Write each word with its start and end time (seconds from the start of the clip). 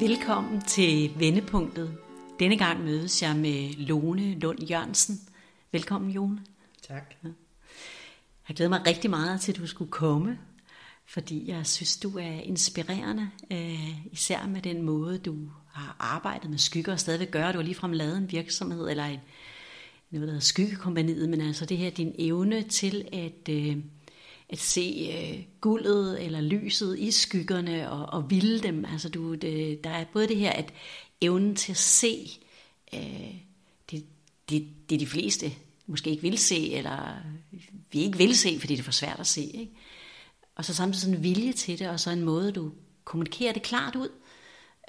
Velkommen 0.00 0.60
til 0.60 1.10
Vendepunktet. 1.18 1.98
Denne 2.40 2.58
gang 2.58 2.84
mødes 2.84 3.22
jeg 3.22 3.36
med 3.36 3.72
Lone 3.72 4.38
Lund 4.38 4.62
Jørgensen. 4.62 5.20
Velkommen, 5.72 6.10
Jone. 6.10 6.44
Tak. 6.88 7.14
Jeg 8.48 8.56
glæder 8.56 8.68
mig 8.68 8.86
rigtig 8.86 9.10
meget 9.10 9.40
til, 9.40 9.52
at 9.52 9.58
du 9.58 9.66
skulle 9.66 9.90
komme, 9.90 10.38
fordi 11.06 11.50
jeg 11.50 11.66
synes, 11.66 11.96
du 11.96 12.18
er 12.18 12.40
inspirerende, 12.40 13.30
øh, 13.52 14.12
især 14.12 14.46
med 14.46 14.62
den 14.62 14.82
måde, 14.82 15.18
du 15.18 15.36
har 15.72 15.96
arbejdet 15.98 16.50
med 16.50 16.58
skygger 16.58 16.92
og 16.92 17.00
stadigvæk 17.00 17.30
gør. 17.30 17.52
Du 17.52 17.58
har 17.58 17.64
ligefrem 17.64 17.92
lavet 17.92 18.16
en 18.16 18.32
virksomhed, 18.32 18.88
eller 18.90 19.04
en, 19.04 19.20
noget, 20.10 20.26
der 20.26 20.32
hedder 20.32 20.40
Skyggekompaniet, 20.40 21.28
men 21.28 21.40
altså 21.40 21.64
det 21.64 21.76
her, 21.76 21.90
din 21.90 22.14
evne 22.18 22.62
til 22.62 23.08
at, 23.12 23.48
øh, 23.50 23.76
at 24.50 24.58
se 24.58 25.10
øh, 25.14 25.44
guldet 25.60 26.24
eller 26.24 26.40
lyset 26.40 26.98
i 26.98 27.10
skyggerne 27.10 27.90
og, 27.90 28.06
og 28.06 28.30
ville 28.30 28.60
dem. 28.60 28.84
Altså 28.84 29.08
du, 29.08 29.34
det, 29.34 29.84
der 29.84 29.90
er 29.90 30.04
både 30.12 30.28
det 30.28 30.36
her, 30.36 30.52
at 30.52 30.72
evnen 31.20 31.56
til 31.56 31.72
at 31.72 31.78
se 31.78 32.30
øh, 32.94 33.34
det, 33.90 34.04
det, 34.48 34.66
det 34.90 35.00
de 35.00 35.06
fleste 35.06 35.52
måske 35.86 36.10
ikke 36.10 36.22
vil 36.22 36.38
se, 36.38 36.72
eller 36.72 37.16
vi 37.92 38.00
ikke 38.00 38.18
vil 38.18 38.36
se, 38.36 38.60
fordi 38.60 38.74
det 38.74 38.80
er 38.80 38.84
for 38.84 38.92
svært 38.92 39.20
at 39.20 39.26
se. 39.26 39.42
Ikke? 39.42 39.72
Og 40.54 40.64
så 40.64 40.74
samtidig 40.74 41.00
sådan 41.00 41.16
en 41.16 41.22
vilje 41.22 41.52
til 41.52 41.78
det, 41.78 41.88
og 41.88 42.00
så 42.00 42.10
en 42.10 42.24
måde, 42.24 42.52
du 42.52 42.72
kommunikerer 43.04 43.52
det 43.52 43.62
klart 43.62 43.96
ud. 43.96 44.08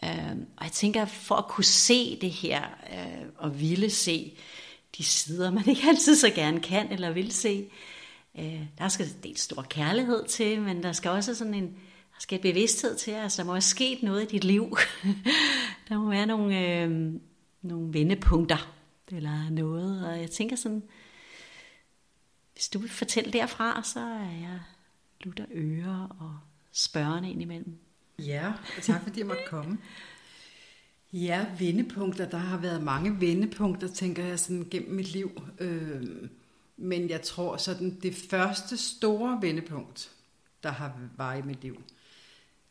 Øh, 0.04 0.36
og 0.58 0.64
jeg 0.64 0.72
tænker, 0.72 1.06
for 1.06 1.36
at 1.36 1.48
kunne 1.48 1.64
se 1.64 2.20
det 2.22 2.32
her, 2.32 2.64
øh, 2.94 3.26
og 3.38 3.60
ville 3.62 3.90
se 3.90 4.38
de 4.98 5.04
sider, 5.04 5.52
man 5.52 5.68
ikke 5.70 5.88
altid 5.88 6.16
så 6.16 6.30
gerne 6.30 6.62
kan 6.62 6.92
eller 6.92 7.12
vil 7.12 7.32
se, 7.32 7.50
øh, 7.50 7.99
Øh, 8.40 8.66
der 8.78 8.88
skal 8.88 9.08
dels 9.24 9.42
stor 9.42 9.62
kærlighed 9.62 10.28
til, 10.28 10.62
men 10.62 10.84
der 10.84 10.92
skal 10.92 11.12
også 11.12 11.36
sådan 11.36 11.54
en, 11.54 11.66
der 12.14 12.20
skal 12.20 12.42
bevidsthed 12.42 12.96
til, 12.96 13.12
altså 13.12 13.42
der 13.42 13.46
må 13.46 13.54
have 13.54 13.62
sket 13.62 14.04
noget 14.04 14.24
i 14.24 14.26
dit 14.26 14.44
liv. 14.44 14.78
der 15.90 15.98
må 15.98 16.10
være 16.10 16.26
nogle, 16.26 16.82
øh, 16.84 17.14
nogle 17.62 17.94
vendepunkter, 17.94 18.76
eller 19.12 19.50
noget, 19.50 20.08
og 20.08 20.20
jeg 20.22 20.32
tænker 20.32 20.56
sådan, 20.56 20.84
hvis 22.54 22.70
du 22.70 22.80
vil 22.80 22.90
fortælle 22.90 23.34
derfra, 23.34 23.84
så 23.84 24.00
er 24.00 24.32
jeg 24.42 24.60
lutter 25.22 25.46
ører 25.52 26.18
og 26.20 26.40
spørgende 26.72 27.32
ind 27.32 27.42
imellem. 27.42 27.78
Ja, 28.20 28.54
tak 28.82 29.04
fordi 29.04 29.20
jeg 29.20 29.28
måtte 29.28 29.44
komme. 29.48 29.78
Ja, 31.14 31.46
vendepunkter. 31.60 32.30
Der 32.30 32.38
har 32.38 32.58
været 32.58 32.84
mange 32.84 33.22
vendepunkter, 33.22 33.88
tænker 33.88 34.26
jeg, 34.26 34.40
sådan 34.40 34.68
gennem 34.72 34.96
mit 34.96 35.12
liv. 35.14 35.42
Øh, 35.60 36.04
men 36.82 37.10
jeg 37.10 37.22
tror 37.22 37.58
sådan, 37.58 38.00
det 38.04 38.16
første 38.16 38.78
store 38.78 39.38
vendepunkt, 39.42 40.12
der 40.64 40.70
har 40.70 41.00
var 41.18 41.34
i 41.34 41.42
mit 41.42 41.62
liv, 41.62 41.82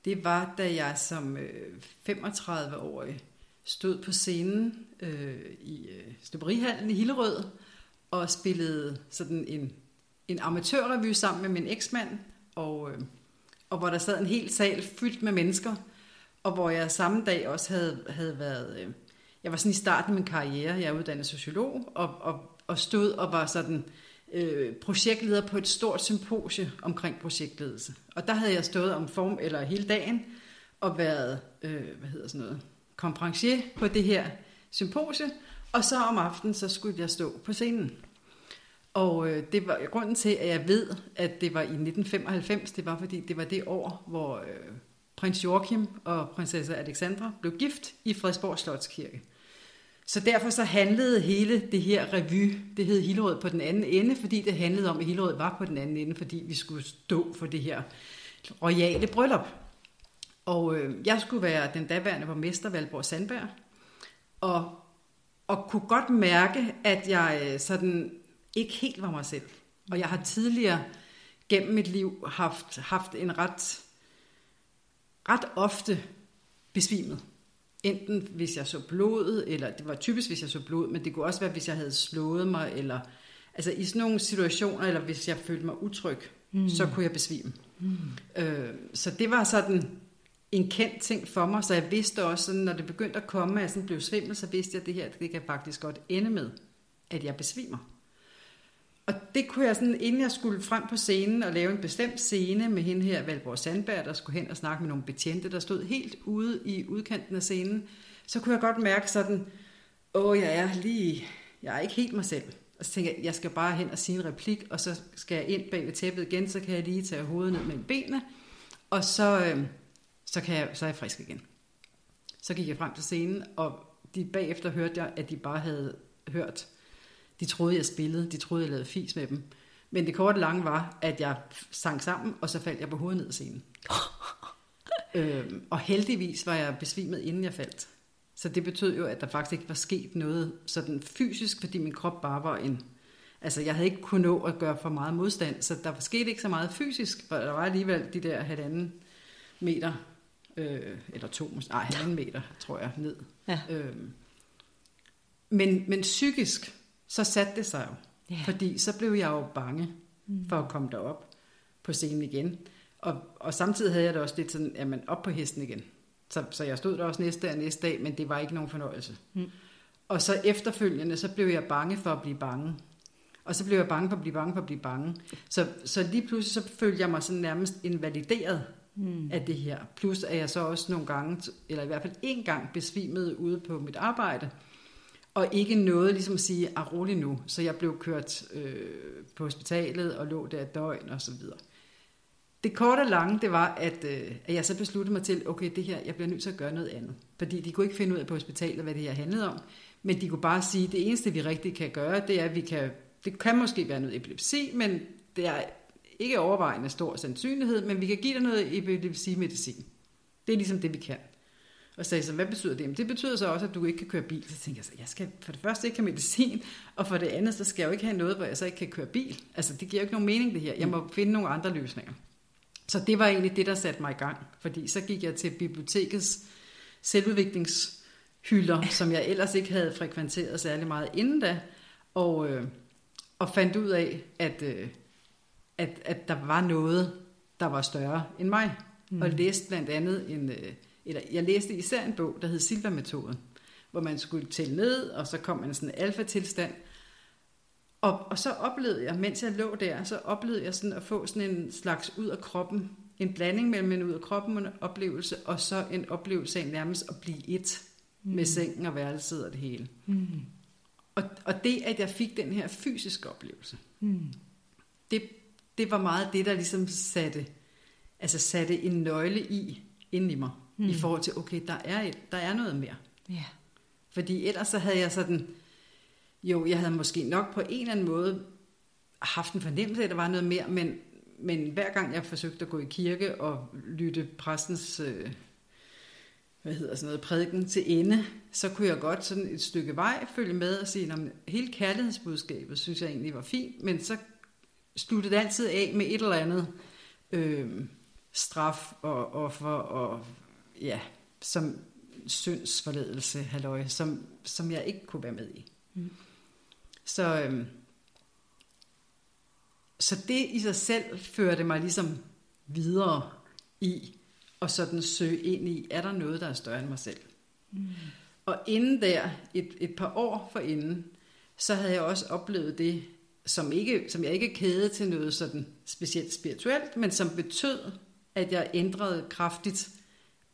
det 0.05 0.25
var, 0.25 0.55
da 0.59 0.75
jeg 0.75 0.99
som 0.99 1.37
øh, 1.37 1.77
35-årig 2.09 3.21
stod 3.65 4.03
på 4.03 4.13
scenen 4.13 4.87
øh, 5.01 5.41
i 5.61 5.89
øh, 5.89 6.13
Støberihallen 6.23 6.91
i 6.91 6.95
Hillerød 6.95 7.45
og 8.11 8.31
spillede 8.31 8.99
sådan 9.11 9.45
en, 9.49 9.73
en 10.29 10.39
amatørrevy 10.39 11.13
sammen 11.13 11.43
med 11.43 11.51
min 11.61 11.67
eksmand, 11.67 12.09
og, 12.55 12.91
øh, 12.93 12.99
og 13.71 13.79
hvor 13.79 13.91
der 13.91 13.99
sad 13.99 14.21
en 14.21 14.27
hel 14.27 14.51
sal 14.51 14.83
fyldt 14.83 15.23
med 15.23 15.33
mennesker, 15.33 15.75
og 16.43 16.53
hvor 16.53 16.71
jeg 16.71 16.91
samme 16.91 17.25
dag 17.25 17.49
også 17.49 17.73
havde, 17.73 18.05
havde 18.09 18.39
været, 18.39 18.81
øh, 18.81 18.93
jeg 19.43 19.53
var 19.53 19.59
sådan 19.59 19.71
i 19.71 19.75
starten 19.75 20.11
af 20.11 20.15
min 20.15 20.25
karriere, 20.25 20.75
jeg 20.75 20.85
er 20.85 20.93
uddannet 20.93 21.27
sociolog, 21.27 21.93
og, 21.95 22.15
og, 22.21 22.58
og 22.69 22.79
stod 22.79 23.11
og 23.11 23.33
var 23.33 23.47
sådan 23.47 23.85
øh, 24.33 24.75
projektleder 24.75 25.47
på 25.47 25.59
et 25.59 25.69
stort 25.69 26.05
symposie 26.05 26.73
omkring 26.83 27.19
projektledelse. 27.21 27.95
Og 28.17 28.27
der 28.27 28.35
havde 28.35 28.55
jeg 28.55 28.65
stået 28.65 28.95
om 28.95 29.09
form, 29.09 29.39
eller 29.41 29.63
hele 29.63 29.85
dagen, 29.85 30.25
og 30.81 30.99
været, 30.99 31.41
øh, 31.63 31.99
hvad 31.99 32.09
hedder 32.09 32.29
sådan 32.29 32.41
noget, 32.41 32.61
konferencier 32.97 33.59
på 33.77 33.89
det 33.89 34.05
her 34.05 34.27
symposie, 34.71 35.31
og 35.73 35.85
så 35.85 35.97
om 35.97 36.19
aftenen, 36.19 36.55
så 36.55 36.69
skulle 36.69 37.01
jeg 37.01 37.11
stå 37.11 37.39
på 37.45 37.53
scenen. 37.53 37.93
Og 38.95 39.31
øh, 39.31 39.43
det 39.53 39.67
var 39.67 39.81
grunden 39.91 40.15
til, 40.15 40.29
at 40.31 40.49
jeg 40.49 40.69
ved, 40.69 40.91
at 41.17 41.41
det 41.41 41.55
var 41.55 41.61
i 41.61 41.65
1995, 41.65 42.73
det 42.73 42.87
var 42.87 42.99
fordi, 42.99 43.21
det 43.21 43.37
var 43.37 43.45
det 43.45 43.65
år, 43.67 44.05
hvor 44.07 44.37
øh, 44.37 44.73
prins 45.17 45.45
Joachim 45.45 45.87
og 46.05 46.31
prinsesse 46.31 46.77
Alexandra 46.77 47.33
blev 47.41 47.59
gift 47.59 47.95
i 48.05 48.15
Frederiksborg 48.15 48.59
Slotskirke. 48.59 49.23
Så 50.09 50.21
derfor 50.21 50.51
så 50.51 50.65
handlede 50.65 51.21
hele 51.21 51.69
det 51.73 51.83
her 51.83 52.13
revy, 52.13 52.59
det 52.77 52.87
hed 52.87 53.01
Hillerød 53.01 53.41
på 53.41 53.49
den 53.49 53.61
anden 53.61 53.85
ende, 53.85 54.17
fordi 54.17 54.43
det 54.43 54.55
handlede 54.55 54.91
om, 54.91 54.99
at 54.99 55.05
Hillerød 55.05 55.37
var 55.37 55.55
på 55.59 55.65
den 55.65 55.79
anden 55.79 55.97
ende, 55.97 56.15
fordi 56.15 56.43
vi 56.47 56.55
skulle 56.55 56.85
stå 56.85 57.35
for 57.39 57.47
det 57.47 57.61
her 57.61 57.83
royale 58.63 59.07
bryllup. 59.07 59.49
Og 60.47 60.77
øh, 60.77 61.07
jeg 61.07 61.21
skulle 61.21 61.43
være 61.43 61.71
den 61.75 61.87
daværende 61.87 62.27
borgmester 62.27 62.71
Valborg 62.71 63.05
Sandberg, 63.05 63.49
og, 64.41 64.81
og 65.47 65.67
kunne 65.71 65.89
godt 65.89 66.11
mærke, 66.11 66.75
at 66.85 67.09
jeg 67.09 67.41
øh, 67.45 67.61
sådan 67.61 68.15
ikke 68.57 68.73
helt 68.73 69.03
var 69.03 69.11
mig 69.11 69.27
selv. 69.27 69.49
Og 69.91 69.99
jeg 69.99 70.09
har 70.09 70.23
tidligere 70.25 70.85
gennem 71.49 71.75
mit 71.75 71.89
liv 71.89 72.25
haft, 72.27 72.77
haft 72.77 73.15
en 73.15 73.39
ret, 73.39 73.81
ret 75.29 75.49
ofte 75.57 76.05
besvimet. 76.73 77.25
Enten 77.83 78.29
hvis 78.31 78.57
jeg 78.57 78.67
så 78.67 78.81
blod, 78.89 79.45
eller 79.47 79.71
det 79.71 79.87
var 79.87 79.95
typisk 79.95 80.29
hvis 80.29 80.43
jeg 80.43 80.51
så 80.51 80.61
blod, 80.67 80.89
men 80.89 81.05
det 81.05 81.15
kunne 81.15 81.25
også 81.25 81.41
være 81.41 81.51
hvis 81.51 81.69
jeg 81.69 81.77
havde 81.77 81.93
slået 81.93 82.49
mig, 82.49 82.73
eller 82.77 83.01
altså 83.55 83.71
i 83.71 83.85
sådan 83.85 84.03
nogle 84.03 84.19
situationer, 84.19 84.87
eller 84.87 85.01
hvis 85.01 85.29
jeg 85.29 85.37
følte 85.37 85.67
mig 85.67 85.83
utryg, 85.83 86.19
mm. 86.53 86.69
så 86.69 86.87
kunne 86.87 87.03
jeg 87.03 87.13
besvime. 87.13 87.53
Mm. 87.79 87.97
Øh, 88.37 88.75
så 88.95 89.11
det 89.19 89.31
var 89.31 89.45
sådan 89.45 89.99
en 90.53 90.71
kendt 90.71 91.03
ting 91.03 91.29
for 91.29 91.47
mig, 91.47 91.65
så 91.65 91.75
jeg 91.75 91.91
vidste 91.91 92.25
også, 92.25 92.45
sådan, 92.45 92.61
når 92.61 92.73
det 92.73 92.87
begyndte 92.87 93.17
at 93.17 93.27
komme, 93.27 93.55
at 93.55 93.63
jeg 93.63 93.71
sådan 93.71 93.87
blev 93.87 94.01
svimmel, 94.01 94.37
så 94.37 94.47
vidste 94.47 94.75
jeg, 94.75 94.81
at 94.81 94.87
det 94.87 94.95
her 94.95 95.09
det 95.21 95.31
kan 95.31 95.43
faktisk 95.47 95.81
godt 95.81 96.01
ende 96.09 96.31
med, 96.31 96.51
at 97.11 97.25
jeg 97.25 97.37
besvimer. 97.37 97.79
Og 99.09 99.15
det 99.35 99.49
kunne 99.49 99.67
jeg 99.67 99.77
sådan, 99.77 100.01
inden 100.01 100.21
jeg 100.21 100.31
skulle 100.31 100.63
frem 100.63 100.83
på 100.89 100.97
scenen 100.97 101.43
og 101.43 101.53
lave 101.53 101.73
en 101.73 101.81
bestemt 101.81 102.21
scene 102.21 102.69
med 102.69 102.83
hende 102.83 103.03
her, 103.03 103.23
Valborg 103.23 103.59
Sandberg, 103.59 104.05
der 104.05 104.13
skulle 104.13 104.41
hen 104.41 104.51
og 104.51 104.57
snakke 104.57 104.83
med 104.83 104.89
nogle 104.89 105.05
betjente, 105.05 105.51
der 105.51 105.61
stod 105.61 105.85
helt 105.85 106.17
ude 106.25 106.61
i 106.65 106.89
udkanten 106.89 107.37
af 107.37 107.43
scenen, 107.43 107.89
så 108.27 108.41
kunne 108.41 108.53
jeg 108.53 108.61
godt 108.61 108.79
mærke 108.79 109.11
sådan, 109.11 109.47
åh, 110.15 110.39
jeg 110.39 110.57
er 110.57 110.75
lige, 110.75 111.27
jeg 111.63 111.77
er 111.77 111.81
ikke 111.81 111.95
helt 111.95 112.13
mig 112.13 112.25
selv. 112.25 112.43
Og 112.79 112.85
så 112.85 112.91
tænkte 112.91 113.15
jeg, 113.17 113.25
jeg 113.25 113.35
skal 113.35 113.51
bare 113.51 113.77
hen 113.77 113.91
og 113.91 113.99
sige 113.99 114.19
en 114.19 114.25
replik, 114.25 114.65
og 114.71 114.81
så 114.81 115.01
skal 115.15 115.35
jeg 115.37 115.49
ind 115.49 115.71
bag 115.71 115.87
ved 115.87 115.93
tæppet 115.93 116.33
igen, 116.33 116.49
så 116.49 116.61
kan 116.61 116.75
jeg 116.75 116.85
lige 116.85 117.03
tage 117.03 117.23
hovedet 117.23 117.53
ned 117.53 117.63
mellem 117.65 117.85
benene, 117.85 118.23
og 118.91 119.05
så, 119.05 119.45
øh, 119.45 119.67
så, 120.27 120.41
kan 120.41 120.57
jeg, 120.57 120.71
så 120.75 120.85
er 120.85 120.89
jeg 120.89 120.97
frisk 120.97 121.21
igen. 121.21 121.41
Så 122.43 122.55
gik 122.55 122.69
jeg 122.69 122.77
frem 122.77 122.95
til 122.95 123.05
scenen, 123.05 123.45
og 123.57 123.85
de 124.15 124.25
bagefter 124.25 124.71
hørte 124.71 125.03
jeg, 125.03 125.13
at 125.17 125.31
de 125.31 125.37
bare 125.37 125.59
havde 125.59 125.97
hørt 126.29 126.69
de 127.41 127.47
troede, 127.47 127.77
jeg 127.77 127.87
spillede. 127.87 128.31
De 128.31 128.37
troede, 128.37 128.63
jeg 128.63 128.71
lavede 128.71 128.87
fis 128.87 129.17
med 129.17 129.27
dem. 129.27 129.43
Men 129.91 130.07
det 130.07 130.15
korte 130.15 130.41
lange 130.41 130.65
var, 130.65 130.99
at 131.03 131.21
jeg 131.21 131.37
sang 131.71 132.03
sammen, 132.03 132.35
og 132.41 132.51
så 132.51 132.61
faldt 132.61 132.81
jeg 132.81 132.91
på 132.91 132.97
hovedet 132.97 133.19
ned 133.19 133.27
af 133.27 133.33
scenen. 133.33 133.63
øhm, 135.15 135.63
og 135.71 135.79
heldigvis 135.79 136.47
var 136.47 136.55
jeg 136.55 136.77
besvimet, 136.81 137.21
inden 137.21 137.45
jeg 137.45 137.55
faldt. 137.55 137.89
Så 138.35 138.49
det 138.49 138.65
betød 138.65 138.97
jo, 138.97 139.07
at 139.07 139.21
der 139.21 139.27
faktisk 139.27 139.53
ikke 139.53 139.69
var 139.69 139.75
sket 139.75 140.15
noget 140.15 140.53
sådan 140.67 141.03
fysisk, 141.03 141.61
fordi 141.61 141.79
min 141.79 141.95
krop 141.95 142.23
bare 142.23 142.43
var 142.43 142.57
en... 142.57 142.83
Altså, 143.41 143.61
jeg 143.61 143.75
havde 143.75 143.89
ikke 143.89 144.03
kunnet 144.03 144.23
nå 144.23 144.43
at 144.43 144.59
gøre 144.59 144.79
for 144.83 144.89
meget 144.89 145.15
modstand, 145.15 145.63
så 145.63 145.77
der 145.85 145.91
var 145.91 146.01
sket 146.01 146.29
ikke 146.29 146.43
så 146.43 146.49
meget 146.49 146.71
fysisk, 146.73 147.29
for 147.29 147.37
der 147.37 147.51
var 147.51 147.65
alligevel 147.65 148.13
de 148.13 148.21
der 148.21 148.41
halvanden 148.41 148.93
meter, 149.61 149.93
øh, 150.57 150.99
eller 151.13 151.29
to, 151.29 151.61
nej, 151.69 151.83
halvanden 151.83 152.15
meter, 152.15 152.41
tror 152.59 152.79
jeg, 152.79 152.91
ned. 152.97 153.17
Ja. 153.49 153.61
Øhm, 153.71 154.13
men, 155.51 155.85
men 155.89 156.01
psykisk, 156.01 156.78
så 157.09 157.25
satte 157.25 157.53
det 157.57 157.67
sig 157.67 157.89
jo. 157.91 157.95
Yeah. 158.35 158.45
Fordi 158.45 158.79
så 158.79 158.99
blev 158.99 159.13
jeg 159.13 159.31
jo 159.31 159.47
bange 159.55 159.89
mm. 160.27 160.49
for 160.49 160.57
at 160.57 160.69
komme 160.69 160.89
derop 160.93 161.31
på 161.83 161.93
scenen 161.93 162.23
igen. 162.23 162.59
Og, 162.99 163.21
og 163.37 163.55
samtidig 163.55 163.93
havde 163.93 164.05
jeg 164.05 164.15
det 164.15 164.23
også 164.23 164.35
lidt 164.37 164.53
sådan, 164.53 164.73
jamen 164.75 165.01
op 165.09 165.23
på 165.23 165.31
hesten 165.31 165.63
igen. 165.63 165.83
Så, 166.31 166.45
så 166.51 166.65
jeg 166.65 166.79
stod 166.79 166.99
der 166.99 167.05
også 167.05 167.23
næste 167.23 167.51
og 167.51 167.57
næste 167.59 167.87
dag, 167.87 168.01
men 168.03 168.19
det 168.19 168.29
var 168.29 168.39
ikke 168.39 168.55
nogen 168.55 168.71
fornøjelse. 168.71 169.17
Mm. 169.35 169.51
Og 170.09 170.23
så 170.23 170.41
efterfølgende, 170.45 171.17
så 171.17 171.35
blev 171.35 171.47
jeg 171.47 171.65
bange 171.65 171.97
for 171.97 172.11
at 172.11 172.23
blive 172.23 172.39
bange. 172.39 172.75
Og 173.45 173.55
så 173.55 173.65
blev 173.65 173.79
jeg 173.79 173.89
bange 173.89 174.09
for 174.09 174.17
at 174.17 174.23
blive 174.23 174.33
bange 174.33 174.53
for 174.53 174.61
at 174.61 174.67
blive 174.67 174.81
bange. 174.81 175.17
Så, 175.51 175.67
så 175.85 176.09
lige 176.13 176.27
pludselig 176.27 176.65
så 176.65 176.69
følte 176.79 177.01
jeg 177.01 177.11
mig 177.11 177.23
sådan 177.23 177.43
nærmest 177.43 177.75
invalideret 177.83 178.65
mm. 178.95 179.31
af 179.33 179.45
det 179.47 179.55
her. 179.55 179.79
Plus 179.97 180.25
at 180.25 180.37
jeg 180.37 180.51
så 180.51 180.61
også 180.61 180.93
nogle 180.93 181.07
gange, 181.07 181.53
eller 181.69 181.85
i 181.85 181.87
hvert 181.87 182.03
fald 182.03 182.15
en 182.23 182.45
gang 182.45 182.69
besvimet 182.75 183.35
ude 183.35 183.61
på 183.61 183.79
mit 183.79 183.97
arbejde, 183.97 184.51
og 185.39 185.55
ikke 185.55 185.75
noget 185.75 186.15
ligesom 186.15 186.35
at 186.35 186.41
sige, 186.41 186.69
ah, 186.77 186.93
rolig 186.93 187.17
nu. 187.17 187.39
Så 187.47 187.63
jeg 187.63 187.77
blev 187.77 187.99
kørt 187.99 188.43
øh, 188.55 188.75
på 189.37 189.45
hospitalet 189.45 190.17
og 190.17 190.27
lå 190.27 190.47
der 190.47 190.63
et 190.63 190.75
døgn 190.75 191.09
og 191.09 191.21
så 191.21 191.31
videre. 191.41 191.57
Det 192.65 192.75
korte 192.75 193.01
og 193.01 193.07
lange, 193.07 193.39
det 193.43 193.53
var, 193.53 193.75
at, 193.75 194.05
øh, 194.05 194.37
at 194.45 194.55
jeg 194.55 194.65
så 194.65 194.79
besluttede 194.79 195.13
mig 195.13 195.23
til, 195.23 195.49
okay, 195.49 195.71
det 195.77 195.85
her, 195.85 195.99
jeg 196.07 196.15
bliver 196.15 196.29
nødt 196.29 196.43
til 196.43 196.51
at 196.51 196.57
gøre 196.57 196.75
noget 196.75 196.89
andet. 196.89 197.15
Fordi 197.39 197.61
de 197.61 197.73
kunne 197.73 197.87
ikke 197.87 197.97
finde 197.97 198.15
ud 198.15 198.19
af 198.19 198.27
på 198.27 198.35
hospitalet, 198.35 198.85
hvad 198.85 198.95
det 198.95 199.03
her 199.03 199.13
handlede 199.13 199.49
om. 199.49 199.59
Men 200.03 200.21
de 200.21 200.29
kunne 200.29 200.41
bare 200.41 200.63
sige, 200.63 200.85
at 200.85 200.93
det 200.93 201.07
eneste, 201.07 201.33
vi 201.33 201.43
rigtig 201.43 201.75
kan 201.75 201.91
gøre, 201.91 202.27
det 202.27 202.41
er, 202.41 202.45
at 202.45 202.55
vi 202.55 202.61
kan, 202.61 202.91
det 203.25 203.39
kan 203.39 203.59
måske 203.59 203.89
være 203.89 204.01
noget 204.01 204.17
epilepsi, 204.17 204.71
men 204.75 205.01
det 205.37 205.47
er 205.47 205.63
ikke 206.19 206.41
overvejende 206.41 206.89
stor 206.89 207.17
sandsynlighed, 207.17 207.87
men 207.87 208.01
vi 208.01 208.07
kan 208.07 208.17
give 208.17 208.35
dig 208.35 208.43
noget 208.43 208.79
epilepsi-medicin. 208.79 209.85
Det 210.47 210.53
er 210.53 210.57
ligesom 210.57 210.79
det, 210.81 210.93
vi 210.93 210.99
kan. 210.99 211.17
Og 211.99 212.07
sagde 212.07 212.23
så, 212.23 212.33
hvad 212.33 212.47
betyder 212.47 212.75
det? 212.75 212.81
Jamen, 212.81 212.97
det 212.97 213.07
betyder 213.07 213.37
så 213.37 213.47
også, 213.47 213.67
at 213.67 213.75
du 213.75 213.85
ikke 213.85 213.99
kan 213.99 214.09
køre 214.09 214.23
bil. 214.23 214.45
Så 214.49 214.59
tænkte 214.59 214.79
jeg 214.79 214.85
så, 214.85 214.93
jeg 214.99 215.09
skal 215.09 215.29
for 215.41 215.53
det 215.53 215.61
første 215.61 215.87
ikke 215.87 215.99
have 215.99 216.05
medicin, 216.05 216.63
og 216.97 217.07
for 217.07 217.19
det 217.19 217.27
andet, 217.27 217.55
så 217.55 217.65
skal 217.65 217.83
jeg 217.83 217.87
jo 217.87 217.93
ikke 217.93 218.05
have 218.05 218.17
noget, 218.17 218.37
hvor 218.37 218.45
jeg 218.45 218.57
så 218.57 218.65
ikke 218.65 218.79
kan 218.79 218.91
køre 218.91 219.07
bil. 219.07 219.41
Altså, 219.55 219.75
det 219.75 219.89
giver 219.89 220.03
jo 220.03 220.05
ikke 220.05 220.13
nogen 220.13 220.27
mening, 220.27 220.55
det 220.55 220.61
her. 220.61 220.75
Jeg 220.75 220.89
må 220.89 221.09
finde 221.13 221.33
nogle 221.33 221.49
andre 221.49 221.71
løsninger. 221.71 222.13
Så 222.89 223.03
det 223.07 223.19
var 223.19 223.27
egentlig 223.27 223.57
det, 223.57 223.67
der 223.67 223.75
satte 223.75 224.03
mig 224.03 224.11
i 224.11 224.19
gang. 224.19 224.37
Fordi 224.61 224.89
så 224.89 225.01
gik 225.01 225.23
jeg 225.23 225.35
til 225.35 225.51
bibliotekets 225.51 226.39
selvudviklingshylder, 227.03 228.83
som 228.99 229.13
jeg 229.13 229.27
ellers 229.27 229.55
ikke 229.55 229.73
havde 229.73 229.95
frekventeret 229.95 230.61
særlig 230.61 230.87
meget 230.87 231.09
inden 231.15 231.41
da, 231.41 231.61
og, 232.15 232.51
øh, 232.51 232.65
og 233.39 233.55
fandt 233.55 233.77
ud 233.77 233.89
af, 233.89 234.25
at, 234.39 234.63
øh, 234.63 234.89
at, 235.79 236.01
at 236.05 236.29
der 236.29 236.47
var 236.47 236.61
noget, 236.61 237.13
der 237.61 237.67
var 237.67 237.83
større 237.83 238.25
end 238.39 238.49
mig. 238.49 238.75
Mm. 239.11 239.23
Og 239.23 239.29
læste 239.29 239.69
blandt 239.69 239.89
andet 239.89 240.31
en, 240.31 240.51
øh, 240.51 240.73
eller 241.09 241.23
jeg 241.33 241.45
læste 241.45 241.75
især 241.75 242.05
en 242.05 242.13
bog, 242.13 242.39
der 242.43 242.49
hed 242.49 242.59
Silva-metoden, 242.59 243.39
hvor 243.91 244.01
man 244.01 244.19
skulle 244.19 244.47
tælle 244.47 244.77
ned, 244.77 245.11
og 245.11 245.27
så 245.27 245.39
kom 245.39 245.59
man 245.59 245.75
sådan 245.75 245.89
en 245.89 245.95
alfa-tilstand. 245.95 246.73
Og, 248.01 248.27
og 248.31 248.39
så 248.39 248.51
oplevede 248.51 249.05
jeg, 249.05 249.19
mens 249.19 249.43
jeg 249.43 249.53
lå 249.53 249.75
der, 249.75 250.05
så 250.05 250.19
oplevede 250.19 250.65
jeg 250.65 250.75
sådan 250.75 250.93
at 250.93 251.03
få 251.03 251.27
sådan 251.27 251.51
en 251.51 251.73
slags 251.73 252.19
ud 252.19 252.27
af 252.27 252.41
kroppen, 252.41 252.91
en 253.19 253.35
blanding 253.35 253.71
mellem 253.71 253.93
en 253.93 254.03
ud 254.03 254.13
af 254.13 254.21
kroppen 254.21 254.67
oplevelse, 254.81 255.37
og 255.37 255.61
så 255.61 255.87
en 255.93 256.09
oplevelse 256.11 256.61
af 256.61 256.67
nærmest 256.67 257.05
at 257.09 257.21
blive 257.21 257.49
et 257.49 257.83
mm. 258.23 258.35
med 258.35 258.45
sengen 258.45 258.87
og 258.87 258.95
værelset 258.95 259.45
og 259.45 259.53
det 259.53 259.61
hele. 259.61 259.89
Mm. 260.07 260.27
Og, 261.15 261.23
og 261.45 261.65
det, 261.65 261.83
at 261.85 261.99
jeg 261.99 262.09
fik 262.09 262.37
den 262.37 262.53
her 262.53 262.69
fysiske 262.69 263.31
oplevelse, 263.31 263.79
mm. 264.01 264.33
det, 265.11 265.23
det 265.79 265.91
var 265.91 266.03
meget 266.03 266.29
det, 266.33 266.47
der 266.47 266.55
ligesom 266.55 266.89
satte, 266.89 267.47
altså 268.21 268.39
satte 268.39 268.83
en 268.83 269.03
nøgle 269.03 269.41
i, 269.41 269.83
inden 270.13 270.31
i 270.31 270.35
mig 270.35 270.51
mm. 270.79 270.89
i 270.89 270.95
forhold 270.95 271.23
til, 271.23 271.39
okay, 271.39 271.61
der 271.67 271.77
er, 271.85 272.03
et, 272.03 272.19
der 272.33 272.39
er 272.39 272.55
noget 272.55 272.77
mere. 272.77 272.97
Ja. 273.29 273.45
Fordi 274.11 274.47
ellers 274.47 274.69
så 274.69 274.79
havde 274.79 274.99
jeg 274.99 275.13
sådan, 275.13 275.49
jo, 276.43 276.67
jeg 276.67 276.79
havde 276.79 276.95
måske 276.95 277.25
nok 277.25 277.55
på 277.55 277.61
en 277.61 277.81
eller 277.81 277.93
anden 277.93 278.07
måde 278.07 278.45
haft 279.23 279.53
en 279.53 279.61
fornemmelse 279.61 280.03
af, 280.03 280.05
at 280.05 280.11
der 280.11 280.17
var 280.17 280.29
noget 280.29 280.45
mere, 280.45 280.69
men, 280.69 280.99
men 281.39 281.71
hver 281.71 281.93
gang 281.93 282.15
jeg 282.15 282.27
forsøgte 282.27 282.65
at 282.65 282.71
gå 282.71 282.79
i 282.79 282.87
kirke 282.91 283.41
og 283.41 283.69
lytte 283.87 284.29
præstens, 284.39 285.01
øh, 285.01 285.33
hvad 286.63 286.75
hedder 286.75 286.95
sådan 286.95 287.07
noget, 287.07 287.21
prædiken 287.21 287.69
til 287.69 287.83
ende, 287.87 288.25
så 288.53 288.69
kunne 288.69 288.89
jeg 288.89 289.01
godt 289.01 289.25
sådan 289.25 289.55
et 289.55 289.63
stykke 289.63 289.97
vej 289.97 290.27
følge 290.35 290.55
med 290.55 290.79
og 290.79 290.89
sige, 290.89 291.13
at 291.13 291.19
hele 291.49 291.73
kærlighedsbudskabet 291.73 292.79
synes 292.79 293.03
jeg 293.03 293.09
egentlig 293.09 293.35
var 293.35 293.43
fint, 293.43 293.83
men 293.83 294.05
så 294.05 294.17
sluttede 294.97 295.35
det 295.35 295.41
altid 295.41 295.69
af 295.69 295.93
med 295.95 296.07
et 296.07 296.23
eller 296.23 296.37
andet 296.37 296.69
øh, 297.33 297.85
straf 298.33 298.93
og 299.03 299.33
offer 299.35 299.69
og 299.69 300.27
ja, 300.81 301.01
som 301.41 301.79
syndsforledelse, 302.27 303.43
halløj, 303.43 303.89
som, 303.89 304.27
som 304.45 304.71
jeg 304.71 304.85
ikke 304.85 305.07
kunne 305.07 305.23
være 305.23 305.33
med 305.33 305.49
i. 305.55 305.73
Mm. 305.95 306.11
Så, 307.05 307.43
øhm, 307.43 307.67
så 310.01 310.17
det 310.29 310.47
i 310.51 310.61
sig 310.61 310.77
selv 310.77 311.19
førte 311.19 311.65
mig 311.65 311.81
ligesom 311.81 312.19
videre 312.67 313.31
i, 313.81 314.15
og 314.61 314.71
sådan 314.71 315.03
søge 315.03 315.41
ind 315.41 315.69
i, 315.69 315.87
er 315.91 316.03
der 316.03 316.13
noget, 316.13 316.41
der 316.41 316.47
er 316.47 316.53
større 316.53 316.81
end 316.81 316.89
mig 316.89 316.99
selv? 316.99 317.21
Mm. 317.71 317.89
Og 318.47 318.63
inden 318.67 319.03
der, 319.03 319.31
et, 319.55 319.69
et 319.81 319.97
par 319.97 320.13
år 320.17 320.49
for 320.53 320.61
inden, 320.61 321.07
så 321.57 321.75
havde 321.75 321.93
jeg 321.93 322.03
også 322.03 322.27
oplevet 322.27 322.79
det, 322.79 323.05
som, 323.47 323.73
ikke, 323.73 324.07
som 324.09 324.25
jeg 324.25 324.33
ikke 324.33 324.55
kæde 324.55 324.89
til 324.89 325.09
noget 325.09 325.35
sådan 325.35 325.67
specielt 325.85 326.35
spirituelt, 326.35 326.97
men 326.97 327.11
som 327.11 327.31
betød, 327.31 327.93
at 328.35 328.53
jeg 328.53 328.71
ændrede 328.75 329.27
kraftigt 329.31 329.91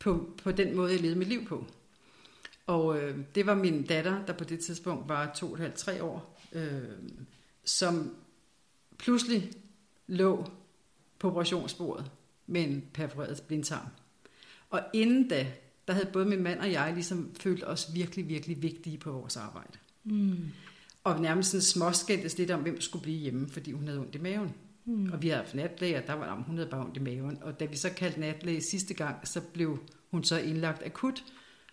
på, 0.04 0.30
på 0.42 0.52
den 0.52 0.76
måde, 0.76 0.92
jeg 0.92 1.00
levede 1.00 1.18
mit 1.18 1.28
liv 1.28 1.46
på. 1.46 1.66
Og 2.66 2.98
øh, 2.98 3.18
det 3.34 3.46
var 3.46 3.54
min 3.54 3.82
datter, 3.82 4.24
der 4.26 4.32
på 4.32 4.44
det 4.44 4.60
tidspunkt 4.60 5.08
var 5.08 5.34
to 5.34 5.52
og 5.52 5.58
halvt, 5.58 5.74
tre 5.74 6.02
år, 6.02 6.40
øh, 6.52 6.82
som 7.64 8.16
pludselig 8.98 9.52
lå 10.06 10.50
på 11.18 11.28
operationsbordet 11.28 12.10
med 12.46 12.64
en 12.64 12.84
perforeret 12.94 13.42
blindtarm. 13.46 13.86
Og 14.70 14.82
inden 14.92 15.28
da, 15.28 15.46
der 15.88 15.94
havde 15.94 16.10
både 16.12 16.24
min 16.24 16.42
mand 16.42 16.60
og 16.60 16.72
jeg 16.72 16.94
ligesom 16.94 17.34
følt 17.40 17.64
os 17.64 17.94
virkelig, 17.94 18.28
virkelig 18.28 18.62
vigtige 18.62 18.98
på 18.98 19.12
vores 19.12 19.36
arbejde. 19.36 19.78
Mm. 20.04 20.38
Og 21.04 21.20
nærmest 21.20 21.50
sådan 21.50 21.62
småskændtes 21.62 22.38
lidt 22.38 22.50
om, 22.50 22.60
hvem 22.60 22.80
skulle 22.80 23.02
blive 23.02 23.18
hjemme, 23.18 23.48
fordi 23.48 23.72
hun 23.72 23.86
havde 23.86 24.00
ondt 24.00 24.14
i 24.14 24.18
maven. 24.18 24.54
Mm. 24.84 25.12
Og 25.12 25.22
vi 25.22 25.28
havde 25.28 25.42
haft 25.42 25.54
natlæge, 25.54 25.96
og 25.96 26.06
der 26.06 26.12
var, 26.12 26.42
hun 26.46 26.56
havde 26.56 26.70
bare 26.70 26.84
ondt 26.84 26.96
i 26.96 27.00
maven. 27.00 27.42
Og 27.42 27.60
da 27.60 27.64
vi 27.64 27.76
så 27.76 27.90
kaldte 27.90 28.20
natlæge 28.20 28.60
sidste 28.60 28.94
gang, 28.94 29.28
så 29.28 29.40
blev 29.40 29.78
hun 30.10 30.24
så 30.24 30.38
indlagt 30.38 30.82
akut, 30.82 31.24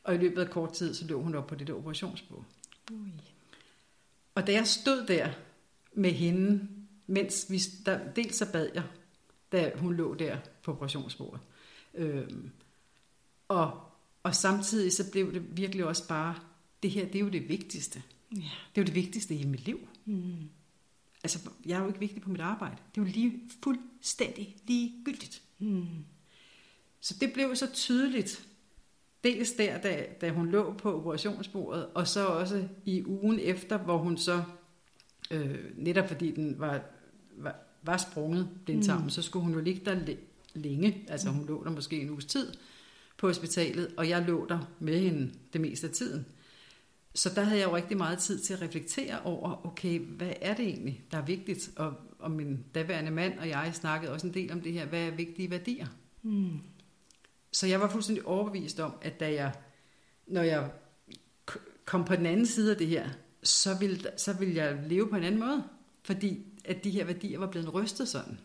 og 0.03 0.15
i 0.15 0.17
løbet 0.17 0.41
af 0.41 0.49
kort 0.49 0.73
tid, 0.73 0.93
så 0.93 1.07
lå 1.07 1.21
hun 1.21 1.35
op 1.35 1.47
på 1.47 1.55
det 1.55 1.67
der 1.67 1.73
operationsbord. 1.73 2.45
Ui. 2.91 3.11
Og 4.35 4.47
da 4.47 4.51
jeg 4.51 4.67
stod 4.67 5.05
der 5.07 5.31
med 5.93 6.11
hende, 6.11 6.67
mens 7.07 7.45
vi, 7.49 7.61
der, 7.85 8.13
dels 8.13 8.35
så 8.35 8.51
bad 8.51 8.69
jeg, 8.73 8.83
da 9.51 9.71
hun 9.75 9.93
lå 9.93 10.13
der 10.13 10.37
på 10.63 10.71
operationsbordet. 10.71 11.41
Øhm, 11.93 12.51
og, 13.47 13.81
og 14.23 14.35
samtidig 14.35 14.93
så 14.93 15.11
blev 15.11 15.33
det 15.33 15.57
virkelig 15.57 15.85
også 15.85 16.07
bare, 16.07 16.35
det 16.83 16.91
her, 16.91 17.05
det 17.05 17.15
er 17.15 17.19
jo 17.19 17.29
det 17.29 17.49
vigtigste. 17.49 18.03
Ja. 18.35 18.41
Det 18.41 18.75
er 18.75 18.81
jo 18.81 18.83
det 18.83 18.95
vigtigste 18.95 19.35
i 19.35 19.45
mit 19.45 19.65
liv. 19.65 19.87
Mm. 20.05 20.49
Altså, 21.23 21.50
jeg 21.65 21.77
er 21.77 21.81
jo 21.81 21.88
ikke 21.88 22.00
vigtig 22.00 22.21
på 22.21 22.29
mit 22.29 22.41
arbejde. 22.41 22.75
Det 22.95 23.01
er 23.01 23.06
jo 23.06 23.12
lige 23.12 23.41
fuldstændig 23.63 24.57
ligegyldigt. 24.68 25.41
Mm. 25.59 25.85
Så 27.01 27.15
det 27.21 27.33
blev 27.33 27.56
så 27.56 27.71
tydeligt, 27.73 28.47
dels 29.23 29.51
der, 29.51 29.77
da, 29.77 30.06
da 30.21 30.29
hun 30.29 30.47
lå 30.47 30.73
på 30.73 30.97
operationsbordet, 30.97 31.88
og 31.94 32.07
så 32.07 32.25
også 32.25 32.68
i 32.85 33.06
ugen 33.06 33.39
efter, 33.39 33.77
hvor 33.77 33.97
hun 33.97 34.18
så, 34.18 34.44
øh, 35.31 35.59
netop 35.77 36.07
fordi 36.07 36.31
den 36.31 36.59
var, 36.59 36.81
var, 37.38 37.56
var 37.83 37.97
sprunget, 37.97 38.50
den 38.68 38.83
sammen, 38.83 39.03
mm. 39.03 39.09
så 39.09 39.21
skulle 39.21 39.44
hun 39.44 39.53
jo 39.53 39.59
ligge 39.59 39.85
der 39.85 40.15
længe, 40.53 41.06
altså 41.07 41.29
hun 41.29 41.47
lå 41.47 41.63
der 41.63 41.71
måske 41.71 42.01
en 42.01 42.09
uges 42.09 42.25
tid 42.25 42.53
på 43.18 43.27
hospitalet, 43.27 43.94
og 43.97 44.09
jeg 44.09 44.25
lå 44.27 44.45
der 44.50 44.59
med 44.79 45.00
hende 45.00 45.33
det 45.53 45.62
meste 45.62 45.88
af 45.88 45.94
tiden. 45.94 46.25
Så 47.13 47.29
der 47.35 47.41
havde 47.41 47.59
jeg 47.59 47.67
jo 47.67 47.75
rigtig 47.75 47.97
meget 47.97 48.19
tid 48.19 48.39
til 48.39 48.53
at 48.53 48.61
reflektere 48.61 49.21
over, 49.21 49.65
okay, 49.65 49.99
hvad 49.99 50.33
er 50.41 50.53
det 50.53 50.68
egentlig, 50.68 51.03
der 51.11 51.18
er 51.18 51.25
vigtigt? 51.25 51.71
Og, 51.75 51.94
og 52.19 52.31
min 52.31 52.65
daværende 52.75 53.11
mand 53.11 53.39
og 53.39 53.49
jeg 53.49 53.71
snakkede 53.73 54.13
også 54.13 54.27
en 54.27 54.33
del 54.33 54.51
om 54.51 54.61
det 54.61 54.73
her, 54.73 54.85
hvad 54.85 55.07
er 55.07 55.11
vigtige 55.11 55.51
værdier? 55.51 55.87
Mm. 56.23 56.59
Så 57.51 57.68
jeg 57.68 57.80
var 57.80 57.89
fuldstændig 57.89 58.25
overbevist 58.25 58.80
om, 58.80 58.94
at 59.01 59.19
da 59.19 59.33
jeg, 59.33 59.53
når 60.27 60.41
jeg 60.41 60.71
kom 61.85 62.06
på 62.06 62.15
den 62.15 62.25
anden 62.25 62.45
side 62.45 62.71
af 62.71 62.77
det 62.77 62.87
her, 62.87 63.09
så 63.44 63.77
ville, 63.80 63.99
så 64.18 64.33
ville 64.33 64.56
jeg 64.56 64.80
leve 64.87 65.09
på 65.09 65.15
en 65.15 65.23
anden 65.23 65.39
måde. 65.39 65.63
Fordi 66.03 66.45
at 66.65 66.83
de 66.83 66.89
her 66.89 67.06
værdier 67.06 67.39
var 67.39 67.47
blevet 67.47 67.73
rystet 67.73 68.07
sådan. 68.07 68.39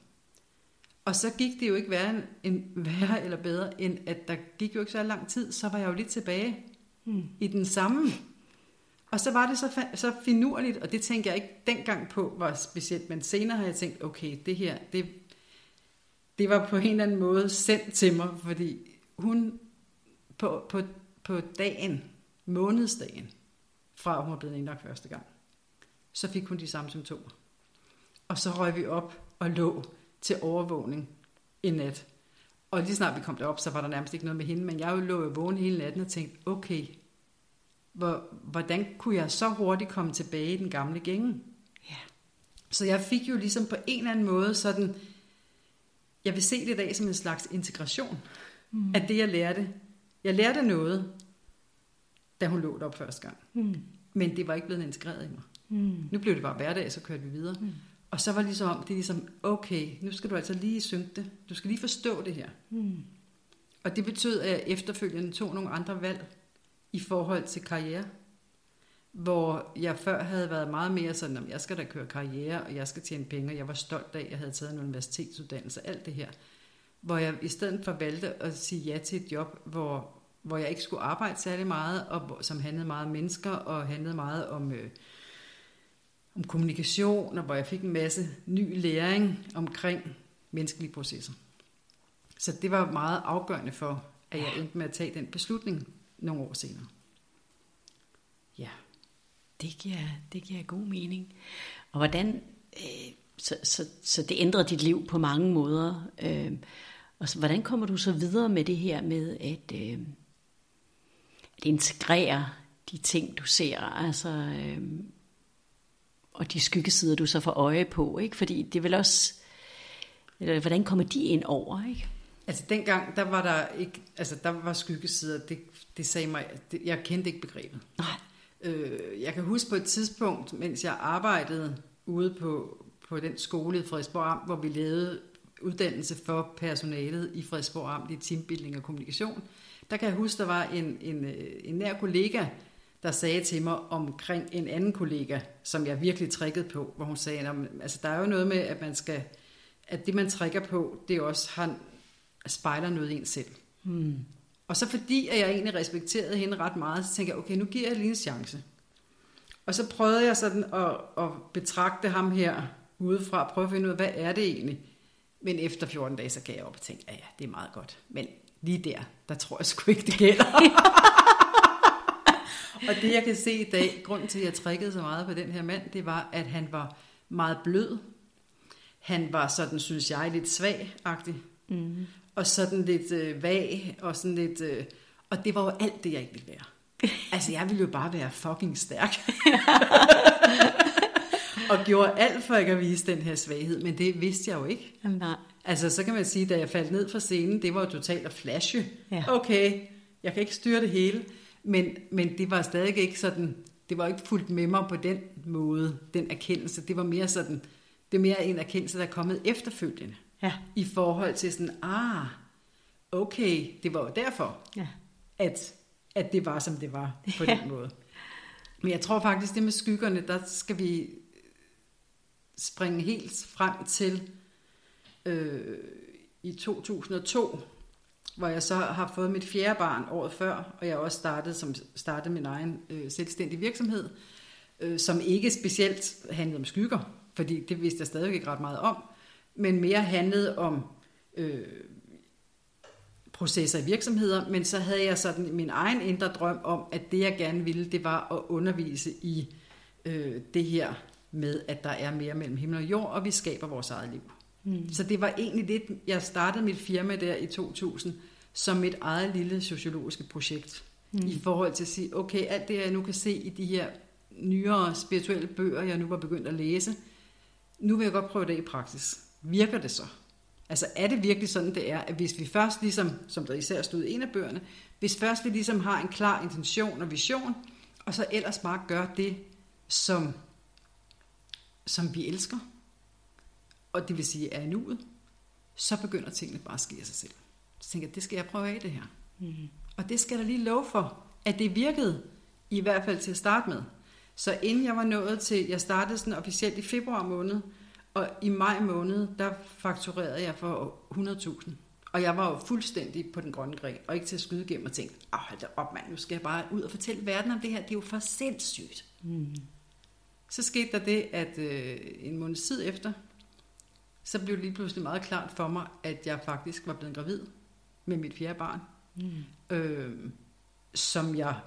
Og 1.04 1.16
så 1.16 1.32
gik 1.38 1.60
det 1.60 1.68
jo 1.68 1.74
ikke 1.74 1.90
værre, 1.90 2.22
en, 2.42 2.72
værre 2.76 3.24
eller 3.24 3.36
bedre, 3.36 3.80
end 3.80 3.98
at 4.06 4.28
der 4.28 4.36
gik 4.58 4.74
jo 4.74 4.80
ikke 4.80 4.92
så 4.92 5.02
lang 5.02 5.28
tid, 5.28 5.52
så 5.52 5.68
var 5.68 5.78
jeg 5.78 5.88
jo 5.88 5.92
lidt 5.92 6.08
tilbage 6.08 6.64
mm. 7.04 7.22
i 7.40 7.46
den 7.46 7.64
samme. 7.64 8.02
Og 9.16 9.20
så 9.20 9.32
var 9.32 9.46
det 9.46 9.58
så, 9.58 9.86
så 9.94 10.12
finurligt, 10.24 10.76
og 10.76 10.92
det 10.92 11.02
tænkte 11.02 11.28
jeg 11.28 11.36
ikke 11.36 11.62
dengang 11.66 12.08
på 12.08 12.34
var 12.38 12.54
specielt, 12.54 13.08
men 13.08 13.22
senere 13.22 13.56
har 13.56 13.64
jeg 13.64 13.74
tænkt, 13.74 14.04
okay, 14.04 14.38
det 14.46 14.56
her, 14.56 14.78
det, 14.92 15.08
det 16.38 16.48
var 16.48 16.68
på 16.68 16.76
en 16.76 16.86
eller 16.86 17.04
anden 17.04 17.16
måde 17.16 17.48
sendt 17.48 17.92
til 17.92 18.16
mig, 18.16 18.28
fordi 18.42 18.90
hun 19.18 19.60
på, 20.38 20.66
på, 20.68 20.80
på 21.24 21.40
dagen, 21.40 22.04
månedsdagen, 22.46 23.30
fra 23.94 24.22
hun 24.22 24.30
var 24.30 24.38
blevet 24.38 24.56
indlagt 24.56 24.82
første 24.82 25.08
gang, 25.08 25.22
så 26.12 26.28
fik 26.28 26.46
hun 26.46 26.58
de 26.58 26.66
samme 26.66 26.90
symptomer. 26.90 27.28
Og 28.28 28.38
så 28.38 28.50
røg 28.50 28.76
vi 28.76 28.86
op 28.86 29.20
og 29.38 29.50
lå 29.50 29.82
til 30.20 30.36
overvågning 30.42 31.08
en 31.62 31.74
nat. 31.74 32.06
Og 32.70 32.82
lige 32.82 32.96
snart 32.96 33.16
vi 33.16 33.24
kom 33.24 33.36
derop, 33.36 33.60
så 33.60 33.70
var 33.70 33.80
der 33.80 33.88
nærmest 33.88 34.14
ikke 34.14 34.26
noget 34.26 34.36
med 34.36 34.46
hende, 34.46 34.64
men 34.64 34.80
jeg 34.80 34.98
lå 34.98 35.22
jo 35.22 35.28
vågen 35.28 35.58
hele 35.58 35.78
natten 35.78 36.00
og 36.00 36.08
tænkte, 36.08 36.38
okay, 36.46 36.86
hvor, 37.96 38.24
hvordan 38.42 38.86
kunne 38.98 39.14
jeg 39.14 39.30
så 39.30 39.48
hurtigt 39.48 39.90
komme 39.90 40.12
tilbage 40.12 40.54
i 40.54 40.56
den 40.56 40.70
gamle 40.70 41.00
gænge? 41.00 41.40
Ja. 41.90 41.96
Så 42.70 42.84
jeg 42.84 43.00
fik 43.00 43.28
jo 43.28 43.36
ligesom 43.36 43.66
på 43.66 43.76
en 43.86 43.98
eller 43.98 44.10
anden 44.10 44.26
måde 44.26 44.54
sådan, 44.54 44.94
jeg 46.24 46.34
vil 46.34 46.42
se 46.42 46.60
det 46.60 46.72
i 46.72 46.76
dag 46.76 46.96
som 46.96 47.06
en 47.06 47.14
slags 47.14 47.48
integration 47.50 48.18
mm. 48.70 48.94
af 48.94 49.06
det, 49.08 49.16
jeg 49.16 49.28
lærte. 49.28 49.68
Jeg 50.24 50.34
lærte 50.34 50.62
noget, 50.62 51.12
da 52.40 52.46
hun 52.46 52.60
lå 52.60 52.78
op 52.82 52.98
første 52.98 53.22
gang. 53.22 53.36
Mm. 53.54 53.76
Men 54.14 54.36
det 54.36 54.46
var 54.46 54.54
ikke 54.54 54.66
blevet 54.66 54.82
integreret 54.82 55.24
i 55.24 55.28
mig. 55.28 55.42
Mm. 55.68 56.08
Nu 56.10 56.18
blev 56.18 56.34
det 56.34 56.42
bare 56.42 56.56
hverdag, 56.56 56.92
så 56.92 57.00
kørte 57.00 57.22
vi 57.22 57.28
videre. 57.28 57.56
Mm. 57.60 57.72
Og 58.10 58.20
så 58.20 58.32
var 58.32 58.38
det 58.38 58.46
ligesom, 58.46 58.82
det 58.82 58.90
er 58.90 58.94
ligesom, 58.94 59.28
okay, 59.42 59.88
nu 60.00 60.12
skal 60.12 60.30
du 60.30 60.36
altså 60.36 60.54
lige 60.54 60.80
synge 60.80 61.08
det. 61.16 61.30
Du 61.48 61.54
skal 61.54 61.68
lige 61.68 61.80
forstå 61.80 62.22
det 62.22 62.34
her. 62.34 62.48
Mm. 62.70 63.04
Og 63.84 63.96
det 63.96 64.04
betød, 64.04 64.40
at 64.40 64.50
jeg 64.50 64.64
efterfølgende 64.66 65.32
tog 65.32 65.54
nogle 65.54 65.70
andre 65.70 66.02
valg 66.02 66.26
i 66.96 67.00
forhold 67.00 67.44
til 67.44 67.62
karriere. 67.62 68.04
Hvor 69.12 69.72
jeg 69.76 69.98
før 69.98 70.22
havde 70.22 70.50
været 70.50 70.68
meget 70.70 70.92
mere 70.92 71.14
sådan, 71.14 71.36
at 71.36 71.48
jeg 71.48 71.60
skal 71.60 71.76
da 71.76 71.84
køre 71.84 72.06
karriere, 72.06 72.62
og 72.62 72.74
jeg 72.74 72.88
skal 72.88 73.02
tjene 73.02 73.24
penge, 73.24 73.50
og 73.52 73.56
jeg 73.56 73.68
var 73.68 73.74
stolt 73.74 74.14
af, 74.14 74.20
at 74.20 74.30
jeg 74.30 74.38
havde 74.38 74.52
taget 74.52 74.72
en 74.72 74.78
universitetsuddannelse, 74.80 75.86
alt 75.86 76.06
det 76.06 76.14
her 76.14 76.28
hvor 77.06 77.16
jeg 77.16 77.34
i 77.42 77.48
stedet 77.48 77.84
for 77.84 77.92
valgte 77.92 78.42
at 78.42 78.56
sige 78.56 78.80
ja 78.82 78.98
til 78.98 79.22
et 79.22 79.32
job, 79.32 79.60
hvor, 79.64 80.10
hvor 80.42 80.56
jeg 80.56 80.68
ikke 80.68 80.82
skulle 80.82 81.02
arbejde 81.02 81.40
særlig 81.40 81.66
meget, 81.66 82.06
og 82.08 82.20
hvor- 82.20 82.42
som 82.42 82.60
handlede 82.60 82.86
meget 82.86 83.06
om 83.06 83.12
mennesker, 83.12 83.50
og 83.50 83.86
handlede 83.86 84.14
meget 84.14 84.48
om, 84.48 84.72
øh, 84.72 84.90
om 86.36 86.44
kommunikation, 86.44 87.38
og 87.38 87.44
hvor 87.44 87.54
jeg 87.54 87.66
fik 87.66 87.80
en 87.82 87.92
masse 87.92 88.28
ny 88.46 88.80
læring 88.80 89.46
omkring 89.54 90.16
menneskelige 90.50 90.92
processer. 90.92 91.32
Så 92.38 92.52
det 92.62 92.70
var 92.70 92.92
meget 92.92 93.22
afgørende 93.24 93.72
for, 93.72 94.04
at 94.30 94.38
jeg 94.38 94.58
endte 94.58 94.78
med 94.78 94.86
at 94.86 94.92
tage 94.92 95.14
den 95.14 95.26
beslutning 95.26 95.88
nogle 96.18 96.42
år 96.42 96.52
senere. 96.52 96.86
Ja. 98.58 98.68
Det 99.60 99.78
giver, 99.78 100.08
det 100.32 100.42
giver 100.42 100.62
god 100.62 100.78
mening. 100.78 101.34
Og 101.92 101.98
hvordan, 101.98 102.42
øh, 102.76 103.12
så, 103.38 103.56
så, 103.62 103.86
så 104.02 104.22
det 104.22 104.36
ændrer 104.38 104.62
dit 104.62 104.82
liv 104.82 105.06
på 105.06 105.18
mange 105.18 105.52
måder. 105.52 106.02
Øh, 106.22 106.52
og 107.18 107.28
så, 107.28 107.38
hvordan 107.38 107.62
kommer 107.62 107.86
du 107.86 107.96
så 107.96 108.12
videre 108.12 108.48
med 108.48 108.64
det 108.64 108.76
her 108.76 109.02
med 109.02 109.36
at, 109.40 109.72
øh, 109.74 109.98
at 111.58 111.64
integrere 111.64 112.48
de 112.90 112.98
ting, 112.98 113.38
du 113.38 113.44
ser, 113.44 113.80
altså, 113.80 114.28
øh, 114.28 114.82
og 116.32 116.52
de 116.52 116.60
skyggesider, 116.60 117.16
du 117.16 117.26
så 117.26 117.40
får 117.40 117.50
øje 117.50 117.84
på, 117.84 118.18
ikke? 118.18 118.36
Fordi 118.36 118.62
det 118.62 118.78
er 118.78 118.82
vel 118.82 118.94
også, 118.94 119.34
eller, 120.40 120.60
hvordan 120.60 120.84
kommer 120.84 121.04
de 121.04 121.24
ind 121.24 121.44
over, 121.44 121.88
ikke? 121.88 122.08
Altså 122.46 122.64
dengang, 122.68 123.16
der 123.16 123.22
var 123.22 123.42
der 123.42 123.78
ikke, 123.78 124.02
altså 124.16 124.36
der 124.42 124.50
var 124.50 124.72
skyggesider, 124.72 125.46
det, 125.46 125.58
det 125.96 126.06
sagde 126.06 126.26
mig, 126.26 126.46
det, 126.70 126.80
jeg 126.84 127.00
kendte 127.04 127.30
ikke 127.30 127.40
begrebet. 127.40 127.80
Nej. 127.98 128.06
Øh, 128.60 129.22
jeg 129.22 129.34
kan 129.34 129.42
huske 129.42 129.70
på 129.70 129.76
et 129.76 129.84
tidspunkt, 129.84 130.52
mens 130.52 130.84
jeg 130.84 130.96
arbejdede 131.00 131.76
ude 132.06 132.34
på, 132.40 132.84
på 133.08 133.20
den 133.20 133.38
skole 133.38 133.78
i 133.78 133.82
Frederiksborg 133.82 134.26
Amt, 134.26 134.46
hvor 134.46 134.56
vi 134.56 134.68
lavede 134.68 135.20
uddannelse 135.62 136.16
for 136.24 136.54
personalet 136.56 137.30
i 137.34 137.42
Frederiksborg 137.42 137.90
Amt 137.94 138.10
i 138.10 138.16
teambuilding 138.16 138.76
og 138.76 138.82
kommunikation, 138.82 139.42
der 139.90 139.96
kan 139.96 140.08
jeg 140.08 140.16
huske, 140.16 140.38
der 140.38 140.46
var 140.46 140.62
en, 140.64 140.98
en, 141.00 141.24
øh, 141.24 141.50
en 141.64 141.74
nær 141.74 141.98
kollega, 141.98 142.44
der 143.02 143.10
sagde 143.10 143.44
til 143.44 143.62
mig 143.62 143.78
omkring 143.78 144.48
en 144.52 144.68
anden 144.68 144.92
kollega, 144.92 145.40
som 145.62 145.86
jeg 145.86 146.00
virkelig 146.00 146.30
trækkede 146.30 146.68
på, 146.68 146.92
hvor 146.96 147.04
hun 147.04 147.16
sagde, 147.16 147.42
"Nå, 147.42 147.52
men, 147.52 147.68
altså 147.82 147.98
der 148.02 148.08
er 148.08 148.20
jo 148.20 148.26
noget 148.26 148.46
med, 148.46 148.56
at 148.56 148.80
man 148.80 148.94
skal, 148.94 149.22
at 149.88 150.06
det 150.06 150.14
man 150.14 150.30
trækker 150.30 150.60
på, 150.60 151.00
det 151.08 151.20
også 151.20 151.50
har, 151.50 151.76
spejler 152.50 152.90
noget 152.90 153.10
i 153.10 153.14
en 153.14 153.26
selv. 153.26 153.50
Hmm. 153.82 154.18
Og 154.68 154.76
så 154.76 154.88
fordi, 154.88 155.28
at 155.28 155.38
jeg 155.38 155.50
egentlig 155.50 155.74
respekterede 155.74 156.36
hende 156.36 156.56
ret 156.56 156.76
meget, 156.76 157.06
så 157.06 157.14
tænkte 157.14 157.30
jeg, 157.30 157.38
okay, 157.38 157.56
nu 157.56 157.64
giver 157.64 157.88
jeg 157.88 157.96
lige 157.96 158.08
en 158.08 158.16
chance. 158.16 158.62
Og 159.66 159.74
så 159.74 159.90
prøvede 159.90 160.24
jeg 160.24 160.36
sådan 160.36 160.64
at, 160.74 160.96
at 161.18 161.30
betragte 161.52 162.08
ham 162.08 162.30
her 162.30 162.62
udefra, 162.98 163.50
prøve 163.54 163.64
at 163.64 163.70
finde 163.70 163.86
ud 163.86 163.90
af, 163.90 163.96
hvad 163.96 164.10
er 164.14 164.32
det 164.32 164.44
egentlig? 164.44 164.80
Men 165.40 165.58
efter 165.58 165.86
14 165.86 166.16
dage, 166.16 166.30
så 166.30 166.40
gav 166.40 166.56
jeg 166.56 166.64
op 166.64 166.74
og 166.74 166.80
tænkte, 166.80 167.04
ja, 167.08 167.12
ja, 167.12 167.24
det 167.38 167.44
er 167.44 167.50
meget 167.50 167.72
godt. 167.72 167.98
Men 168.08 168.26
lige 168.62 168.78
der, 168.78 168.98
der 169.28 169.34
tror 169.34 169.58
jeg 169.58 169.66
sgu 169.66 169.90
ikke, 169.90 170.02
det 170.02 170.18
gælder. 170.18 170.44
og 172.88 172.94
det, 173.02 173.12
jeg 173.12 173.24
kan 173.24 173.36
se 173.36 173.52
i 173.52 173.70
dag, 173.70 174.02
grunden 174.04 174.28
til, 174.28 174.38
at 174.38 174.44
jeg 174.44 174.54
trækkede 174.54 174.92
så 174.92 175.00
meget 175.00 175.26
på 175.26 175.34
den 175.34 175.52
her 175.52 175.62
mand, 175.62 175.82
det 175.92 176.06
var, 176.06 176.28
at 176.32 176.46
han 176.46 176.68
var 176.70 176.96
meget 177.28 177.58
blød. 177.64 177.98
Han 178.98 179.32
var 179.32 179.48
sådan, 179.48 179.80
synes 179.80 180.10
jeg, 180.10 180.30
lidt 180.30 180.48
svag-agtig. 180.48 181.34
Mm. 181.68 182.06
Og 182.36 182.46
sådan 182.46 182.84
lidt 182.84 183.12
øh, 183.12 183.42
vag, 183.42 183.96
og 184.02 184.16
sådan 184.16 184.34
lidt... 184.34 184.60
Øh, 184.60 184.84
og 185.30 185.44
det 185.44 185.54
var 185.54 185.62
jo 185.62 185.70
alt 185.80 186.04
det, 186.04 186.12
jeg 186.12 186.20
ikke 186.20 186.32
ville 186.32 186.48
være. 186.48 186.64
Altså, 187.32 187.52
jeg 187.52 187.66
ville 187.68 187.80
jo 187.80 187.86
bare 187.86 188.12
være 188.12 188.30
fucking 188.30 188.78
stærk. 188.78 189.14
og 191.70 191.78
gjorde 191.84 192.12
alt 192.16 192.44
for 192.44 192.56
ikke 192.56 192.72
at 192.72 192.80
vise 192.80 193.06
den 193.06 193.22
her 193.22 193.34
svaghed, 193.34 193.82
men 193.82 193.98
det 193.98 194.20
vidste 194.20 194.50
jeg 194.50 194.58
jo 194.60 194.64
ikke. 194.64 194.98
Jamen, 195.04 195.18
nej. 195.18 195.36
Altså, 195.64 195.90
så 195.90 196.04
kan 196.04 196.14
man 196.14 196.24
sige, 196.24 196.46
da 196.46 196.58
jeg 196.58 196.70
faldt 196.70 196.90
ned 196.90 197.08
fra 197.08 197.20
scenen, 197.20 197.62
det 197.62 197.74
var 197.74 197.84
jo 197.84 197.90
totalt 197.90 198.26
at 198.26 198.32
flashe. 198.32 198.86
Ja. 199.10 199.24
Okay, 199.28 199.80
jeg 200.22 200.32
kan 200.32 200.40
ikke 200.40 200.54
styre 200.54 200.80
det 200.80 200.90
hele, 200.90 201.24
men, 201.64 201.96
men 202.10 202.38
det 202.38 202.50
var 202.50 202.62
stadig 202.62 202.96
ikke 202.96 203.20
sådan, 203.20 203.56
det 203.88 203.98
var 203.98 204.06
ikke 204.06 204.20
fuldt 204.24 204.50
med 204.50 204.66
mig 204.66 204.84
på 204.88 204.96
den 204.96 205.18
måde, 205.46 205.98
den 206.14 206.30
erkendelse. 206.30 206.82
Det 206.82 206.96
var 206.96 207.02
mere 207.02 207.28
sådan, 207.28 207.62
det 208.12 208.18
er 208.18 208.22
mere 208.22 208.44
en 208.44 208.58
erkendelse, 208.58 208.98
der 208.98 209.04
er 209.04 209.10
kommet 209.10 209.40
efterfølgende. 209.44 210.14
Ja. 210.42 210.52
I 210.76 210.84
forhold 210.84 211.34
til 211.34 211.52
sådan, 211.52 211.76
ah, 211.82 212.26
okay, 213.12 213.70
det 213.82 213.94
var 213.94 214.00
jo 214.00 214.12
derfor, 214.16 214.58
Ja. 214.76 214.88
at, 215.38 215.74
at 216.14 216.32
det 216.32 216.44
var, 216.46 216.58
som 216.58 216.76
det 216.76 216.92
var 216.92 217.16
på 217.38 217.44
Ja. 217.44 217.58
den 217.60 217.68
måde. 217.68 217.90
Men 218.82 218.92
jeg 218.92 219.00
tror 219.00 219.20
faktisk, 219.20 219.54
det 219.54 219.62
med 219.62 219.72
skyggerne, 219.72 220.20
der 220.26 220.38
skal 220.46 220.78
vi 220.78 221.08
springe 222.58 223.00
helt 223.02 223.46
frem 223.48 223.84
til 223.84 224.30
øh, 225.26 225.78
i 226.42 226.52
2002, 226.52 227.58
hvor 228.36 228.48
jeg 228.48 228.62
så 228.62 228.74
har 228.74 229.12
fået 229.14 229.30
mit 229.30 229.44
fjerde 229.44 229.78
barn 229.78 230.04
året 230.10 230.32
før, 230.32 230.76
og 230.80 230.86
jeg 230.86 230.96
også 230.96 231.18
startede, 231.18 231.54
som, 231.54 231.74
startede 231.94 232.34
min 232.34 232.46
egen 232.46 232.80
øh, 232.90 233.10
selvstændige 233.10 233.60
virksomhed, 233.60 234.08
øh, 234.80 234.98
som 234.98 235.20
ikke 235.20 235.50
specielt 235.50 236.16
handlede 236.30 236.58
om 236.58 236.64
skygger, 236.64 236.98
fordi 237.34 237.60
det 237.60 237.82
vidste 237.82 238.00
jeg 238.00 238.06
stadig 238.06 238.34
ikke 238.34 238.46
ret 238.46 238.60
meget 238.60 238.78
om, 238.78 239.02
men 239.56 239.80
mere 239.80 240.02
handlede 240.02 240.58
om 240.58 240.82
øh, 241.36 241.66
processer 243.32 243.78
i 243.78 243.84
virksomheder, 243.84 244.48
men 244.48 244.64
så 244.64 244.78
havde 244.78 245.04
jeg 245.04 245.18
sådan 245.18 245.52
min 245.52 245.70
egen 245.70 246.00
indre 246.00 246.26
drøm 246.26 246.58
om, 246.64 246.82
at 246.92 247.12
det 247.12 247.18
jeg 247.18 247.34
gerne 247.38 247.64
ville, 247.64 247.84
det 247.84 248.04
var 248.04 248.32
at 248.32 248.42
undervise 248.48 249.10
i 249.10 249.54
øh, 250.04 250.40
det 250.54 250.64
her 250.64 250.94
med, 251.30 251.60
at 251.68 251.84
der 251.84 251.90
er 251.90 252.14
mere 252.14 252.34
mellem 252.34 252.56
himmel 252.56 252.78
og 252.78 252.84
jord, 252.84 253.10
og 253.10 253.24
vi 253.24 253.30
skaber 253.30 253.66
vores 253.66 253.90
eget 253.90 254.10
liv. 254.10 254.22
Mm. 254.64 254.92
Så 254.92 255.02
det 255.02 255.20
var 255.20 255.34
egentlig 255.38 255.68
det, 255.68 255.82
jeg 256.06 256.22
startede 256.22 256.64
mit 256.64 256.76
firma 256.76 257.16
der 257.16 257.36
i 257.36 257.46
2000, 257.46 258.14
som 258.52 258.76
mit 258.76 258.96
eget 259.00 259.36
lille 259.36 259.60
sociologiske 259.60 260.24
projekt, 260.24 260.84
mm. 261.12 261.26
i 261.26 261.38
forhold 261.42 261.72
til 261.72 261.84
at 261.84 261.88
sige, 261.88 262.16
okay, 262.16 262.46
alt 262.46 262.68
det 262.68 262.74
jeg 262.74 262.90
nu 262.90 263.02
kan 263.02 263.14
se 263.14 263.32
i 263.32 263.48
de 263.48 263.64
her 263.64 263.86
nyere 264.30 264.94
spirituelle 264.94 265.46
bøger, 265.46 265.82
jeg 265.82 265.98
nu 265.98 266.06
var 266.06 266.16
begyndt 266.16 266.48
at 266.48 266.54
læse, 266.54 266.90
nu 267.78 267.96
vil 267.96 268.04
jeg 268.04 268.12
godt 268.12 268.28
prøve 268.28 268.46
det 268.46 268.58
i 268.58 268.62
praksis. 268.62 269.25
Virker 269.42 269.78
det 269.78 269.90
så? 269.90 270.02
Altså 270.68 270.86
er 270.96 271.06
det 271.06 271.22
virkelig 271.22 271.48
sådan, 271.48 271.74
det 271.74 271.90
er, 271.90 271.98
at 271.98 272.14
hvis 272.14 272.38
vi 272.38 272.46
først 272.46 272.82
ligesom, 272.82 273.10
som 273.28 273.46
der 273.46 273.54
især 273.54 273.82
stod 273.82 274.04
i 274.04 274.12
en 274.12 274.22
af 274.22 274.32
bøgerne, 274.32 274.60
hvis 274.98 275.16
først 275.16 275.44
vi 275.44 275.50
ligesom 275.50 275.80
har 275.80 276.00
en 276.00 276.08
klar 276.08 276.42
intention 276.42 277.02
og 277.02 277.10
vision, 277.10 277.54
og 278.04 278.14
så 278.14 278.26
ellers 278.32 278.58
bare 278.58 278.82
gør 278.88 279.06
det, 279.16 279.36
som, 279.88 280.34
som 281.86 282.14
vi 282.14 282.26
elsker, 282.26 282.58
og 283.92 284.08
det 284.08 284.16
vil 284.16 284.26
sige 284.26 284.52
er 284.52 284.66
nuet, 284.66 284.98
så 285.74 286.00
begynder 286.00 286.30
tingene 286.30 286.58
bare 286.58 286.74
at 286.74 286.80
ske 286.80 286.96
af 287.00 287.06
sig 287.06 287.14
selv. 287.14 287.32
Så 287.80 287.90
tænker 287.90 288.08
jeg, 288.08 288.14
det 288.14 288.22
skal 288.22 288.36
jeg 288.36 288.46
prøve 288.46 288.68
af 288.68 288.80
det 288.80 288.90
her. 288.90 289.02
Mm. 289.38 289.68
Og 289.96 290.08
det 290.08 290.20
skal 290.20 290.38
der 290.38 290.44
lige 290.44 290.64
love 290.64 290.84
for, 290.92 291.24
at 291.44 291.58
det 291.58 291.74
virkede, 291.74 292.22
i 292.70 292.80
hvert 292.80 293.04
fald 293.04 293.20
til 293.20 293.30
at 293.30 293.36
starte 293.36 293.68
med. 293.68 293.82
Så 294.36 294.58
inden 294.62 294.84
jeg 294.84 294.96
var 294.96 295.04
nået 295.04 295.40
til, 295.40 295.66
jeg 295.68 295.80
startede 295.80 296.18
sådan 296.18 296.32
officielt 296.32 296.78
i 296.78 296.82
februar 296.82 297.22
måned, 297.22 297.60
og 298.16 298.28
i 298.42 298.48
maj 298.48 298.80
måned, 298.80 299.28
der 299.38 299.52
fakturerede 299.78 300.42
jeg 300.42 300.54
for 300.54 300.98
100.000. 301.14 301.70
Og 302.12 302.22
jeg 302.22 302.36
var 302.36 302.50
jo 302.50 302.58
fuldstændig 302.58 303.32
på 303.32 303.40
den 303.40 303.52
grønne 303.52 303.76
gren, 303.76 303.96
og 304.08 304.14
ikke 304.14 304.26
til 304.26 304.36
at 304.36 304.40
skyde 304.40 304.64
igennem 304.64 304.86
og 304.86 304.92
tænkte, 304.92 305.16
åh, 305.32 305.38
hold 305.38 305.60
da 305.60 305.66
op 305.76 305.94
mand, 305.94 306.10
nu 306.10 306.16
skal 306.16 306.34
jeg 306.34 306.42
bare 306.42 306.64
ud 306.70 306.80
og 306.80 306.90
fortælle 306.90 307.26
verden 307.26 307.50
om 307.50 307.60
det 307.60 307.70
her, 307.70 307.80
det 307.80 307.90
er 307.90 307.94
jo 307.94 308.00
for 308.00 308.18
sindssygt. 308.18 309.04
Mm. 309.22 309.54
Så 310.50 310.62
skete 310.62 310.92
der 310.92 311.04
det, 311.04 311.28
at 311.32 311.58
øh, 311.58 311.98
en 312.18 312.38
måned 312.38 312.56
tid 312.56 312.88
efter, 312.88 313.12
så 314.24 314.38
blev 314.44 314.56
det 314.56 314.64
lige 314.64 314.74
pludselig 314.74 315.02
meget 315.02 315.22
klart 315.22 315.52
for 315.56 315.68
mig, 315.68 315.86
at 316.02 316.26
jeg 316.26 316.40
faktisk 316.44 316.86
var 316.86 316.94
blevet 316.94 317.14
gravid 317.14 317.40
med 318.06 318.16
mit 318.16 318.34
fjerde 318.34 318.58
barn. 318.58 318.80
Mm. 319.14 319.76
Øh, 319.76 320.30
som 320.94 321.34
jeg 321.34 321.60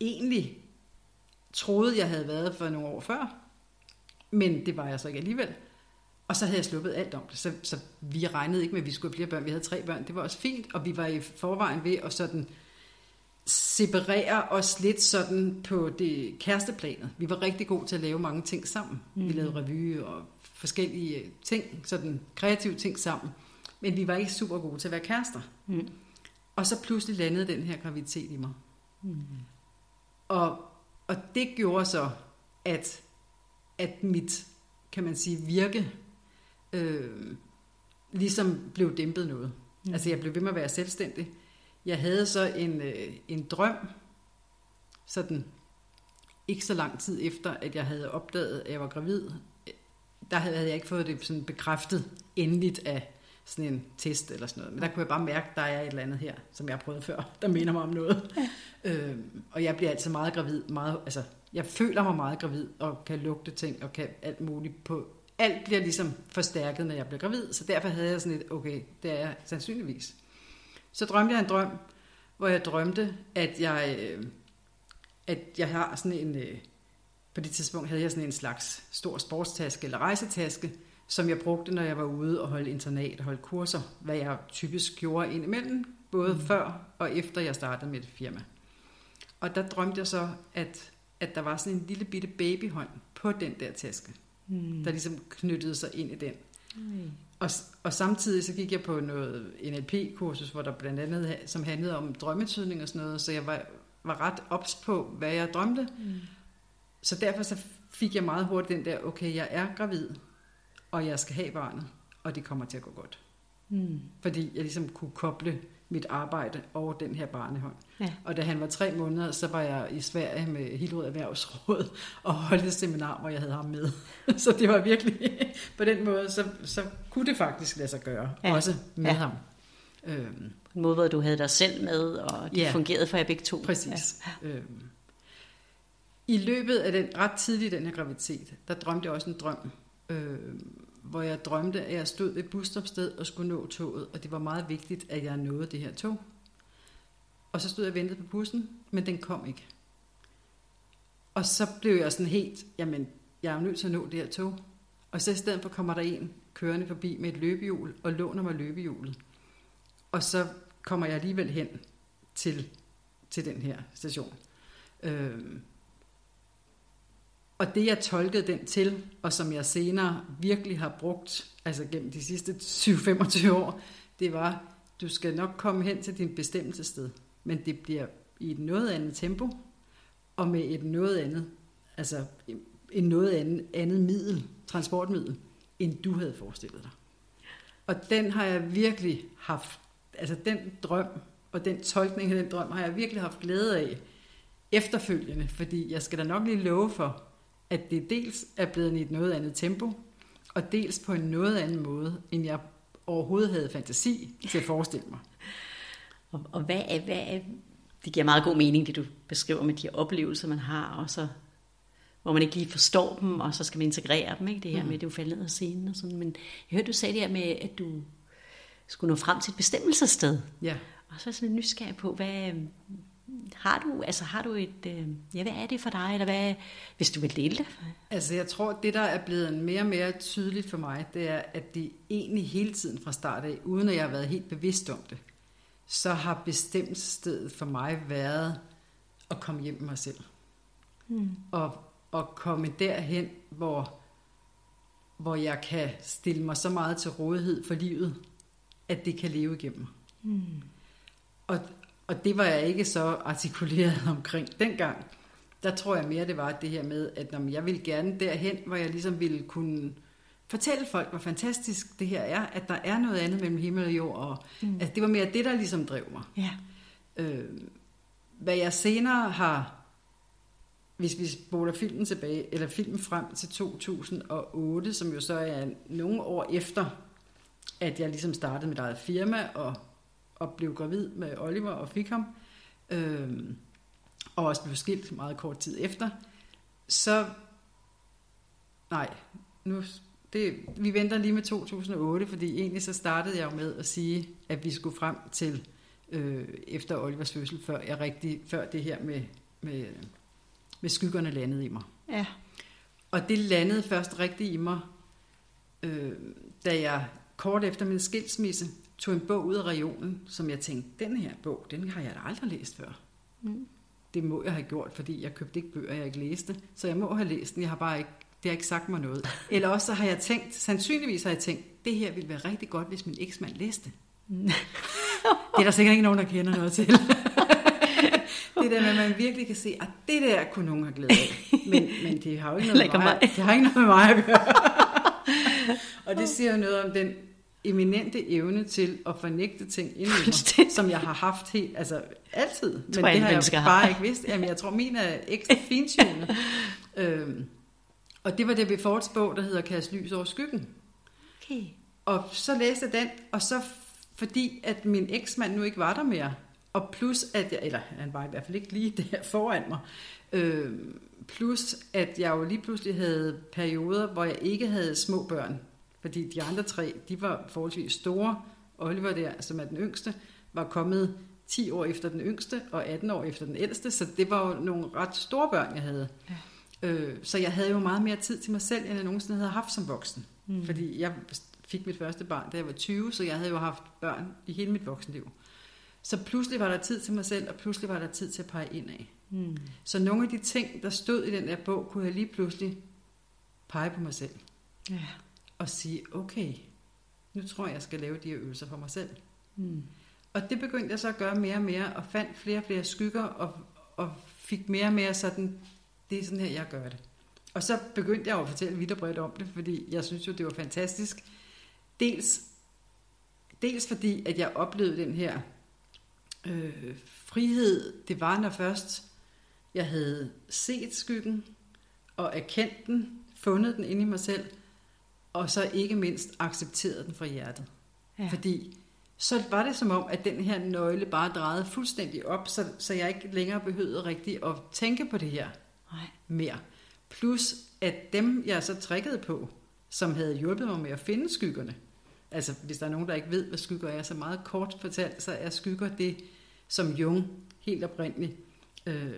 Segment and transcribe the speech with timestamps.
[0.00, 0.58] egentlig
[1.52, 3.36] troede, jeg havde været for nogle år før.
[4.30, 5.54] Men det var jeg så ikke alligevel.
[6.28, 7.38] Og så havde jeg sluppet alt om det.
[7.38, 9.44] Så, så vi regnede ikke med, at vi skulle have flere børn.
[9.44, 10.06] Vi havde tre børn.
[10.06, 10.74] Det var også fint.
[10.74, 12.48] Og vi var i forvejen ved at sådan
[13.46, 17.10] separere os lidt sådan på det kæresteplanet.
[17.18, 19.02] Vi var rigtig gode til at lave mange ting sammen.
[19.14, 19.28] Mm.
[19.28, 20.22] Vi lavede revy og
[20.54, 23.30] forskellige ting, sådan kreative ting sammen.
[23.80, 25.40] Men vi var ikke super gode til at være kærester.
[25.66, 25.88] Mm.
[26.56, 28.50] Og så pludselig landede den her graviditet i mig.
[29.02, 29.16] Mm.
[30.28, 30.58] Og,
[31.06, 32.10] og det gjorde så,
[32.64, 33.02] at,
[33.78, 34.46] at mit,
[34.92, 35.92] kan man sige, virke
[36.76, 37.36] øh,
[38.12, 39.52] ligesom blev dæmpet noget.
[39.84, 39.92] Mm.
[39.92, 41.30] Altså jeg blev ved med at være selvstændig.
[41.86, 43.76] Jeg havde så en, øh, en drøm,
[45.06, 45.44] sådan
[46.48, 49.30] ikke så lang tid efter, at jeg havde opdaget, at jeg var gravid.
[50.30, 53.12] Der havde jeg ikke fået det sådan bekræftet endeligt af
[53.44, 54.74] sådan en test eller sådan noget.
[54.74, 56.76] Men der kunne jeg bare mærke, at der er et eller andet her, som jeg
[56.76, 58.36] har prøvet før, der minder mig om noget.
[58.84, 59.16] Øh,
[59.50, 60.62] og jeg bliver altid meget gravid.
[60.62, 64.84] Meget, altså, jeg føler mig meget gravid, og kan lugte ting, og kan alt muligt
[64.84, 65.06] på...
[65.38, 68.80] Alt bliver ligesom forstærket, når jeg bliver gravid, så derfor havde jeg sådan et, okay,
[69.02, 70.14] det er jeg sandsynligvis.
[70.92, 71.70] Så drømte jeg en drøm,
[72.36, 74.24] hvor jeg drømte, at jeg, øh,
[75.26, 76.36] at jeg har sådan en...
[76.36, 76.58] Øh,
[77.34, 80.72] på det tidspunkt havde jeg sådan en slags stor sportstaske eller rejsetaske,
[81.06, 84.36] som jeg brugte, når jeg var ude og holde internat og holde kurser, hvad jeg
[84.48, 86.40] typisk gjorde indimellem, både mm.
[86.40, 88.40] før og efter jeg startede med et firma.
[89.40, 93.32] Og der drømte jeg så, at, at der var sådan en lille bitte babyhånd på
[93.32, 94.12] den der taske,
[94.48, 94.84] mm.
[94.84, 96.32] der ligesom knyttede sig ind i den.
[96.76, 97.10] Mm.
[97.38, 97.50] Og,
[97.82, 102.14] og samtidig så gik jeg på noget NLP-kursus, hvor der blandt andet, som handlede om
[102.14, 103.62] drømmetydning og sådan noget, så jeg var,
[104.04, 105.88] var ret ops på, hvad jeg drømte.
[105.98, 106.14] Mm.
[107.02, 107.56] Så derfor så
[107.90, 110.10] fik jeg meget hurtigt den der, okay, jeg er gravid,
[110.90, 111.86] og jeg skal have barnet,
[112.22, 113.18] og det kommer til at gå godt.
[113.68, 114.00] Mm.
[114.20, 115.58] Fordi jeg ligesom kunne koble
[115.88, 117.74] mit arbejde over den her barnehånd.
[118.00, 118.12] Ja.
[118.24, 121.90] Og da han var tre måneder, så var jeg i Sverige med Hillerød Erhvervsråd
[122.22, 123.88] og holdt et seminar, hvor jeg havde ham med.
[124.44, 128.30] så det var virkelig, på den måde, så, så kunne det faktisk lade sig gøre,
[128.44, 128.54] ja.
[128.54, 129.16] også med ja.
[129.16, 129.30] ham.
[130.06, 130.52] Øhm.
[130.64, 132.70] På en måde, hvor du havde dig selv med, og det ja.
[132.70, 133.62] fungerede for jer begge to.
[133.64, 134.20] Præcis.
[134.42, 134.48] Ja.
[134.48, 134.82] Øhm.
[136.26, 139.70] I løbet af den ret tidlige den her graviditet, der drømte jeg også en drøm,
[140.08, 140.38] øh,
[141.10, 144.30] hvor jeg drømte, at jeg stod ved et busstopsted og skulle nå toget, og det
[144.30, 146.20] var meget vigtigt, at jeg nåede det her tog.
[147.52, 149.66] Og så stod jeg og ventede på bussen, men den kom ikke.
[151.34, 153.08] Og så blev jeg sådan helt, jamen,
[153.42, 154.58] jeg er nødt til at nå det her tog.
[155.10, 158.42] Og så i stedet for kommer der en kørende forbi med et løbehjul og låner
[158.42, 159.18] mig løbehjulet.
[160.12, 160.48] Og så
[160.82, 161.68] kommer jeg alligevel hen
[162.34, 162.68] til,
[163.30, 164.34] til den her station.
[165.02, 165.38] Øh,
[167.58, 172.10] og det jeg tolkede den til, og som jeg senere virkelig har brugt, altså gennem
[172.10, 173.80] de sidste 20-25 år,
[174.18, 177.10] det var, du skal nok komme hen til din bestemmelsessted,
[177.44, 178.06] men det bliver
[178.40, 179.50] i et noget andet tempo,
[180.36, 181.46] og med et noget andet,
[181.96, 182.24] altså
[182.92, 185.36] en noget andet, andet middel, transportmiddel,
[185.78, 186.90] end du havde forestillet dig.
[187.86, 189.80] Og den har jeg virkelig haft,
[190.14, 191.06] altså den drøm,
[191.52, 193.98] og den tolkning af den drøm, har jeg virkelig haft glæde af
[194.72, 197.22] efterfølgende, fordi jeg skal da nok lige love for,
[197.70, 199.92] at det dels er blevet i et noget andet tempo,
[200.54, 202.58] og dels på en noget anden måde, end jeg
[203.06, 205.18] overhovedet havde fantasi til at forestille mig.
[206.32, 207.40] Og, og hvad, er, hvad er,
[208.04, 211.28] det giver meget god mening, det du beskriver med de oplevelser, man har, og så,
[212.22, 214.60] hvor man ikke lige forstår dem, og så skal man integrere dem, ikke?
[214.60, 214.88] det her mm.
[214.88, 216.16] med, at du falder ned af scenen og sådan.
[216.16, 216.36] Men
[216.70, 218.02] jeg hørte, du sagde det her med, at du
[218.86, 220.38] skulle nå frem til et bestemmelsessted.
[220.62, 220.76] Ja.
[221.08, 222.52] Og så er jeg sådan nysgerrig på, hvad,
[223.54, 226.54] har du, altså har du et, øh, ja, hvad er det for dig, eller hvad,
[226.96, 227.66] hvis du vil dele det?
[228.10, 231.42] Altså jeg tror, det der er blevet mere og mere tydeligt for mig, det er,
[231.54, 234.90] at det egentlig hele tiden fra start af, uden at jeg har været helt bevidst
[234.90, 235.18] om det,
[235.86, 238.60] så har bestemt stedet for mig været
[239.30, 240.18] at komme hjem med mig selv.
[241.08, 241.30] Mm.
[241.52, 243.94] Og, og komme derhen, hvor,
[245.16, 248.16] hvor jeg kan stille mig så meget til rådighed for livet,
[248.88, 249.86] at det kan leve igennem.
[250.22, 250.62] Mm.
[251.46, 251.60] Og,
[252.06, 255.06] og det var jeg ikke så artikuleret omkring dengang.
[255.62, 258.58] Der tror jeg mere, det var det her med, at når jeg ville gerne derhen,
[258.66, 259.92] hvor jeg ligesom ville kunne
[260.48, 263.92] fortælle folk, hvor fantastisk det her er, at der er noget andet mellem himmel og
[263.92, 264.16] jord.
[264.16, 264.74] Og, mm.
[264.74, 266.22] altså, det var mere det, der ligesom drev mig.
[266.36, 266.50] Ja.
[267.16, 267.44] Øh,
[268.38, 269.74] hvad jeg senere har,
[270.96, 276.22] hvis vi spoler filmen tilbage, eller filmen frem til 2008, som jo så er nogle
[276.22, 276.84] år efter,
[277.80, 279.74] at jeg ligesom startede mit eget firma, og
[280.38, 282.26] og blev gravid med Oliver og fik ham,
[282.90, 283.30] øh,
[284.36, 286.10] og også blev skilt meget kort tid efter,
[286.88, 287.26] så
[288.90, 289.14] nej,
[289.64, 289.82] nu,
[290.32, 294.28] det, vi venter lige med 2008, fordi egentlig så startede jeg jo med at sige,
[294.48, 295.68] at vi skulle frem til
[296.12, 299.22] øh, efter Olivers fødsel, før, jeg rigtig, før det her med,
[299.60, 299.86] med,
[300.80, 301.82] med skyggerne landede i mig.
[302.08, 302.26] Ja.
[303.10, 304.80] Og det landede først rigtigt i mig,
[305.82, 306.12] øh,
[306.64, 308.66] da jeg kort efter min skilsmisse
[308.98, 312.10] tog en bog ud af regionen, som jeg tænkte, den her bog, den har jeg
[312.14, 313.00] da aldrig læst før.
[313.42, 313.66] Mm.
[314.14, 316.56] Det må jeg have gjort, fordi jeg købte ikke bøger, jeg ikke læste.
[316.74, 318.10] Så jeg må have læst den, jeg har bare ikke,
[318.42, 319.28] det har ikke sagt mig noget.
[319.50, 322.70] Eller også så har jeg tænkt, sandsynligvis har jeg tænkt, det her ville være rigtig
[322.70, 323.90] godt, hvis min eksmand læste.
[324.28, 324.42] Mm.
[325.56, 326.86] det er der sikkert ikke nogen, der kender noget til.
[328.62, 331.12] det der med, at man virkelig kan se, at det der kunne nogen have glæde
[331.12, 331.50] af.
[331.66, 334.10] Men, men det har jo ikke noget med mig, det har ikke noget med mig
[334.10, 334.54] at gøre.
[336.06, 337.14] og det siger jo noget om den
[337.68, 342.02] eminente evne til at fornægte ting inden mig, som jeg har haft helt, altså
[342.32, 342.72] altid.
[342.72, 343.88] Men tror, det har jeg bare har.
[343.88, 344.24] ikke vidst.
[344.28, 346.36] Jamen, jeg tror, min er ekstra fintunet.
[346.96, 347.44] øhm,
[348.24, 350.68] og det var det Forts bog, der hedder Kast lys over skyggen.
[351.42, 351.62] Okay.
[352.04, 353.60] og så læste jeg den, og så
[354.16, 356.34] fordi at min eksmand nu ikke var der mere,
[356.72, 359.78] og plus at jeg, eller han var i hvert fald ikke lige der foran mig,
[360.32, 360.72] øh,
[361.28, 365.60] plus at jeg jo lige pludselig havde perioder, hvor jeg ikke havde små børn,
[366.06, 368.42] fordi de andre tre, de var forholdsvis store.
[368.78, 370.14] Oliver der, som er den yngste,
[370.52, 374.30] var kommet 10 år efter den yngste, og 18 år efter den ældste, så det
[374.30, 376.08] var jo nogle ret store børn, jeg havde.
[376.82, 376.88] Ja.
[376.88, 379.50] Øh, så jeg havde jo meget mere tid til mig selv, end jeg nogensinde havde
[379.50, 380.26] haft som voksen.
[380.46, 380.66] Mm.
[380.66, 381.14] Fordi jeg
[381.68, 384.52] fik mit første barn, da jeg var 20, så jeg havde jo haft børn i
[384.52, 385.30] hele mit voksenliv.
[386.02, 388.48] Så pludselig var der tid til mig selv, og pludselig var der tid til at
[388.48, 389.12] pege ind af.
[389.30, 389.56] Mm.
[389.84, 392.78] Så nogle af de ting, der stod i den der bog, kunne jeg lige pludselig
[393.68, 394.34] pege på mig selv.
[394.90, 395.00] Ja.
[395.58, 396.54] Og sige, okay,
[397.34, 399.10] nu tror jeg, jeg skal lave de her øvelser for mig selv.
[399.56, 399.82] Mm.
[400.32, 402.84] Og det begyndte jeg så at gøre mere og mere, og fandt flere og flere
[402.84, 403.52] skygger, og,
[403.96, 405.58] og fik mere og mere sådan,
[406.10, 406.98] det er sådan her, jeg gør det.
[407.54, 410.32] Og så begyndte jeg at fortælle vidt og bredt om det, fordi jeg synes jo,
[410.32, 411.24] det var fantastisk.
[412.00, 412.40] Dels,
[413.62, 415.40] dels fordi, at jeg oplevede den her
[416.46, 419.04] øh, frihed, det var når først
[419.74, 421.44] jeg havde set skyggen,
[422.16, 424.50] og erkendt den, fundet den inde i mig selv,
[425.36, 427.64] og så ikke mindst accepteret den fra hjertet.
[428.18, 428.28] Ja.
[428.28, 428.76] Fordi
[429.16, 432.94] så var det som om, at den her nøgle bare drejede fuldstændig op, så, så
[432.94, 435.48] jeg ikke længere behøvede rigtigt at tænke på det her
[435.92, 436.06] Nej.
[436.28, 436.58] mere.
[437.08, 439.48] Plus, at dem, jeg så trækkede på,
[439.90, 441.74] som havde hjulpet mig med at finde skyggerne,
[442.30, 445.22] altså hvis der er nogen, der ikke ved, hvad skygger er, så meget kort fortalt,
[445.22, 446.16] så er skygger det,
[446.68, 447.24] som Jung
[447.60, 448.32] helt oprindeligt
[448.86, 449.12] øh,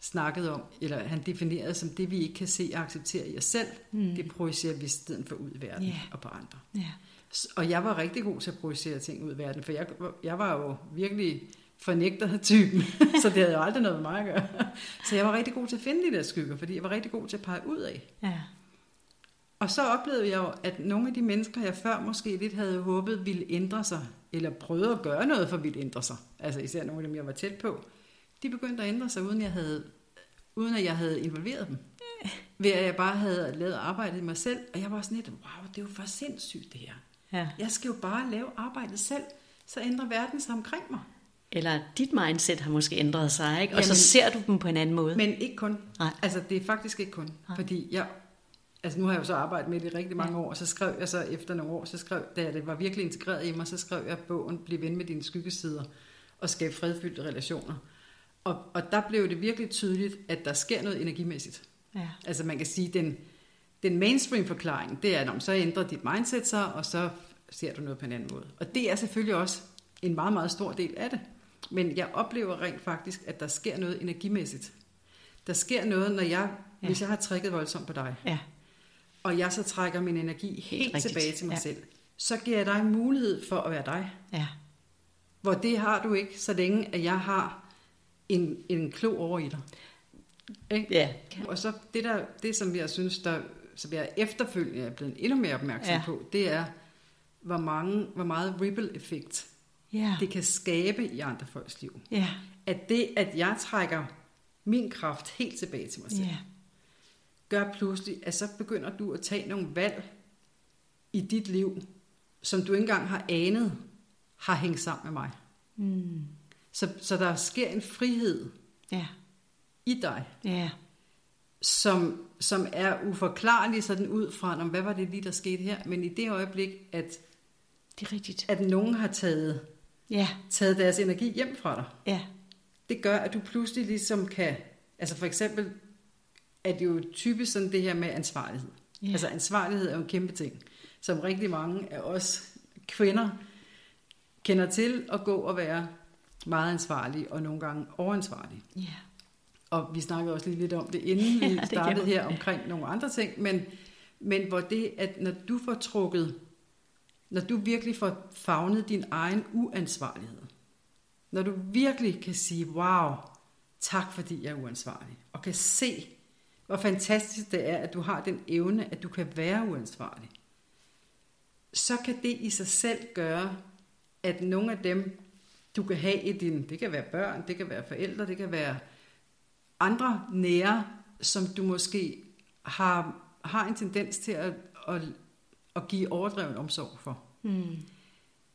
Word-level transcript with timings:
snakkede 0.00 0.52
om, 0.52 0.62
eller 0.80 0.98
han 0.98 1.22
definerede 1.22 1.74
som 1.74 1.88
det, 1.88 2.10
vi 2.10 2.18
ikke 2.18 2.34
kan 2.34 2.46
se 2.46 2.70
og 2.74 2.80
acceptere 2.80 3.28
i 3.28 3.38
os 3.38 3.44
selv, 3.44 3.68
mm. 3.92 4.14
det 4.16 4.28
projicerer 4.28 4.76
vi 4.76 4.84
i 4.84 4.88
stedet 4.88 5.28
for 5.28 5.36
ud 5.36 5.50
i 5.54 5.60
verden 5.60 5.88
yeah. 5.88 6.12
og 6.12 6.20
på 6.20 6.28
andre. 6.28 6.58
Yeah. 6.76 6.86
Og 7.56 7.70
jeg 7.70 7.84
var 7.84 7.98
rigtig 7.98 8.24
god 8.24 8.40
til 8.40 8.50
at 8.50 8.58
projicere 8.58 8.98
ting 8.98 9.24
ud 9.24 9.34
i 9.34 9.38
verden, 9.38 9.62
for 9.62 9.72
jeg, 9.72 9.86
jeg 10.22 10.38
var 10.38 10.52
jo 10.52 10.76
virkelig 10.94 11.42
fornægter-typen, 11.82 12.82
så 13.22 13.28
det 13.28 13.42
havde 13.42 13.52
jo 13.52 13.62
aldrig 13.62 13.82
noget 13.82 14.02
med 14.02 14.10
mig 14.10 14.20
at 14.20 14.26
gøre. 14.26 14.68
Så 15.04 15.16
jeg 15.16 15.24
var 15.24 15.32
rigtig 15.32 15.54
god 15.54 15.66
til 15.66 15.76
at 15.76 15.82
finde 15.82 16.10
de 16.10 16.16
der 16.16 16.22
skygger, 16.22 16.56
fordi 16.56 16.74
jeg 16.74 16.82
var 16.82 16.90
rigtig 16.90 17.12
god 17.12 17.28
til 17.28 17.36
at 17.36 17.42
pege 17.42 17.60
ud 17.66 17.78
af. 17.78 18.02
Ja. 18.22 18.40
Og 19.58 19.70
så 19.70 19.82
oplevede 19.82 20.28
jeg 20.28 20.36
jo, 20.36 20.52
at 20.62 20.78
nogle 20.78 21.08
af 21.08 21.14
de 21.14 21.22
mennesker, 21.22 21.62
jeg 21.62 21.74
før 21.74 22.00
måske 22.00 22.36
lidt 22.36 22.54
havde 22.54 22.82
håbet 22.82 23.26
ville 23.26 23.44
ændre 23.48 23.84
sig, 23.84 24.06
eller 24.32 24.50
prøve 24.50 24.92
at 24.92 25.02
gøre 25.02 25.26
noget 25.26 25.48
for 25.48 25.56
at 25.56 25.62
ville 25.62 25.80
ændre 25.80 26.02
sig, 26.02 26.16
altså 26.38 26.60
især 26.60 26.84
nogle 26.84 27.02
af 27.02 27.08
dem, 27.08 27.16
jeg 27.16 27.26
var 27.26 27.32
tæt 27.32 27.54
på, 27.54 27.84
de 28.42 28.50
begyndte 28.50 28.82
at 28.82 28.88
ændre 28.88 29.08
sig, 29.08 29.22
uden, 29.22 29.42
jeg 29.42 29.52
havde, 29.52 29.84
uden 30.56 30.76
at 30.76 30.84
jeg 30.84 30.96
havde 30.96 31.20
involveret 31.20 31.68
dem. 31.68 31.78
Ved 32.58 32.70
at 32.70 32.84
jeg 32.84 32.96
bare 32.96 33.16
havde 33.16 33.54
lavet 33.56 33.74
arbejdet 33.74 34.18
i 34.18 34.20
mig 34.20 34.36
selv, 34.36 34.58
og 34.74 34.80
jeg 34.80 34.90
var 34.90 35.02
sådan 35.02 35.16
lidt, 35.16 35.28
wow, 35.28 35.66
det 35.68 35.78
er 35.78 35.82
jo 35.82 35.88
for 35.94 36.06
sindssygt 36.06 36.72
det 36.72 36.80
her. 36.80 36.92
Ja. 37.32 37.48
Jeg 37.58 37.70
skal 37.70 37.88
jo 37.88 37.94
bare 38.02 38.30
lave 38.30 38.46
arbejdet 38.56 38.98
selv, 38.98 39.22
så 39.66 39.80
ændrer 39.80 40.08
verden 40.08 40.40
sig 40.40 40.54
omkring 40.54 40.82
mig. 40.90 41.00
Eller 41.52 41.80
dit 41.98 42.12
mindset 42.12 42.60
har 42.60 42.70
måske 42.70 42.96
ændret 42.96 43.32
sig, 43.32 43.62
ikke? 43.62 43.74
Og 43.74 43.80
Jamen, 43.80 43.96
så 43.96 44.02
ser 44.02 44.30
du 44.30 44.42
dem 44.46 44.58
på 44.58 44.68
en 44.68 44.76
anden 44.76 44.94
måde. 44.94 45.16
Men 45.16 45.34
ikke 45.34 45.56
kun. 45.56 45.78
Nej. 45.98 46.10
Altså, 46.22 46.42
det 46.48 46.56
er 46.56 46.64
faktisk 46.64 47.00
ikke 47.00 47.12
kun. 47.12 47.28
Nej. 47.48 47.56
Fordi 47.56 47.88
jeg, 47.90 48.06
altså 48.82 48.98
nu 48.98 49.04
har 49.04 49.12
jeg 49.12 49.20
jo 49.20 49.24
så 49.24 49.34
arbejdet 49.34 49.70
med 49.70 49.80
det 49.80 49.92
i 49.92 49.96
rigtig 49.96 50.16
mange 50.16 50.38
ja. 50.38 50.44
år, 50.44 50.48
og 50.48 50.56
så 50.56 50.66
skrev 50.66 50.94
jeg 50.98 51.08
så 51.08 51.20
efter 51.20 51.54
nogle 51.54 51.72
år, 51.72 51.84
så 51.84 51.98
skrev, 51.98 52.22
da 52.36 52.52
det 52.52 52.66
var 52.66 52.74
virkelig 52.74 53.04
integreret 53.04 53.46
i 53.46 53.52
mig, 53.52 53.66
så 53.66 53.76
skrev 53.76 54.06
jeg 54.06 54.18
bogen 54.18 54.58
Bliv 54.58 54.80
ven 54.80 54.96
med 54.96 55.04
dine 55.04 55.22
skyggesider 55.22 55.84
og 56.38 56.50
skabe 56.50 56.74
fredfyldte 56.74 57.22
relationer. 57.22 57.74
Og, 58.46 58.62
og 58.74 58.92
der 58.92 59.02
blev 59.08 59.28
det 59.28 59.40
virkelig 59.40 59.70
tydeligt, 59.70 60.16
at 60.28 60.44
der 60.44 60.52
sker 60.52 60.82
noget 60.82 61.02
energimæssigt. 61.02 61.62
Ja. 61.94 62.08
Altså 62.26 62.44
man 62.44 62.56
kan 62.56 62.66
sige, 62.66 62.88
den, 62.88 63.16
den 63.82 63.98
mainstream 63.98 64.46
forklaring, 64.46 65.02
det 65.02 65.16
er, 65.16 65.32
at 65.32 65.42
så 65.42 65.52
ændrer 65.52 65.88
dit 65.88 66.04
mindset 66.04 66.46
sig, 66.46 66.72
og 66.72 66.84
så 66.84 67.10
ser 67.50 67.74
du 67.74 67.80
noget 67.80 67.98
på 67.98 68.04
en 68.04 68.12
anden 68.12 68.28
måde. 68.32 68.46
Og 68.60 68.74
det 68.74 68.90
er 68.90 68.94
selvfølgelig 68.96 69.34
også 69.34 69.62
en 70.02 70.14
meget, 70.14 70.32
meget 70.32 70.50
stor 70.50 70.72
del 70.72 70.94
af 70.96 71.10
det. 71.10 71.20
Men 71.70 71.96
jeg 71.96 72.08
oplever 72.12 72.60
rent 72.60 72.80
faktisk, 72.80 73.22
at 73.26 73.40
der 73.40 73.46
sker 73.46 73.78
noget 73.78 74.02
energimæssigt. 74.02 74.72
Der 75.46 75.52
sker 75.52 75.84
noget, 75.84 76.14
når 76.14 76.22
jeg, 76.22 76.50
ja. 76.82 76.86
hvis 76.86 77.00
jeg 77.00 77.08
har 77.08 77.16
trækket 77.16 77.52
voldsomt 77.52 77.86
på 77.86 77.92
dig, 77.92 78.14
ja. 78.26 78.38
og 79.22 79.38
jeg 79.38 79.52
så 79.52 79.62
trækker 79.62 80.00
min 80.00 80.16
energi 80.16 80.60
helt, 80.60 80.92
helt 80.92 81.06
tilbage 81.06 81.32
til 81.32 81.46
mig 81.46 81.54
ja. 81.54 81.60
selv, 81.60 81.82
så 82.16 82.36
giver 82.36 82.56
jeg 82.56 82.66
dig 82.66 82.84
mulighed 82.84 83.48
for 83.48 83.56
at 83.60 83.70
være 83.70 83.84
dig. 83.86 84.10
Ja. 84.32 84.46
Hvor 85.40 85.54
det 85.54 85.78
har 85.78 86.02
du 86.02 86.14
ikke, 86.14 86.40
så 86.40 86.52
længe 86.52 86.94
at 86.94 87.04
jeg 87.04 87.20
har 87.20 87.65
en, 88.28 88.64
en 88.68 88.90
klo 88.90 89.18
over 89.18 89.38
i 89.38 89.48
dig. 89.48 89.58
Ikke? 90.70 90.86
Ja. 90.90 91.14
Og 91.48 91.58
så 91.58 91.72
det, 91.94 92.04
der, 92.04 92.24
det, 92.42 92.56
som 92.56 92.76
jeg 92.76 92.90
synes, 92.90 93.18
der, 93.18 93.42
som 93.74 93.92
jeg 93.92 94.10
efterfølgende 94.16 94.80
er 94.80 94.90
blevet 94.90 95.14
endnu 95.18 95.38
mere 95.38 95.54
opmærksom 95.54 95.94
ja. 95.94 96.02
på, 96.06 96.22
det 96.32 96.52
er, 96.52 96.64
hvor, 97.40 97.58
mange, 97.58 98.06
hvor 98.14 98.24
meget 98.24 98.60
ripple-effekt 98.60 99.46
ja. 99.92 100.16
det 100.20 100.30
kan 100.30 100.42
skabe 100.42 101.06
i 101.06 101.20
andre 101.20 101.46
folks 101.46 101.82
liv. 101.82 102.00
Ja. 102.10 102.28
At 102.66 102.88
det, 102.88 103.08
at 103.16 103.36
jeg 103.36 103.56
trækker 103.60 104.04
min 104.64 104.90
kraft 104.90 105.28
helt 105.28 105.58
tilbage 105.58 105.88
til 105.88 106.02
mig 106.02 106.10
selv, 106.10 106.24
ja. 106.24 106.36
gør 107.48 107.72
pludselig, 107.72 108.18
at 108.22 108.34
så 108.34 108.48
begynder 108.58 108.96
du 108.96 109.12
at 109.12 109.20
tage 109.20 109.48
nogle 109.48 109.68
valg 109.74 110.10
i 111.12 111.20
dit 111.20 111.48
liv, 111.48 111.82
som 112.42 112.62
du 112.62 112.72
ikke 112.72 112.82
engang 112.82 113.08
har 113.08 113.24
anet, 113.28 113.72
har 114.36 114.54
hængt 114.54 114.80
sammen 114.80 115.04
med 115.04 115.12
mig. 115.12 115.30
Mm. 115.76 116.26
Så, 116.76 116.88
så 117.00 117.16
der 117.16 117.34
sker 117.34 117.68
en 117.68 117.82
frihed 117.82 118.50
ja. 118.92 119.06
i 119.86 119.98
dig, 120.02 120.24
ja. 120.44 120.70
som, 121.62 122.28
som 122.40 122.66
er 122.72 123.02
uforklarlig 123.04 123.84
sådan 123.84 124.08
ud 124.08 124.32
fra, 124.32 124.64
hvad 124.64 124.82
var 124.82 124.92
det 124.92 125.10
lige, 125.10 125.22
der 125.22 125.30
skete 125.30 125.62
her? 125.62 125.76
Men 125.86 126.04
i 126.04 126.08
det 126.08 126.30
øjeblik, 126.30 126.70
at, 126.92 127.18
det 128.00 128.06
er 128.06 128.12
rigtigt. 128.12 128.46
at 128.48 128.60
nogen 128.60 128.94
har 128.94 129.06
taget, 129.06 129.66
ja. 130.10 130.28
taget 130.50 130.76
deres 130.76 130.98
energi 130.98 131.32
hjem 131.32 131.56
fra 131.56 131.74
dig, 131.74 131.84
ja. 132.06 132.20
det 132.88 133.02
gør, 133.02 133.16
at 133.16 133.34
du 133.34 133.40
pludselig 133.40 133.86
ligesom 133.86 134.26
kan, 134.26 134.56
altså 134.98 135.16
for 135.16 135.26
eksempel, 135.26 135.70
er 136.64 136.78
det 136.78 136.84
jo 136.84 137.02
typisk 137.12 137.52
sådan 137.52 137.72
det 137.72 137.82
her 137.82 137.94
med 137.94 138.08
ansvarlighed. 138.08 138.70
Ja. 139.02 139.10
Altså 139.10 139.28
ansvarlighed 139.28 139.88
er 139.88 139.94
jo 139.94 140.02
en 140.02 140.08
kæmpe 140.08 140.32
ting, 140.32 140.62
som 141.00 141.20
rigtig 141.20 141.50
mange 141.50 141.92
af 141.92 142.00
os 142.00 142.54
kvinder 142.88 143.28
kender 144.44 144.70
til 144.70 145.08
at 145.12 145.24
gå 145.24 145.36
og 145.36 145.56
være 145.56 145.88
meget 146.46 146.72
ansvarlig 146.72 147.32
og 147.32 147.42
nogle 147.42 147.60
gange 147.60 147.86
overansvarlig. 147.98 148.62
Ja. 148.76 148.94
Og 149.70 149.94
vi 149.94 150.00
snakkede 150.00 150.34
også 150.34 150.48
lige 150.48 150.60
lidt 150.60 150.72
om 150.72 150.90
det, 150.90 151.02
inden 151.02 151.40
vi 151.50 151.54
ja, 151.54 151.64
startede 151.64 152.06
her 152.06 152.26
omkring 152.26 152.68
nogle 152.68 152.86
andre 152.86 153.10
ting, 153.10 153.42
men, 153.42 153.62
men 154.20 154.48
hvor 154.48 154.60
det, 154.60 154.92
at 154.98 155.20
når 155.20 155.32
du 155.48 155.60
får 155.64 155.74
trukket, 155.74 156.34
når 157.30 157.40
du 157.40 157.56
virkelig 157.56 157.96
får 157.96 158.28
fagnet 158.32 158.88
din 158.88 159.04
egen 159.10 159.44
uansvarlighed, 159.52 160.42
når 161.30 161.42
du 161.42 161.52
virkelig 161.72 162.22
kan 162.22 162.34
sige, 162.34 162.68
wow, 162.68 163.12
tak 163.80 164.12
fordi 164.12 164.44
jeg 164.44 164.50
er 164.50 164.62
uansvarlig, 164.62 165.18
og 165.32 165.42
kan 165.42 165.54
se, 165.54 166.08
hvor 166.66 166.76
fantastisk 166.76 167.52
det 167.52 167.70
er, 167.70 167.76
at 167.76 167.94
du 167.94 168.00
har 168.00 168.22
den 168.22 168.40
evne, 168.48 168.92
at 168.92 169.02
du 169.02 169.08
kan 169.08 169.36
være 169.36 169.68
uansvarlig, 169.68 170.28
så 171.72 171.96
kan 172.04 172.16
det 172.22 172.36
i 172.40 172.50
sig 172.50 172.66
selv 172.66 173.06
gøre, 173.14 173.56
at 174.22 174.40
nogle 174.40 174.72
af 174.72 174.78
dem, 174.78 175.25
du 175.76 175.82
kan 175.82 175.96
have 175.96 176.22
i 176.22 176.32
din, 176.32 176.68
det 176.68 176.78
kan 176.78 176.92
være 176.92 177.04
børn, 177.12 177.44
det 177.48 177.56
kan 177.56 177.68
være 177.68 177.88
forældre, 177.88 178.26
det 178.26 178.36
kan 178.36 178.52
være 178.52 178.78
andre 179.80 180.26
nære, 180.32 180.86
som 181.20 181.46
du 181.46 181.62
måske 181.62 182.22
har, 182.62 183.22
har 183.44 183.66
en 183.66 183.74
tendens 183.74 184.18
til 184.18 184.32
at, 184.32 184.54
at, 184.88 185.02
at 185.76 185.88
give 185.88 186.12
overdreven 186.12 186.56
omsorg 186.56 186.98
for. 187.00 187.22
Mm. 187.42 187.76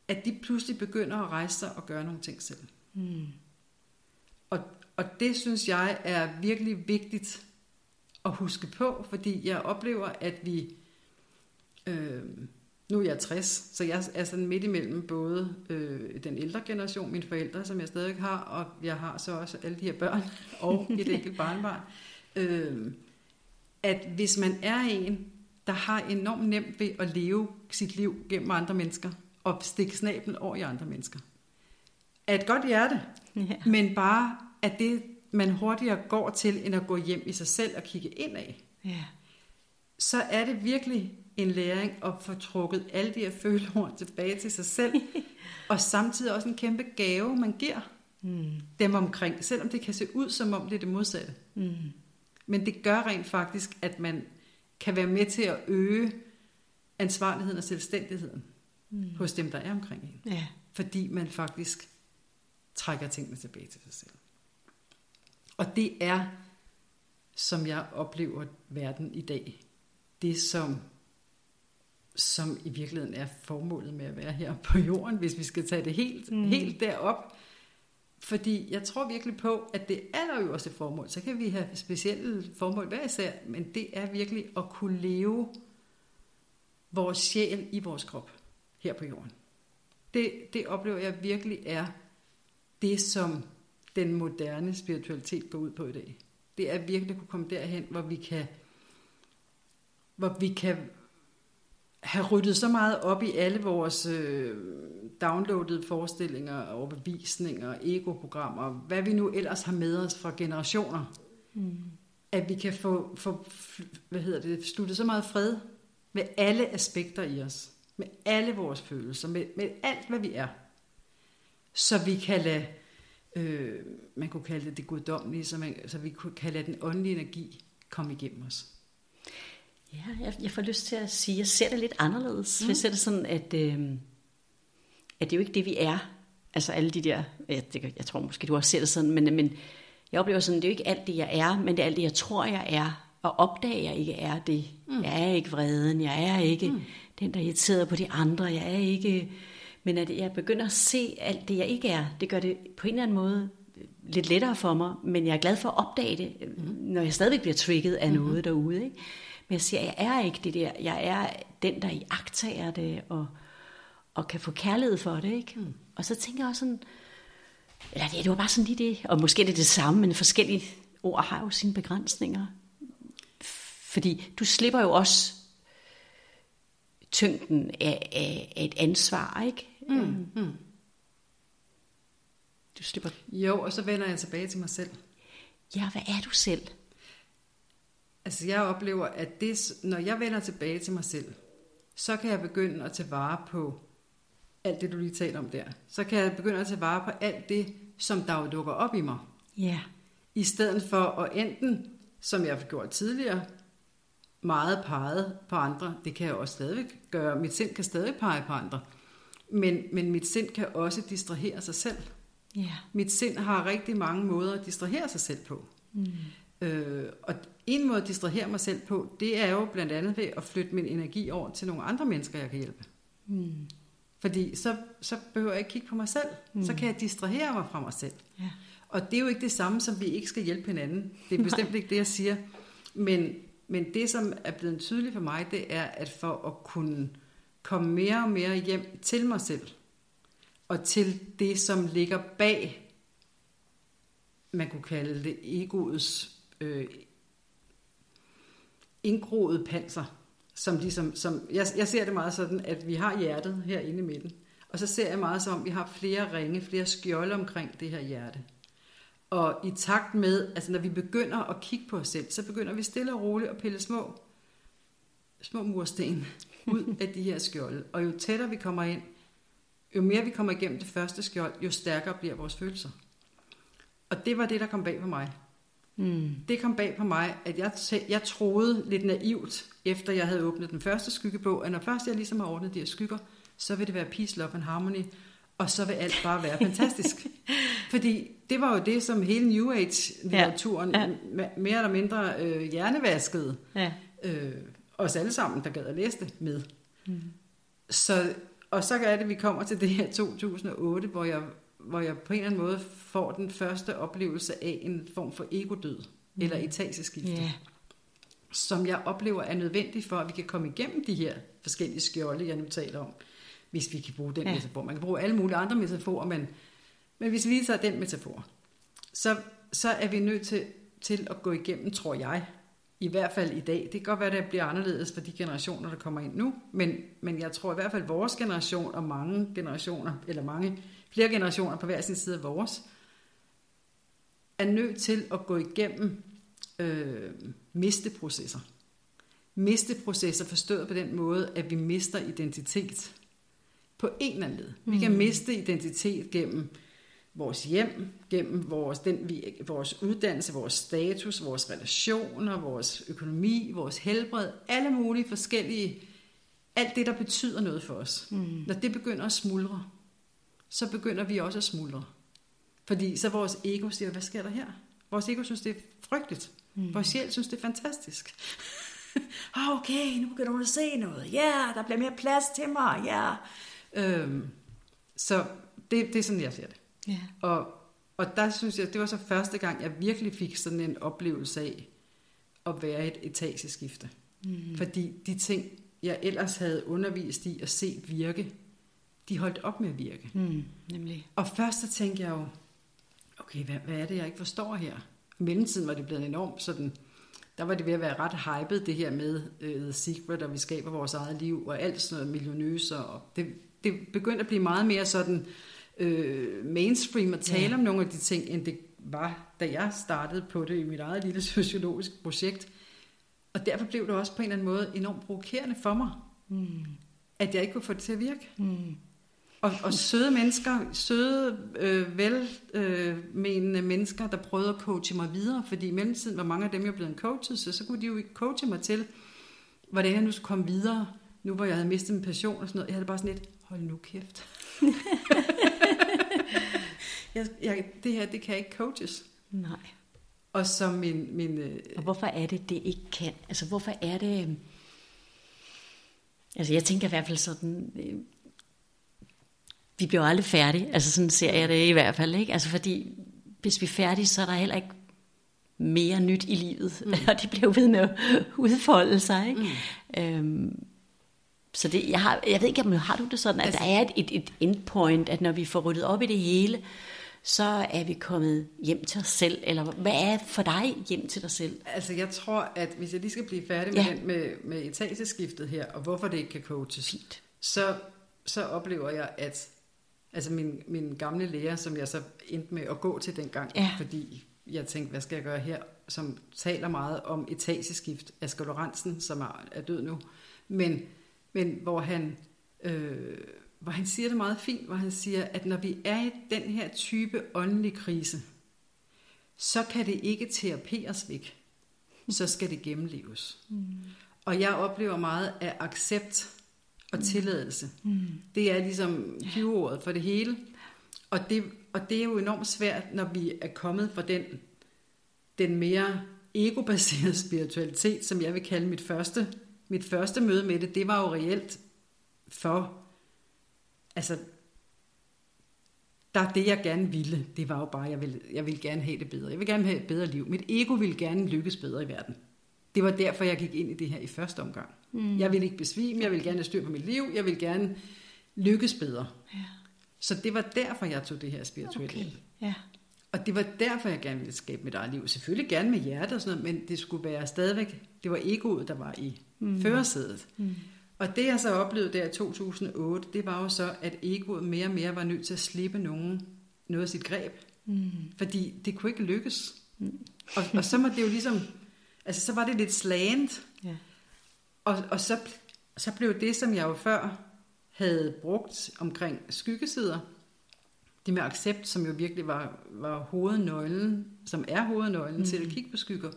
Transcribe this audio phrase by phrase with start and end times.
[0.08, 2.68] At de pludselig begynder at rejse sig og gøre nogle ting selv.
[2.94, 3.26] Mm.
[4.50, 4.58] Og,
[4.96, 7.46] og det synes jeg er virkelig vigtigt
[8.24, 10.76] at huske på, fordi jeg oplever, at vi,
[11.86, 12.22] øh,
[12.92, 17.12] nu er jeg 60, så jeg er sådan midt imellem både øh, den ældre generation,
[17.12, 20.22] mine forældre, som jeg stadig har, og jeg har så også alle de her børn
[20.60, 21.80] og et enkelt barnbarn.
[22.36, 22.92] Øh,
[23.82, 25.26] at hvis man er en,
[25.66, 29.10] der har enormt nemt ved at leve sit liv gennem andre mennesker,
[29.44, 31.18] og stikke snablen over i andre mennesker,
[32.26, 33.00] er et godt hjerte,
[33.36, 33.56] ja.
[33.66, 37.76] men bare at det, man hurtigere går til, end at gå hjem i sig selv
[37.76, 39.04] og kigge ind af, ja.
[39.98, 44.50] så er det virkelig en læring at få trukket alle de her føleord tilbage til
[44.50, 44.92] sig selv,
[45.70, 47.80] og samtidig også en kæmpe gave, man giver
[48.20, 48.60] mm.
[48.78, 51.34] dem omkring, selvom det kan se ud som om det er det modsatte.
[51.54, 51.74] Mm.
[52.46, 54.24] Men det gør rent faktisk, at man
[54.80, 56.12] kan være med til at øge
[56.98, 58.44] ansvarligheden og selvstændigheden
[58.90, 59.14] mm.
[59.16, 60.32] hos dem, der er omkring en.
[60.32, 60.46] Ja.
[60.72, 61.88] Fordi man faktisk
[62.74, 64.12] trækker tingene tilbage til sig selv.
[65.56, 66.26] Og det er,
[67.36, 69.64] som jeg oplever verden i dag,
[70.22, 70.80] det som,
[72.14, 75.84] som i virkeligheden er formålet med at være her på jorden, hvis vi skal tage
[75.84, 76.44] det helt, mm.
[76.44, 77.36] helt derop.
[78.18, 82.88] Fordi jeg tror virkelig på, at det allerøverste formål, så kan vi have specielle formål
[82.88, 85.48] hver især, men det er virkelig at kunne leve
[86.90, 88.30] vores sjæl i vores krop
[88.78, 89.32] her på jorden.
[90.14, 91.86] Det, det oplever jeg virkelig er
[92.82, 93.42] det, som
[93.96, 96.16] den moderne spiritualitet går ud på i dag.
[96.58, 98.46] Det er virkelig at kunne komme derhen, hvor vi kan,
[100.16, 100.76] hvor vi kan
[102.02, 104.56] have ryddet så meget op i alle vores øh,
[105.20, 111.14] downloadede forestillinger og overbevisninger, egoprogrammer, hvad vi nu ellers har med os fra generationer,
[111.54, 111.76] mm.
[112.32, 113.46] at vi kan få, få
[114.08, 115.56] hvad hedder det, sluttet så meget fred
[116.12, 120.48] med alle aspekter i os, med alle vores følelser, med, med alt, hvad vi er,
[121.74, 122.66] så vi kan lade
[123.36, 123.80] øh,
[124.14, 127.64] man kunne kalde det det guddommelige, så, man, så vi kunne kalde den åndelige energi
[127.90, 128.66] komme igennem os.
[129.92, 132.62] Ja, jeg, jeg får lyst til at sige, at jeg ser det lidt anderledes.
[132.62, 132.68] Mm.
[132.68, 133.78] Jeg ser det sådan, at, øh,
[135.20, 135.98] at det er jo ikke det, vi er.
[136.54, 139.36] Altså alle de der, jeg, det, jeg tror måske, du også ser det sådan, men,
[139.36, 139.52] men
[140.12, 141.96] jeg oplever sådan, det er jo ikke alt det, jeg er, men det er alt
[141.96, 143.08] det, jeg tror, jeg er.
[143.22, 144.64] Og opdager jeg ikke er det.
[144.86, 145.02] Mm.
[145.02, 146.80] Jeg er ikke vreden, jeg er ikke mm.
[147.18, 149.28] den, der er irriteret på de andre, jeg er ikke
[149.84, 152.86] men at jeg begynder at se alt det, jeg ikke er, det gør det på
[152.86, 153.48] en eller anden måde
[154.02, 156.76] lidt lettere for mig, men jeg er glad for at opdage det, mm.
[156.80, 158.42] når jeg stadigvæk bliver trigget af noget mm-hmm.
[158.42, 158.84] derude.
[158.84, 158.96] Ikke?
[159.48, 160.72] Men jeg siger, jeg er ikke det der.
[160.80, 161.30] Jeg er
[161.62, 163.26] den, der iagtager det, og,
[164.14, 165.32] og kan få kærlighed for det.
[165.32, 165.54] Ikke?
[165.56, 165.74] Mm.
[165.96, 166.82] Og så tænker jeg også sådan,
[167.92, 170.14] eller det, det var bare sådan lige det, og måske er det det samme, men
[170.14, 170.64] forskellige
[171.02, 172.46] ord har jo sine begrænsninger.
[173.84, 175.32] Fordi du slipper jo også
[177.10, 179.68] tyngden af, af, af et ansvar, ikke?
[179.88, 180.26] Mm.
[180.34, 180.52] Mm.
[182.78, 183.10] Du slipper.
[183.32, 184.90] Jo, og så vender jeg tilbage til mig selv.
[185.76, 186.68] Ja, hvad er du selv?
[188.24, 191.34] Altså jeg oplever, at det, når jeg vender tilbage til mig selv,
[191.96, 193.80] så kan jeg begynde at tage vare på
[194.64, 195.64] alt det, du lige taler om der.
[195.88, 198.94] Så kan jeg begynde at tage vare på alt det, som der jo dukker op
[198.94, 199.18] i mig.
[199.56, 199.80] Ja.
[200.34, 201.86] I stedet for at enten,
[202.20, 203.44] som jeg har gjort tidligere,
[204.42, 205.94] meget peget på andre.
[206.04, 207.40] Det kan jeg også stadig gøre.
[207.40, 208.80] Mit sind kan stadig pege på andre.
[209.52, 211.96] Men, men mit sind kan også distrahere sig selv.
[212.58, 212.70] Yeah.
[212.92, 215.64] Mit sind har rigtig mange måder at distrahere sig selv på.
[215.92, 216.06] Mm.
[216.62, 217.34] Øh, og
[217.66, 220.74] en måde at distrahere mig selv på, det er jo blandt andet ved at flytte
[220.74, 222.84] min energi over til nogle andre mennesker, jeg kan hjælpe.
[223.26, 223.52] Mm.
[224.20, 226.28] Fordi så, så behøver jeg ikke kigge på mig selv.
[226.52, 226.64] Mm.
[226.64, 228.12] Så kan jeg distrahere mig fra mig selv.
[228.40, 228.50] Yeah.
[228.88, 231.12] Og det er jo ikke det samme, som vi ikke skal hjælpe hinanden.
[231.30, 232.36] Det er bestemt ikke det, jeg siger.
[232.94, 233.34] Men,
[233.68, 237.10] men det, som er blevet tydeligt for mig, det er, at for at kunne
[237.62, 239.68] komme mere og mere hjem til mig selv,
[240.68, 242.90] og til det, som ligger bag,
[244.52, 246.86] man kunne kalde det egoets øh,
[249.02, 250.04] indgroet panser,
[250.54, 254.06] som ligesom, som, jeg, jeg ser det meget sådan, at vi har hjertet herinde i
[254.06, 254.32] midten,
[254.68, 257.90] og så ser jeg meget som, at vi har flere ringe, flere skjolde omkring det
[257.90, 258.40] her hjerte.
[259.30, 262.72] Og i takt med, altså når vi begynder at kigge på os selv, så begynder
[262.72, 264.20] vi stille og roligt at pille små,
[265.40, 266.26] små mursten
[266.66, 267.84] ud af de her skjolde.
[267.92, 269.02] Og jo tættere vi kommer ind,
[269.96, 272.88] jo mere vi kommer igennem det første skjold, jo stærkere bliver vores følelser.
[274.10, 275.32] Og det var det, der kom bag på mig.
[275.96, 276.30] Mm.
[276.48, 277.72] Det kom bag på mig, at jeg,
[278.08, 282.14] jeg troede lidt naivt, efter jeg havde åbnet den første skyggebog, at når først jeg
[282.14, 283.18] ligesom har ordnet de her skygger,
[283.56, 285.04] så vil det være peace, love and harmony,
[285.58, 287.26] og så vil alt bare være fantastisk.
[287.90, 291.08] Fordi det var jo det, som hele New Age-litteraturen ja.
[291.38, 291.48] Ja.
[291.56, 293.92] mere eller mindre øh, hjernevaskede ja.
[294.24, 294.52] øh,
[294.98, 296.62] os alle sammen, der gad at læse det med.
[297.06, 297.22] Mm.
[297.90, 298.34] Så,
[298.70, 301.42] og så er det, at vi kommer til det her 2008, hvor jeg,
[301.84, 305.46] hvor jeg på en eller anden måde får den første oplevelse af en form for
[305.50, 306.42] egodød, mm.
[306.42, 307.32] eller etageskifte.
[307.32, 307.50] Yeah.
[308.52, 312.48] som jeg oplever er nødvendig for, at vi kan komme igennem de her forskellige skjolde,
[312.48, 313.12] jeg nu taler om,
[313.70, 314.54] hvis vi kan bruge den ja.
[314.54, 314.82] metafor.
[314.82, 316.48] Man kan bruge alle mulige andre metaforer, men,
[317.18, 318.46] men hvis vi lige tager den metafor,
[319.12, 319.36] så,
[319.72, 320.64] så er vi nødt til,
[321.00, 322.46] til at gå igennem, tror jeg,
[323.00, 323.80] i hvert fald i dag.
[323.82, 326.54] Det kan godt være, at det bliver anderledes for de generationer, der kommer ind nu,
[326.72, 330.78] men, men jeg tror i hvert fald, at vores generation og mange generationer, eller mange
[331.12, 332.82] flere generationer på hver sin side af vores,
[334.58, 336.22] er nødt til at gå igennem
[336.78, 337.30] øh,
[337.72, 338.58] misteprocesser.
[339.54, 343.14] Misteprocesser forstået på den måde, at vi mister identitet
[343.98, 344.72] på en eller anden led.
[344.84, 345.18] Vi kan mm.
[345.18, 346.68] miste identitet gennem
[347.34, 353.98] vores hjem, gennem vores, den, vi, vores uddannelse, vores status, vores relationer, vores økonomi, vores
[353.98, 356.02] helbred, alle mulige forskellige,
[356.76, 358.28] alt det, der betyder noget for os.
[358.30, 358.64] Mm.
[358.66, 359.84] Når det begynder at smuldre,
[360.72, 362.04] så begynder vi også at smuldre.
[362.84, 364.66] Fordi så vores ego siger, hvad sker der her?
[365.10, 366.50] Vores ego synes, det er frygteligt.
[366.74, 366.94] Mm.
[366.94, 368.34] Vores sjæl synes, det er fantastisk.
[369.54, 371.32] Ah, okay, nu hun at se noget.
[371.32, 373.02] Ja, yeah, der bliver mere plads til mig.
[373.04, 373.34] Ja.
[373.98, 374.22] Yeah.
[374.22, 374.48] Øhm,
[375.16, 375.44] så
[375.90, 376.76] det, det er sådan, jeg ser det.
[377.08, 377.20] Yeah.
[377.42, 377.74] Og,
[378.16, 381.60] og der synes jeg, det var så første gang, jeg virkelig fik sådan en oplevelse
[381.60, 381.88] af
[382.66, 384.10] at være et etageskifte.
[384.44, 384.76] Mm.
[384.76, 385.70] Fordi de ting,
[386.02, 388.54] jeg ellers havde undervist i at se virke,
[389.28, 390.30] de holdt op med at virke.
[390.34, 391.26] Mm, nemlig.
[391.36, 392.46] Og først så tænkte jeg jo,
[393.38, 394.96] okay, hvad, hvad er det, jeg ikke forstår her?
[395.38, 396.92] I mellemtiden var det blevet enormt sådan,
[397.58, 400.52] der var det ved at være ret hypet, det her med uh, The Secret, og
[400.52, 403.46] vi skaber vores eget liv, og alt sådan noget millionøser, og det,
[403.84, 405.46] det begyndte at blive meget mere sådan
[406.00, 407.74] uh, mainstream at tale ja.
[407.74, 411.00] om nogle af de ting, end det var, da jeg startede på det i mit
[411.00, 412.68] eget lille sociologisk projekt.
[413.52, 416.10] Og derfor blev det også på en eller anden måde enormt provokerende for mig,
[416.48, 416.84] mm.
[417.38, 418.48] at jeg ikke kunne få det til at virke.
[418.56, 418.96] Mm.
[419.62, 425.64] Og, og søde mennesker, søde, øh, velmenende øh, mennesker, der prøvede at coache mig videre,
[425.68, 428.16] fordi i mellemtiden var mange af dem jo blevet coachet, så så kunne de jo
[428.16, 429.06] ikke coache mig til,
[429.90, 431.08] hvordan jeg nu skulle komme videre,
[431.42, 432.88] nu hvor jeg havde mistet min passion og sådan noget.
[432.88, 434.46] Jeg havde bare sådan lidt, hold nu kæft.
[437.34, 439.24] jeg, jeg, det her, det kan ikke coaches.
[439.50, 439.86] Nej.
[440.52, 441.36] Og så min...
[441.36, 441.80] min øh...
[441.96, 443.32] Og hvorfor er det, det ikke kan?
[443.48, 444.48] Altså hvorfor er det...
[444.48, 444.54] Øh,
[446.56, 448.14] altså jeg tænker i hvert fald sådan, øh,
[449.98, 450.88] vi bliver aldrig færdige.
[450.92, 452.34] Altså sådan ser jeg det i hvert fald.
[452.34, 452.52] Ikke?
[452.52, 453.12] Altså fordi
[453.60, 454.88] hvis vi er færdige, så er der heller ikke
[455.78, 457.02] mere nyt i livet.
[457.06, 457.12] Mm.
[457.28, 458.10] Og det bliver ved med at
[458.56, 459.48] udfolde sig.
[459.48, 459.60] Ikke?
[459.60, 460.22] Mm.
[460.22, 460.84] Øhm,
[461.74, 463.90] så det, jeg, har, jeg ved ikke, om har du det sådan, at altså, der
[463.90, 466.82] er et, et, et endpoint, at når vi får ryddet op i det hele,
[467.42, 471.42] så er vi kommet hjem til os selv, eller hvad er for dig hjem til
[471.42, 471.80] dig selv?
[471.86, 474.10] Altså jeg tror, at hvis jeg lige skal blive færdig med, ja.
[474.10, 477.42] den, med, med etageskiftet her, og hvorfor det ikke kan coaches, Fint.
[477.60, 477.94] Så,
[478.46, 479.68] så oplever jeg, at
[480.32, 483.90] Altså min, min gamle lærer, som jeg så endte med at gå til dengang, ja.
[483.98, 489.20] fordi jeg tænkte, hvad skal jeg gøre her, som taler meget om etageskift, Asger Lorentzen,
[489.20, 490.18] som er, er død nu,
[490.68, 491.02] men,
[491.52, 492.36] men hvor han...
[492.82, 493.38] Øh,
[493.82, 496.62] hvor han siger det meget fint, hvor han siger, at når vi er i den
[496.62, 498.38] her type åndelig krise,
[499.56, 501.56] så kan det ikke teraperes væk.
[502.28, 503.58] Så skal det gennemleves.
[503.68, 504.04] Mm.
[504.44, 506.61] Og jeg oplever meget af accept
[507.12, 507.24] og mm.
[507.24, 507.90] tilladelse.
[508.02, 508.26] Mm.
[508.54, 510.56] Det er ligesom ordet for det hele.
[511.30, 514.42] Og det, og det er jo enormt svært, når vi er kommet fra den,
[515.58, 516.22] den mere
[516.54, 519.46] egobaserede spiritualitet, som jeg vil kalde mit første,
[519.88, 520.94] mit første møde med det.
[520.94, 521.78] Det var jo reelt
[522.48, 522.98] for,
[524.16, 524.38] altså,
[526.34, 527.46] der er det, jeg gerne ville.
[527.56, 529.50] Det var jo bare, jeg ville, jeg ville gerne have det bedre.
[529.50, 530.48] Jeg vil gerne have et bedre liv.
[530.48, 532.36] Mit ego ville gerne lykkes bedre i verden.
[532.94, 534.88] Det var derfor, jeg gik ind i det her i første omgang.
[535.12, 535.38] Mm.
[535.38, 537.96] Jeg vil ikke besvime, jeg vil gerne have styr på mit liv, jeg vil gerne
[538.56, 539.26] lykkes bedre.
[539.54, 539.64] Ja.
[540.20, 542.20] Så det var derfor, jeg tog det her spirituelle.
[542.20, 542.30] Okay.
[542.60, 542.74] Ja.
[543.32, 545.28] Og det var derfor, jeg gerne ville skabe mit eget liv.
[545.28, 548.88] Selvfølgelig gerne med hjertet og sådan noget, men det skulle være stadigvæk, det var egoet,
[548.88, 549.82] der var i mm.
[549.82, 550.46] førersædet.
[550.56, 550.74] Mm.
[551.18, 554.86] Og det jeg så oplevede der i 2008, det var jo så, at egoet mere
[554.86, 556.46] og mere var nødt til at slippe nogen,
[556.88, 557.52] noget af sit greb.
[557.84, 558.10] Mm.
[558.38, 559.74] Fordi det kunne ikke lykkes.
[559.98, 560.18] Mm.
[560.56, 561.60] Og, og så må det jo ligesom,
[562.24, 563.66] altså så var det lidt slagent.
[563.84, 563.96] Ja.
[564.84, 565.38] Og, og så,
[565.96, 567.38] så blev det, som jeg jo før
[567.90, 570.18] havde brugt omkring skyggesider,
[571.26, 575.46] det med accept, som jo virkelig var, var hovednøglen, som er hovednøglen mm.
[575.46, 576.30] til at kigge på skygger,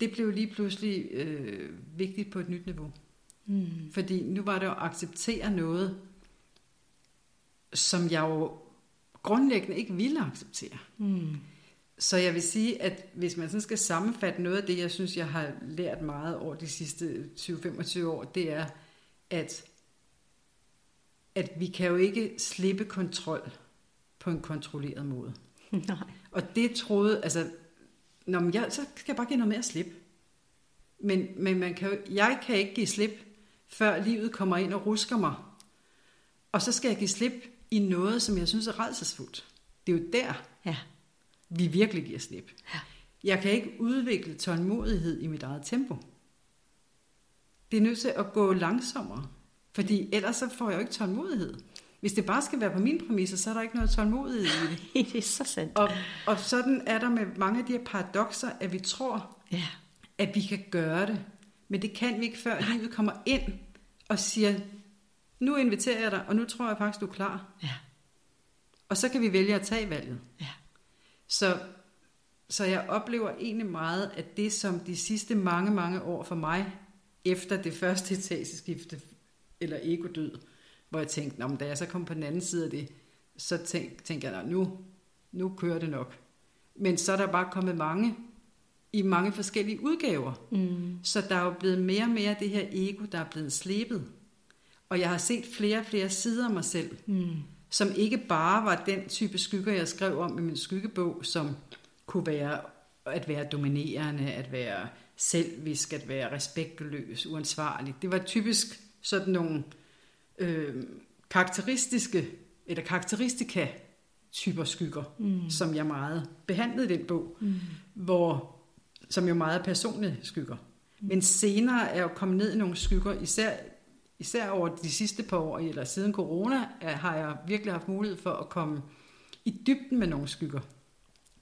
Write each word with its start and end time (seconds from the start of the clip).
det 0.00 0.12
blev 0.12 0.30
lige 0.30 0.46
pludselig 0.54 1.08
øh, 1.10 1.70
vigtigt 1.98 2.30
på 2.30 2.38
et 2.38 2.48
nyt 2.48 2.66
niveau. 2.66 2.92
Mm. 3.46 3.92
Fordi 3.92 4.22
nu 4.22 4.42
var 4.42 4.58
det 4.58 4.66
at 4.66 4.76
acceptere 4.78 5.50
noget, 5.50 6.00
som 7.74 8.10
jeg 8.10 8.20
jo 8.20 8.58
grundlæggende 9.22 9.76
ikke 9.76 9.94
ville 9.94 10.20
acceptere. 10.20 10.78
Mm. 10.98 11.36
Så 12.02 12.16
jeg 12.16 12.34
vil 12.34 12.42
sige, 12.42 12.82
at 12.82 13.06
hvis 13.14 13.36
man 13.36 13.48
sådan 13.48 13.60
skal 13.60 13.78
sammenfatte 13.78 14.42
noget 14.42 14.56
af 14.56 14.62
det, 14.62 14.78
jeg 14.78 14.90
synes, 14.90 15.16
jeg 15.16 15.28
har 15.28 15.52
lært 15.62 16.02
meget 16.02 16.36
over 16.36 16.54
de 16.54 16.68
sidste 16.68 17.30
20-25 17.38 18.04
år, 18.04 18.24
det 18.24 18.52
er, 18.52 18.66
at, 19.30 19.64
at 21.34 21.50
vi 21.60 21.66
kan 21.66 21.88
jo 21.88 21.96
ikke 21.96 22.34
slippe 22.38 22.84
kontrol 22.84 23.50
på 24.18 24.30
en 24.30 24.40
kontrolleret 24.40 25.06
måde. 25.06 25.34
Nej. 25.70 25.96
Og 26.30 26.56
det 26.56 26.74
troede, 26.74 27.22
altså, 27.22 27.50
når 28.26 28.50
jeg, 28.54 28.66
så 28.70 28.82
skal 28.96 29.12
jeg 29.12 29.16
bare 29.16 29.26
give 29.26 29.36
noget 29.36 29.48
mere 29.48 29.58
at 29.58 29.64
slippe. 29.64 29.92
Men, 31.00 31.28
men 31.36 31.58
man 31.58 31.74
kan, 31.74 31.98
jeg 32.10 32.40
kan 32.46 32.56
ikke 32.56 32.74
give 32.74 32.86
slip, 32.86 33.24
før 33.68 34.04
livet 34.04 34.32
kommer 34.32 34.56
ind 34.56 34.74
og 34.74 34.86
rusker 34.86 35.16
mig. 35.16 35.34
Og 36.52 36.62
så 36.62 36.72
skal 36.72 36.88
jeg 36.88 36.98
give 36.98 37.08
slip 37.08 37.44
i 37.70 37.78
noget, 37.78 38.22
som 38.22 38.38
jeg 38.38 38.48
synes 38.48 38.66
er 38.66 38.80
redselsfuldt. 38.80 39.46
Det 39.86 39.94
er 39.94 39.98
jo 39.98 40.04
der, 40.12 40.42
Ja. 40.64 40.76
Vi 41.56 41.66
virkelig 41.66 42.04
giver 42.04 42.18
slip. 42.18 42.50
Ja. 42.74 42.80
Jeg 43.24 43.42
kan 43.42 43.50
ikke 43.50 43.76
udvikle 43.80 44.34
tålmodighed 44.34 45.20
i 45.20 45.26
mit 45.26 45.42
eget 45.42 45.62
tempo. 45.64 45.96
Det 47.70 47.76
er 47.76 47.80
nødt 47.82 47.98
til 47.98 48.08
at 48.08 48.32
gå 48.32 48.52
langsommere, 48.52 49.26
fordi 49.74 50.08
ellers 50.12 50.36
så 50.36 50.48
får 50.58 50.70
jeg 50.70 50.76
jo 50.76 50.80
ikke 50.80 50.92
tålmodighed. 50.92 51.54
Hvis 52.00 52.12
det 52.12 52.26
bare 52.26 52.42
skal 52.42 52.60
være 52.60 52.70
på 52.72 52.78
mine 52.78 52.98
præmisser, 53.06 53.36
så 53.36 53.50
er 53.50 53.54
der 53.54 53.62
ikke 53.62 53.74
noget 53.74 53.90
tålmodighed 53.90 54.44
i 54.44 54.74
det. 54.94 55.12
det 55.12 55.18
er 55.18 55.22
så 55.22 55.44
sandt. 55.44 55.76
Og, 55.78 55.88
og 56.26 56.38
sådan 56.38 56.82
er 56.86 56.98
der 56.98 57.08
med 57.10 57.26
mange 57.36 57.60
af 57.60 57.66
de 57.66 57.72
her 57.72 57.84
paradoxer, 57.84 58.50
at 58.60 58.72
vi 58.72 58.78
tror, 58.78 59.38
Ja. 59.52 59.62
at 60.18 60.34
vi 60.34 60.40
kan 60.40 60.64
gøre 60.70 61.06
det. 61.06 61.24
Men 61.68 61.82
det 61.82 61.92
kan 61.96 62.20
vi 62.20 62.24
ikke, 62.24 62.38
før 62.38 62.60
livet 62.72 62.90
kommer 62.94 63.12
ind 63.26 63.42
og 64.08 64.18
siger, 64.18 64.60
nu 65.40 65.56
inviterer 65.56 66.00
jeg 66.00 66.10
dig, 66.10 66.24
og 66.28 66.36
nu 66.36 66.44
tror 66.44 66.68
jeg 66.68 66.78
faktisk, 66.78 67.00
du 67.00 67.06
er 67.06 67.12
klar. 67.12 67.52
Ja. 67.62 67.70
Og 68.88 68.96
så 68.96 69.08
kan 69.08 69.20
vi 69.20 69.32
vælge 69.32 69.54
at 69.54 69.62
tage 69.62 69.90
valget. 69.90 70.20
Ja. 70.40 70.48
Så, 71.32 71.58
så 72.48 72.64
jeg 72.64 72.84
oplever 72.88 73.30
egentlig 73.40 73.66
meget, 73.66 74.10
at 74.16 74.36
det 74.36 74.52
som 74.52 74.80
de 74.80 74.96
sidste 74.96 75.34
mange, 75.34 75.70
mange 75.70 76.02
år 76.02 76.22
for 76.22 76.34
mig, 76.34 76.72
efter 77.24 77.62
det 77.62 77.72
første 77.74 78.14
etageskifte, 78.14 79.00
eller 79.60 79.78
ego-død, 79.82 80.38
hvor 80.88 80.98
jeg 80.98 81.08
tænkte, 81.08 81.40
Nå, 81.40 81.48
men 81.48 81.56
da 81.56 81.66
jeg 81.66 81.78
så 81.78 81.86
kom 81.86 82.04
på 82.04 82.14
den 82.14 82.22
anden 82.22 82.40
side 82.40 82.64
af 82.64 82.70
det, 82.70 82.88
så 83.36 83.56
tænk, 83.56 84.04
tænkte 84.04 84.28
jeg, 84.28 84.44
"Nå, 84.44 84.50
nu, 84.50 84.78
nu 85.32 85.54
kører 85.56 85.78
det 85.78 85.90
nok. 85.90 86.18
Men 86.76 86.98
så 86.98 87.12
er 87.12 87.16
der 87.16 87.26
bare 87.26 87.48
kommet 87.52 87.76
mange, 87.76 88.16
i 88.92 89.02
mange 89.02 89.32
forskellige 89.32 89.82
udgaver. 89.82 90.32
Mm. 90.50 90.98
Så 91.02 91.20
der 91.28 91.36
er 91.36 91.44
jo 91.44 91.54
blevet 91.60 91.82
mere 91.82 92.02
og 92.02 92.10
mere 92.10 92.36
det 92.40 92.50
her 92.50 92.66
ego, 92.72 93.04
der 93.12 93.18
er 93.18 93.30
blevet 93.30 93.52
slebet. 93.52 94.04
Og 94.88 95.00
jeg 95.00 95.10
har 95.10 95.18
set 95.18 95.44
flere 95.56 95.78
og 95.78 95.86
flere 95.86 96.10
sider 96.10 96.46
af 96.48 96.54
mig 96.54 96.64
selv, 96.64 96.96
Mm. 97.06 97.36
Som 97.72 97.92
ikke 97.96 98.18
bare 98.18 98.64
var 98.64 98.82
den 98.86 99.08
type 99.08 99.38
skygger, 99.38 99.72
jeg 99.72 99.88
skrev 99.88 100.18
om 100.18 100.38
i 100.38 100.42
min 100.42 100.56
skyggebog, 100.56 101.20
som 101.22 101.56
kunne 102.06 102.26
være 102.26 102.60
at 103.06 103.28
være 103.28 103.44
dominerende, 103.44 104.32
at 104.32 104.52
være 104.52 104.88
selvisk, 105.16 105.92
at 105.92 106.08
være 106.08 106.32
respektløs, 106.32 107.26
uansvarlig. 107.26 107.94
Det 108.02 108.12
var 108.12 108.18
typisk 108.18 108.80
sådan 109.00 109.32
nogle 109.32 109.64
øh, 110.38 110.84
karakteristiske, 111.30 112.28
eller 112.66 112.84
karakteristika 112.84 113.68
typer 114.32 114.64
skygger, 114.64 115.02
mm. 115.18 115.50
som 115.50 115.74
jeg 115.74 115.86
meget 115.86 116.28
behandlede 116.46 116.94
i 116.94 116.96
den 116.96 117.06
bog, 117.06 117.36
mm. 117.40 117.54
hvor, 117.94 118.56
som 119.10 119.28
jo 119.28 119.34
meget 119.34 119.58
er 119.58 119.64
personlige 119.64 120.18
skygger. 120.22 120.56
Mm. 121.00 121.08
Men 121.08 121.22
senere 121.22 121.88
er 121.88 121.94
jeg 121.94 122.02
jo 122.02 122.08
kommet 122.08 122.36
ned 122.36 122.54
i 122.54 122.58
nogle 122.58 122.76
skygger, 122.76 123.20
især, 123.20 123.56
især 124.22 124.50
over 124.50 124.68
de 124.68 124.90
sidste 124.90 125.22
par 125.22 125.36
år, 125.36 125.58
eller 125.58 125.84
siden 125.84 126.12
corona, 126.12 126.66
har 126.80 127.16
jeg 127.16 127.36
virkelig 127.46 127.72
haft 127.72 127.88
mulighed 127.88 128.18
for 128.18 128.30
at 128.30 128.48
komme 128.48 128.82
i 129.44 129.60
dybden 129.66 129.98
med 129.98 130.06
nogle 130.06 130.28
skygger, 130.28 130.60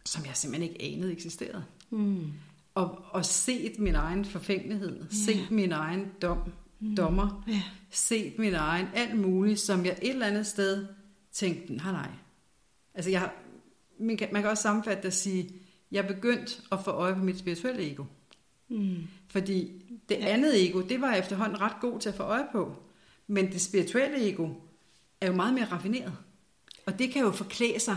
som 0.04 0.24
jeg 0.26 0.36
simpelthen 0.36 0.72
ikke 0.72 0.84
anede 0.96 1.12
eksisterede. 1.12 1.64
Mm. 1.90 2.32
Og, 2.74 3.04
og 3.10 3.24
set 3.24 3.78
min 3.78 3.94
egen 3.94 4.24
forfængelighed, 4.24 4.96
yeah. 4.96 5.12
set 5.12 5.50
min 5.50 5.72
egen 5.72 6.06
dom, 6.22 6.38
mm. 6.80 6.96
dommer, 6.96 7.44
Ja. 7.48 7.62
set 7.90 8.38
min 8.38 8.54
egen 8.54 8.86
alt 8.94 9.18
muligt, 9.18 9.60
som 9.60 9.84
jeg 9.84 9.98
et 10.02 10.10
eller 10.10 10.26
andet 10.26 10.46
sted 10.46 10.86
tænkte, 11.32 11.72
nej 11.72 11.92
nej. 11.92 12.10
Altså 12.94 13.10
jeg, 13.10 13.30
man, 14.00 14.16
kan, 14.16 14.28
man 14.32 14.42
kan 14.42 14.50
også 14.50 14.62
sammenfatte 14.62 15.02
det 15.02 15.06
og 15.06 15.12
sige, 15.12 15.50
jeg 15.92 16.04
er 16.04 16.08
begyndt 16.14 16.62
at 16.72 16.78
få 16.84 16.90
øje 16.90 17.14
på 17.14 17.20
mit 17.20 17.38
spirituelle 17.38 17.92
ego. 17.92 18.04
Mm. 18.68 18.96
Fordi 19.28 19.79
det 20.10 20.16
andet 20.16 20.68
ego, 20.68 20.80
det 20.80 21.00
var 21.00 21.10
jeg 21.10 21.18
efterhånden 21.18 21.60
ret 21.60 21.80
god 21.80 22.00
til 22.00 22.08
at 22.08 22.14
få 22.14 22.22
øje 22.22 22.46
på. 22.52 22.76
Men 23.26 23.52
det 23.52 23.60
spirituelle 23.60 24.28
ego 24.28 24.48
er 25.20 25.26
jo 25.26 25.32
meget 25.32 25.54
mere 25.54 25.64
raffineret. 25.64 26.12
Og 26.86 26.98
det 26.98 27.10
kan 27.10 27.22
jo 27.22 27.30
forklæde 27.30 27.80
sig, 27.80 27.96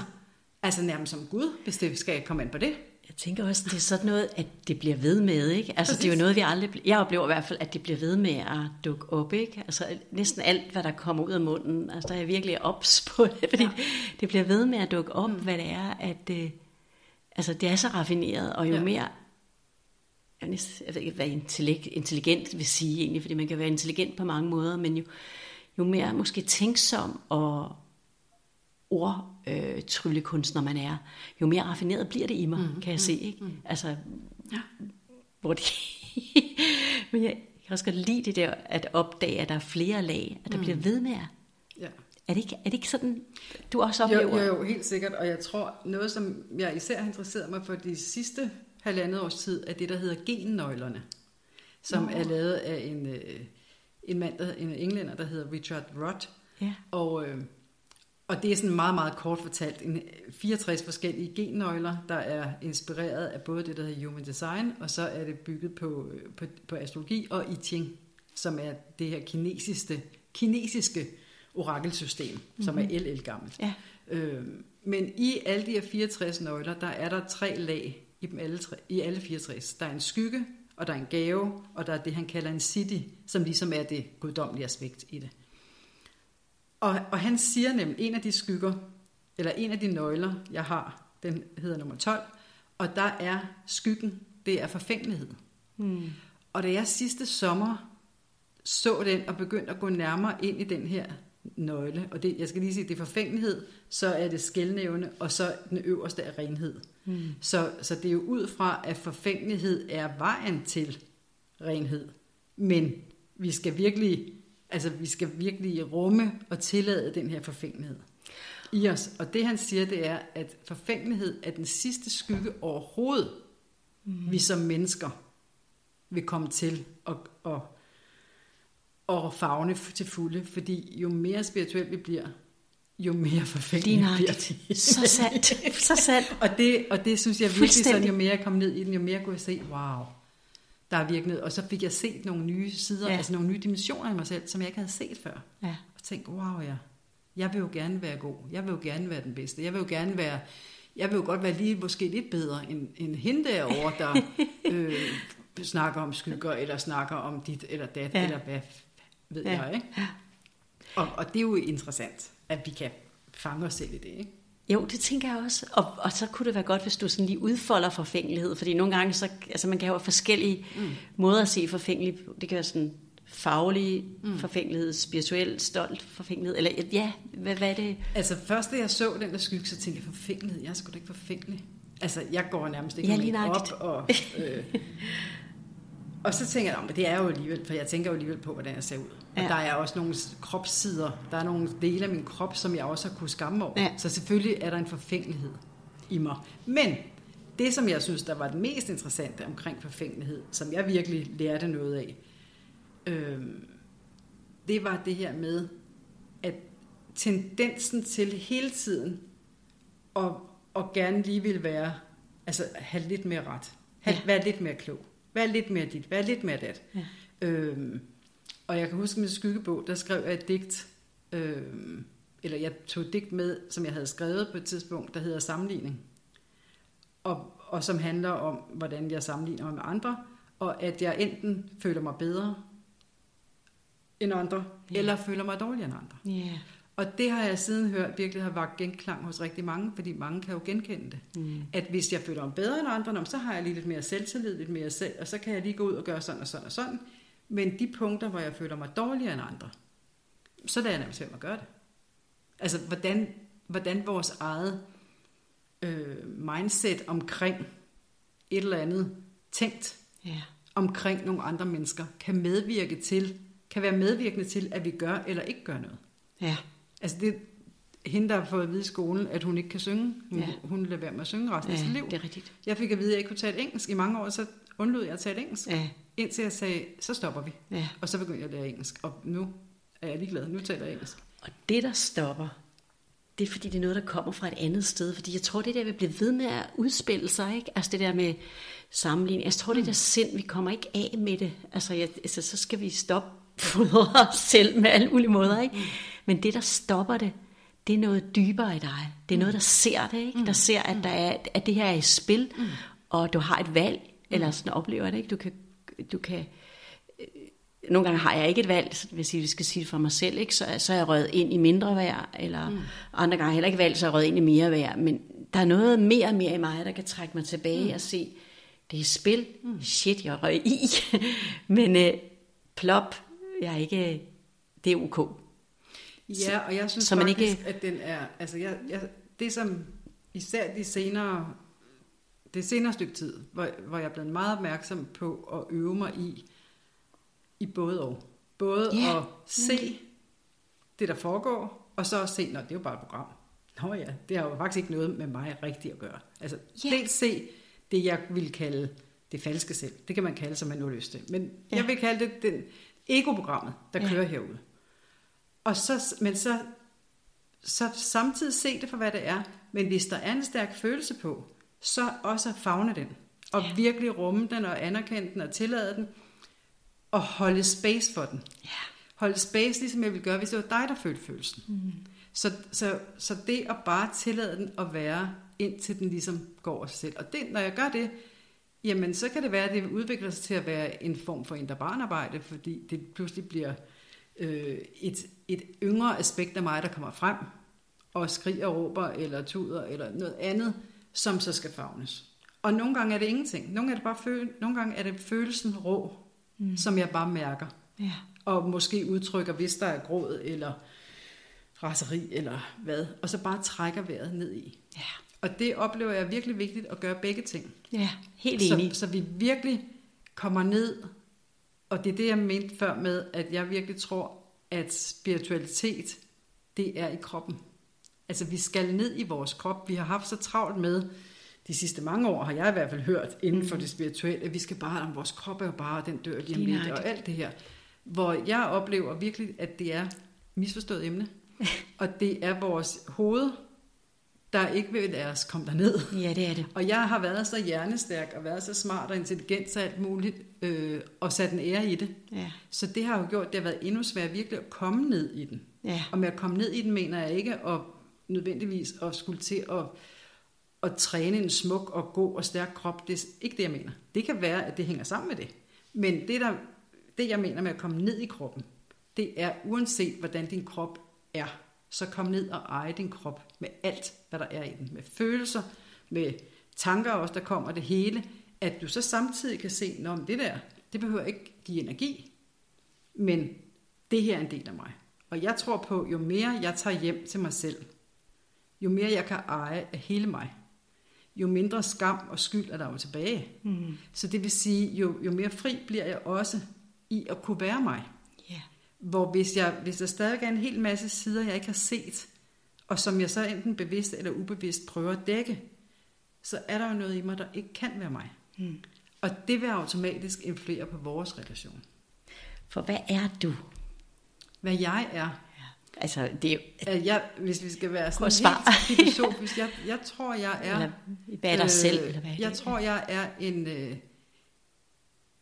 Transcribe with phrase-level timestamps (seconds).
[0.63, 2.73] altså nærmest som Gud, hvis det skal komme ind på det.
[3.07, 5.73] Jeg tænker også, det er sådan noget, at det bliver ved med, ikke?
[5.77, 6.81] Altså, det er jo noget, vi aldrig...
[6.85, 9.59] Jeg oplever i hvert fald, at det bliver ved med at dukke op, ikke?
[9.65, 13.05] Altså, næsten alt, hvad der kommer ud af munden, altså, der er jeg virkelig ops
[13.15, 13.69] på det, fordi ja.
[14.19, 15.35] det bliver ved med at dukke op, mm.
[15.35, 16.29] hvad det er, at...
[16.31, 16.49] Øh,
[17.35, 18.73] altså, det er så raffineret, og jo.
[18.73, 18.83] Ja.
[18.83, 19.07] mere...
[20.43, 21.27] Jeg, næsten- jeg ved ikke, hvad
[21.91, 25.03] intelligent vil sige egentlig, fordi man kan være intelligent på mange måder, men jo,
[25.77, 27.75] jo mere måske tænksom og
[28.89, 30.97] ordtryllekunstner man er,
[31.41, 33.13] jo mere raffineret bliver det i mig, mm, kan jeg se.
[33.13, 33.43] Ikke?
[33.43, 33.51] Mm.
[33.65, 33.95] Altså,
[34.51, 34.59] Ja.
[35.41, 35.63] hvor det...
[37.11, 37.31] Men jeg
[37.67, 40.57] kan også godt lide det der, at opdage, at der er flere lag, at der
[40.57, 40.63] mm.
[40.63, 41.17] bliver ved med at...
[41.79, 41.87] Ja.
[42.27, 43.21] Er det, ikke, er det ikke sådan,
[43.73, 44.43] du også Jo, oplever?
[44.45, 45.13] jo, jo, helt sikkert.
[45.13, 48.51] Og jeg tror, noget som jeg især har interesseret mig for de sidste
[48.83, 51.03] halvandet års tid, er det, der hedder gennøglerne.
[51.81, 52.09] Som Nå.
[52.09, 53.39] er lavet af en, øh,
[54.03, 56.27] en mand, der, en englænder, der hedder Richard Rudd.
[56.61, 56.73] Ja.
[56.91, 57.41] Og, øh,
[58.27, 63.27] og det er sådan meget, meget kort fortalt en 64 forskellige gennøgler, der er inspireret
[63.27, 66.45] af både det, der hedder Human Design, og så er det bygget på, øh, på,
[66.67, 67.99] på astrologi og I Ching,
[68.35, 70.03] som er det her kinesiske,
[70.33, 71.07] kinesiske
[71.55, 72.63] orakelsystem, mm-hmm.
[72.63, 73.59] som er el gammelt.
[73.59, 73.73] Ja.
[74.07, 74.43] Øh,
[74.83, 78.57] men i alle de her 64 nøgler, der er der tre lag i dem alle,
[78.57, 79.73] tre, i alle 64.
[79.73, 80.45] Der er en skygge,
[80.75, 82.97] og der er en gave, og der er det, han kalder en city,
[83.27, 85.29] som ligesom er det guddommelige aspekt i det.
[86.79, 88.73] Og, og han siger nemlig, en af de skygger,
[89.37, 92.21] eller en af de nøgler, jeg har, den hedder nummer 12,
[92.77, 95.27] og der er skyggen, det er forfængelighed.
[95.75, 96.09] Hmm.
[96.53, 97.89] Og da jeg sidste sommer
[98.63, 101.05] så den og begyndte at gå nærmere ind i den her
[101.55, 105.31] nøgle, og det, jeg skal lige sige, det er forfængelighed, så er det skældnævne, og
[105.31, 106.79] så den øverste er renhed.
[107.03, 107.29] Hmm.
[107.41, 111.03] Så, så det er jo ud fra, at forfængelighed er vejen til
[111.61, 112.09] renhed.
[112.55, 112.93] Men
[113.35, 114.33] vi skal virkelig,
[114.69, 117.97] altså vi skal virkelig rumme og tillade den her forfængelighed
[118.73, 119.09] i os.
[119.19, 123.31] Og det han siger, det er, at forfængelighed er den sidste skygge overhovedet,
[124.05, 124.31] mm.
[124.31, 125.09] vi som mennesker
[126.09, 127.15] vil komme til at,
[127.45, 127.59] at,
[129.09, 130.45] at fagne til fulde.
[130.45, 132.27] Fordi jo mere spirituelt vi bliver,
[132.99, 134.73] jo mere forfængelige bliver vi.
[134.75, 135.45] Så sandt.
[135.75, 136.37] Så sandt.
[136.41, 138.93] Og det, og det synes jeg virkelig sådan, jo mere jeg kom ned i den,
[138.93, 140.05] jo mere kunne jeg se, wow,
[140.91, 141.43] der er virkelig.
[141.43, 143.17] Og så fik jeg set nogle nye sider, Ja.
[143.17, 145.41] altså nogle nye dimensioner i mig selv, som jeg ikke havde set før.
[145.63, 145.75] Ja.
[145.95, 146.75] Og tænkte, wow ja,
[147.35, 148.35] jeg vil jo gerne være god.
[148.51, 149.63] Jeg vil jo gerne være den bedste.
[149.63, 150.39] Jeg vil jo gerne være,
[150.95, 154.21] jeg vil jo godt være lige måske lidt bedre end, end hende derovre, der
[154.71, 154.93] øh,
[155.63, 158.23] snakker om skygger, eller snakker om dit eller dat, ja.
[158.23, 158.59] eller hvad
[159.35, 159.61] ved Ja.
[159.61, 159.87] jeg, ikke?
[160.95, 162.91] Og, og det er jo interessant, at vi kan
[163.33, 164.31] fange os selv i det, ikke?
[164.69, 165.65] Jo, det tænker jeg også.
[165.71, 168.95] Og, og så kunne det være godt, hvis du sådan lige udfolder forfængelighed, fordi nogle
[168.95, 170.89] gange, så, altså man kan have forskellige mm.
[171.17, 172.93] måder at se forfængelighed Det kan være sådan
[173.25, 174.39] faglig mm.
[174.39, 177.97] forfængelighed, spirituel, stolt forfængelighed, eller ja, hvad, hvad er det?
[178.15, 180.91] Altså først da jeg så den der skygge, så tænkte jeg, forfængelighed, jeg er sgu
[180.91, 181.63] da ikke forfængelig.
[182.01, 184.63] Altså jeg går nærmest ikke ja, lige op, og, øh,
[186.23, 188.53] og så tænker jeg, men det er jo alligevel, for jeg tænker jo alligevel på,
[188.53, 189.03] hvordan jeg ser ud.
[189.37, 189.43] Ja.
[189.43, 192.85] Og der er også nogle kropssider, der er nogle dele af min krop, som jeg
[192.85, 193.73] også har kunnet skamme over.
[193.77, 193.91] Ja.
[193.97, 195.51] Så selvfølgelig er der en forfængelighed
[196.09, 196.35] i mig.
[196.65, 196.95] Men
[197.59, 201.67] det, som jeg synes, der var det mest interessante omkring forfængelighed, som jeg virkelig lærte
[201.67, 202.15] noget af,
[203.07, 203.41] øh,
[204.67, 205.67] det var det her med,
[206.43, 206.53] at
[207.15, 209.19] tendensen til hele tiden
[210.15, 210.31] at,
[210.75, 211.93] at gerne lige vil være,
[212.47, 214.25] altså have lidt mere ret, have, ja.
[214.25, 216.81] være lidt mere klog, være lidt mere dit, være lidt mere dat.
[216.95, 217.05] Ja.
[217.47, 217.99] Øh,
[218.67, 220.87] og jeg kan huske med skyggebog, der skrev jeg et digt,
[221.31, 221.63] øh,
[222.43, 225.39] eller jeg tog et digt med, som jeg havde skrevet på et tidspunkt, der hedder
[225.39, 226.01] Sammenligning.
[227.23, 230.17] Og, og som handler om, hvordan jeg sammenligner mig med andre,
[230.59, 232.55] og at jeg enten føler mig bedre
[234.19, 234.99] end andre, yeah.
[234.99, 236.17] eller føler mig dårligere end andre.
[236.27, 236.59] Yeah.
[236.95, 240.41] Og det har jeg siden hørt virkelig har vagt genklang hos rigtig mange, fordi mange
[240.41, 241.19] kan jo genkende det.
[241.35, 241.61] Mm.
[241.73, 244.57] At hvis jeg føler mig bedre end andre, så har jeg lige lidt mere selvtillid,
[244.57, 246.65] lidt mere selv, og så kan jeg lige gå ud og gøre sådan og sådan
[246.65, 246.99] og sådan.
[247.49, 249.69] Men de punkter, hvor jeg føler mig dårligere end andre,
[250.65, 251.65] så er jeg nærmest ved at gøre det.
[252.59, 253.27] Altså, hvordan,
[253.67, 254.81] hvordan vores eget
[255.81, 257.55] øh, mindset omkring
[258.49, 259.15] et eller andet
[259.51, 260.41] tænkt, yeah.
[260.75, 263.39] omkring nogle andre mennesker, kan medvirke til,
[263.69, 265.97] kan være medvirkende til, at vi gør eller ikke gør noget.
[266.41, 266.57] Ja.
[267.03, 267.35] Altså det,
[268.05, 270.47] hende, der har fået at vide i skolen, at hun ikke kan synge, hun, ja.
[270.63, 272.05] hun lader være med at synge resten ja, af sit liv.
[272.05, 272.51] det er rigtigt.
[272.65, 273.89] Jeg fik at vide, at jeg ikke kunne tale engelsk.
[273.89, 274.45] I mange år, så
[274.77, 275.67] undlod jeg at tale engelsk.
[275.67, 275.89] Ja.
[276.17, 277.51] Indtil jeg sagde, så stopper vi.
[277.71, 277.89] Ja.
[278.01, 278.99] Og så begyndte jeg at lære engelsk.
[279.01, 279.47] Og nu
[280.01, 280.47] er jeg ligeglad.
[280.47, 281.17] Nu taler jeg engelsk.
[281.41, 282.47] Og det, der stopper,
[283.37, 285.13] det er fordi, det er noget, der kommer fra et andet sted.
[285.13, 287.55] Fordi jeg tror, det der vil blive ved med at udspille sig.
[287.55, 287.71] Ikke?
[287.75, 288.33] Altså det der med
[288.91, 289.45] sammenligning.
[289.45, 289.79] Jeg tror, mm.
[289.79, 291.51] det der sind, vi kommer ikke af med det.
[291.71, 293.29] Altså, jeg, altså så skal vi stoppe
[293.59, 295.61] fodre os selv med alle mulige måder.
[295.61, 295.75] Ikke?
[295.75, 295.81] Mm.
[296.25, 297.31] Men det, der stopper det,
[297.87, 299.13] det er noget dybere i dig.
[299.29, 300.39] Det er noget, der ser det, ikke?
[300.39, 300.53] Der mm.
[300.53, 302.63] ser, at, der er, at det her er i spil, mm.
[303.09, 303.99] og du har et valg,
[304.29, 305.29] eller sådan oplever det, ikke?
[305.29, 305.51] Du kan,
[306.11, 306.45] du kan
[307.19, 307.25] øh,
[307.89, 310.37] nogle gange har jeg ikke et valg, hvis jeg skal sige det for mig selv,
[310.37, 310.55] ikke?
[310.55, 312.79] Så, så er jeg røget ind i mindre værd, eller mm.
[313.13, 314.97] andre gange heller ikke valg, så er jeg røget ind i mere værd.
[314.97, 315.21] Men
[315.53, 317.93] der er noget mere og mere i mig, der kan trække mig tilbage mm.
[317.93, 318.29] og se,
[318.91, 319.81] det er spil, mm.
[319.81, 320.79] shit, jeg røg i.
[321.67, 322.13] Men øh,
[322.75, 323.15] plop,
[323.61, 324.21] jeg er ikke,
[324.83, 325.42] det er ok.
[326.39, 327.69] Ja, og jeg synes så man faktisk, ikke...
[327.69, 329.09] at den er, altså jeg, jeg,
[329.39, 329.85] det som
[330.33, 331.53] især de senere,
[332.53, 336.13] det senere stykke tid, hvor, hvor jeg er blevet meget opmærksom på at øve mig
[336.17, 336.45] i,
[337.59, 338.23] i både og.
[338.57, 339.17] Både yeah.
[339.17, 339.99] at se
[340.99, 343.25] det, der foregår, og så at se, når det er jo bare et program.
[343.81, 346.19] Nå ja, det har jo faktisk ikke noget med mig rigtigt at gøre.
[346.41, 346.97] Altså, yeah.
[346.97, 347.47] dels se
[347.91, 348.89] det, jeg vil kalde
[349.31, 349.93] det falske selv.
[350.07, 351.21] Det kan man kalde, som man nu lyst til.
[351.29, 351.51] Men yeah.
[351.71, 352.63] jeg vil kalde det den
[353.07, 354.11] ego-programmet, der yeah.
[354.11, 354.57] kører herude.
[355.63, 356.59] Og så, men så,
[357.63, 359.43] så samtidig se det for, hvad det er.
[359.71, 361.43] Men hvis der er en stærk følelse på,
[361.81, 363.07] så også fagne den.
[363.53, 363.73] Og ja.
[363.75, 366.07] virkelig rumme den og anerkende den og tillade den.
[367.11, 368.43] Og holde space for den.
[368.63, 368.69] Ja.
[369.15, 371.63] Holde space, ligesom jeg ville gøre, hvis det var dig, der følte følelsen.
[371.67, 371.93] Mm.
[372.33, 376.85] Så, så, så det at bare tillade den at være, indtil den ligesom går over
[376.85, 377.13] sig selv.
[377.17, 378.11] Og det, når jeg gør det,
[378.83, 381.55] jamen så kan det være, at det udvikler sig til at være en form for
[381.55, 383.73] indre barnarbejde, fordi det pludselig bliver
[384.39, 387.35] øh, et, et yngre aspekt af mig, der kommer frem
[388.13, 390.73] og skriger, råber eller tuder eller noget andet,
[391.13, 392.23] som så skal fagnes.
[392.61, 393.73] Og nogle gange er det ingenting.
[393.73, 396.13] Nogle, er det bare føle, nogle gange er det følelsen rå,
[396.57, 396.77] mm.
[396.77, 397.65] som jeg bare mærker.
[397.99, 398.11] Ja.
[398.45, 400.73] Og måske udtrykker, hvis der er gråd eller
[401.83, 403.05] raseri eller hvad.
[403.21, 404.79] Og så bare trækker vejret ned i.
[404.95, 405.01] Ja.
[405.41, 407.73] Og det oplever jeg virkelig vigtigt at gøre begge ting.
[407.91, 408.93] Ja, helt enig.
[408.93, 409.85] Så, så vi virkelig
[410.35, 411.03] kommer ned
[411.93, 414.42] og det er det, jeg mente før med, at jeg virkelig tror,
[414.73, 416.17] at spiritualitet,
[416.77, 417.57] det er i kroppen.
[418.29, 419.89] Altså, vi skal ned i vores krop.
[419.89, 421.09] Vi har haft så travlt med,
[421.67, 424.53] de sidste mange år har jeg i hvert fald hørt inden for det spirituelle, at
[424.53, 427.05] vi skal bare, at vores krop er jo bare, den dør lige om lidt, og
[427.05, 427.51] alt det her.
[428.03, 430.07] Hvor jeg oplever virkelig, at det er
[430.55, 431.27] misforstået emne.
[431.99, 433.51] og det er vores hoved,
[434.53, 435.99] der ikke vil lade os komme derned.
[436.13, 436.65] Ja, det er det.
[436.75, 440.35] Og jeg har været så hjernestærk og været så smart og intelligent og alt muligt,
[440.61, 442.15] øh, og sat en ære i det.
[442.31, 442.51] Ja.
[442.69, 445.45] Så det har jo gjort, det har været endnu sværere virkelig at komme ned i
[445.45, 445.61] den.
[445.83, 446.03] Ja.
[446.11, 447.79] Og med at komme ned i den, mener jeg ikke at
[448.27, 449.83] nødvendigvis at skulle til at,
[450.83, 453.07] at træne en smuk og god og stærk krop.
[453.07, 453.91] Det er ikke det, jeg mener.
[454.15, 455.47] Det kan være, at det hænger sammen med det.
[455.93, 456.53] Men det, der,
[457.17, 458.63] det jeg mener med at komme ned i kroppen,
[459.17, 460.99] det er uanset hvordan din krop
[461.33, 464.89] er, så kom ned og eje din krop med alt, hvad der er i den.
[464.91, 465.61] Med følelser,
[466.09, 466.33] med
[466.75, 468.23] tanker også, der kommer det hele.
[468.61, 470.57] At du så samtidig kan se, at det der,
[470.93, 472.31] det behøver ikke give energi,
[473.15, 473.49] men
[474.11, 474.91] det her er en del af mig.
[475.29, 477.85] Og jeg tror på, jo mere jeg tager hjem til mig selv,
[478.81, 480.53] jo mere jeg kan eje af hele mig,
[481.35, 483.47] jo mindre skam og skyld er der jo tilbage.
[483.63, 483.97] Mm.
[484.13, 486.59] Så det vil sige, jo, jo mere fri bliver jeg også
[487.09, 488.03] i at kunne være mig.
[488.51, 488.61] Yeah.
[488.99, 492.27] Hvor hvis, jeg, hvis der stadig er en hel masse sider, jeg ikke har set,
[492.87, 495.61] og som jeg så enten bevidst eller ubevidst prøver at dække,
[496.43, 498.31] så er der jo noget i mig, der ikke kan være mig.
[498.57, 498.79] Mm.
[499.21, 501.83] Og det vil automatisk influere på vores relation.
[502.69, 503.53] For hvad er du?
[504.61, 505.29] Hvad jeg er?
[505.97, 507.03] Altså, det er jo...
[507.03, 508.51] Jeg, hvis vi skal være sådan
[508.87, 510.75] helt filosofisk, jeg, jeg tror, jeg er...
[510.75, 510.91] Eller,
[511.39, 511.99] hvad er dig øh, selv?
[512.07, 513.97] Eller hvad jeg tror, jeg er en, øh,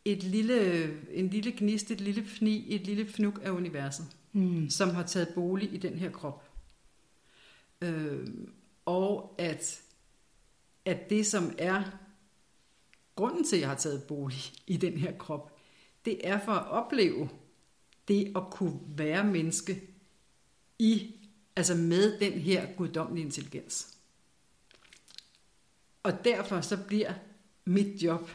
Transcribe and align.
et 0.05 0.23
lille, 0.23 0.83
en 1.13 1.29
lille 1.29 1.53
gnist, 1.57 1.91
et 1.91 2.01
lille 2.01 2.25
fni, 2.25 2.75
et 2.75 2.81
lille 2.81 3.05
fnuk 3.05 3.39
af 3.43 3.49
universet, 3.49 4.05
mm. 4.33 4.69
som 4.69 4.95
har 4.95 5.03
taget 5.03 5.29
bolig 5.35 5.73
i 5.73 5.77
den 5.77 5.99
her 5.99 6.11
krop. 6.11 6.50
Øh, 7.81 8.27
og 8.85 9.35
at, 9.37 9.81
at 10.85 11.09
det, 11.09 11.27
som 11.27 11.55
er 11.57 11.83
grunden 13.15 13.43
til, 13.43 13.55
at 13.55 13.61
jeg 13.61 13.69
har 13.69 13.75
taget 13.75 14.03
bolig 14.03 14.41
i 14.67 14.77
den 14.77 14.97
her 14.97 15.17
krop, 15.17 15.57
det 16.05 16.27
er 16.27 16.39
for 16.45 16.51
at 16.51 16.67
opleve 16.67 17.29
det 18.07 18.31
at 18.35 18.43
kunne 18.51 18.79
være 18.87 19.23
menneske 19.23 19.81
i, 20.79 21.15
altså 21.55 21.75
med 21.75 22.19
den 22.19 22.33
her 22.33 22.73
guddommelige 22.77 23.25
intelligens. 23.25 23.97
Og 26.03 26.25
derfor 26.25 26.61
så 26.61 26.77
bliver 26.87 27.13
mit 27.65 28.03
job 28.03 28.29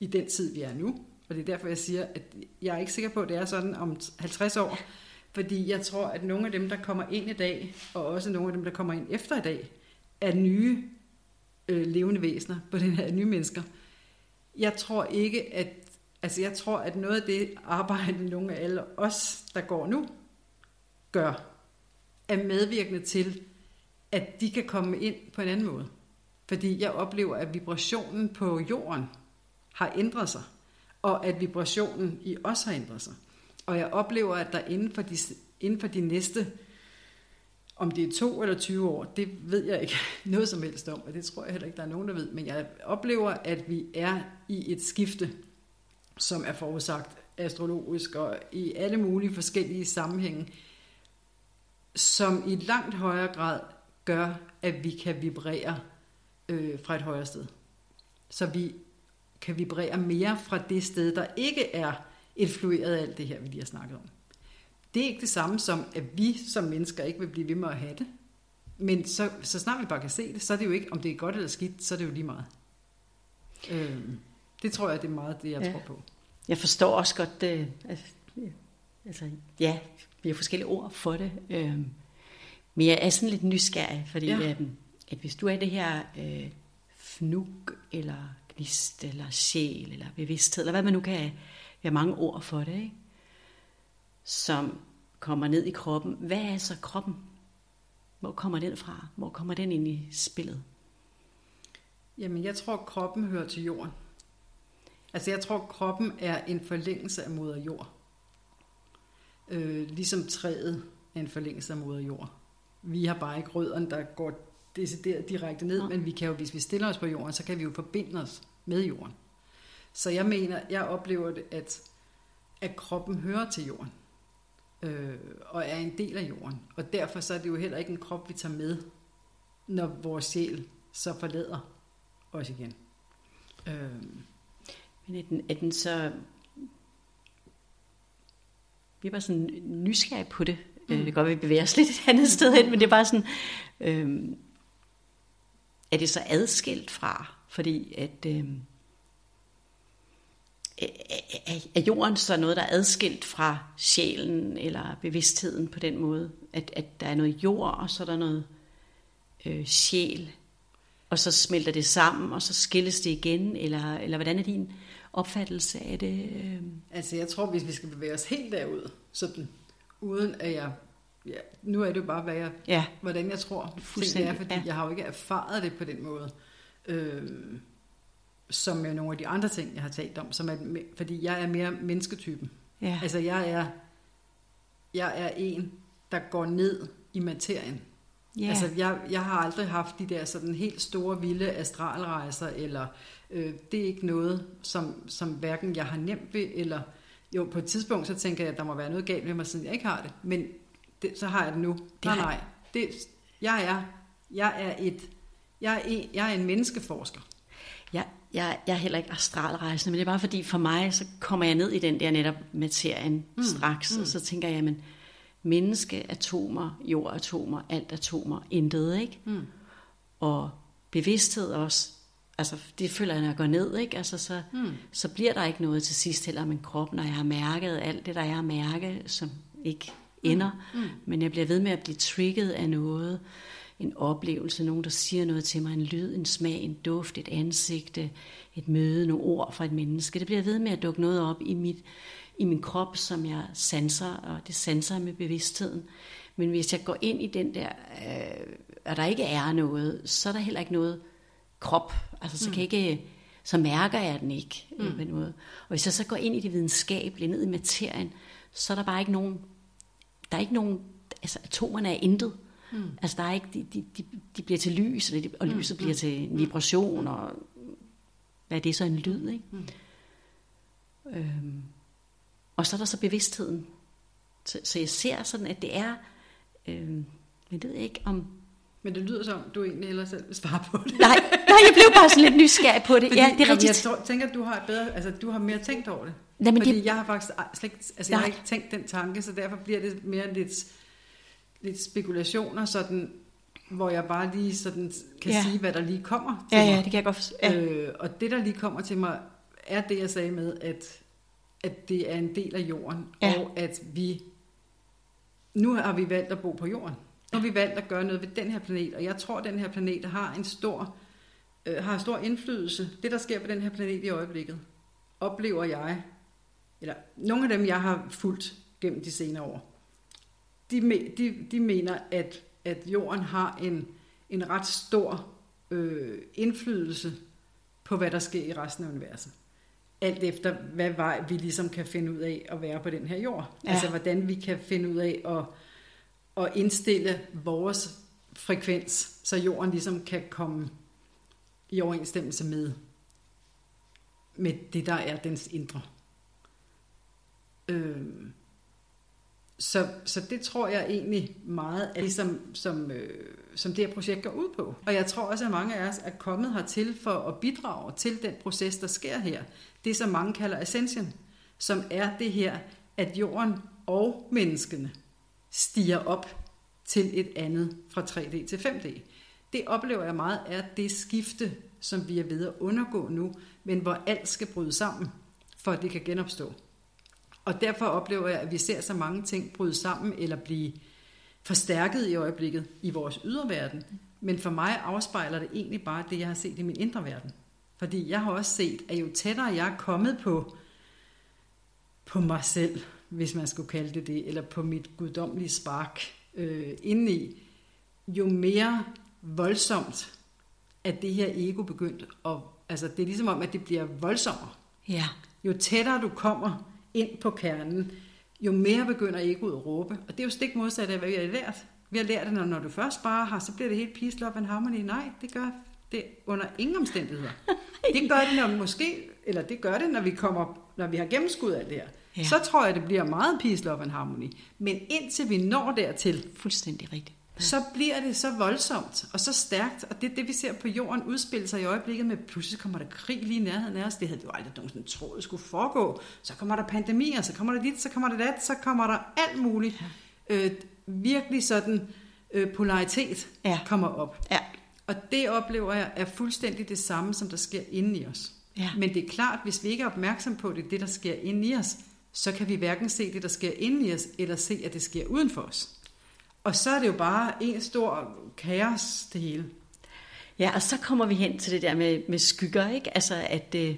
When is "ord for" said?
80.66-81.12, 92.14-92.58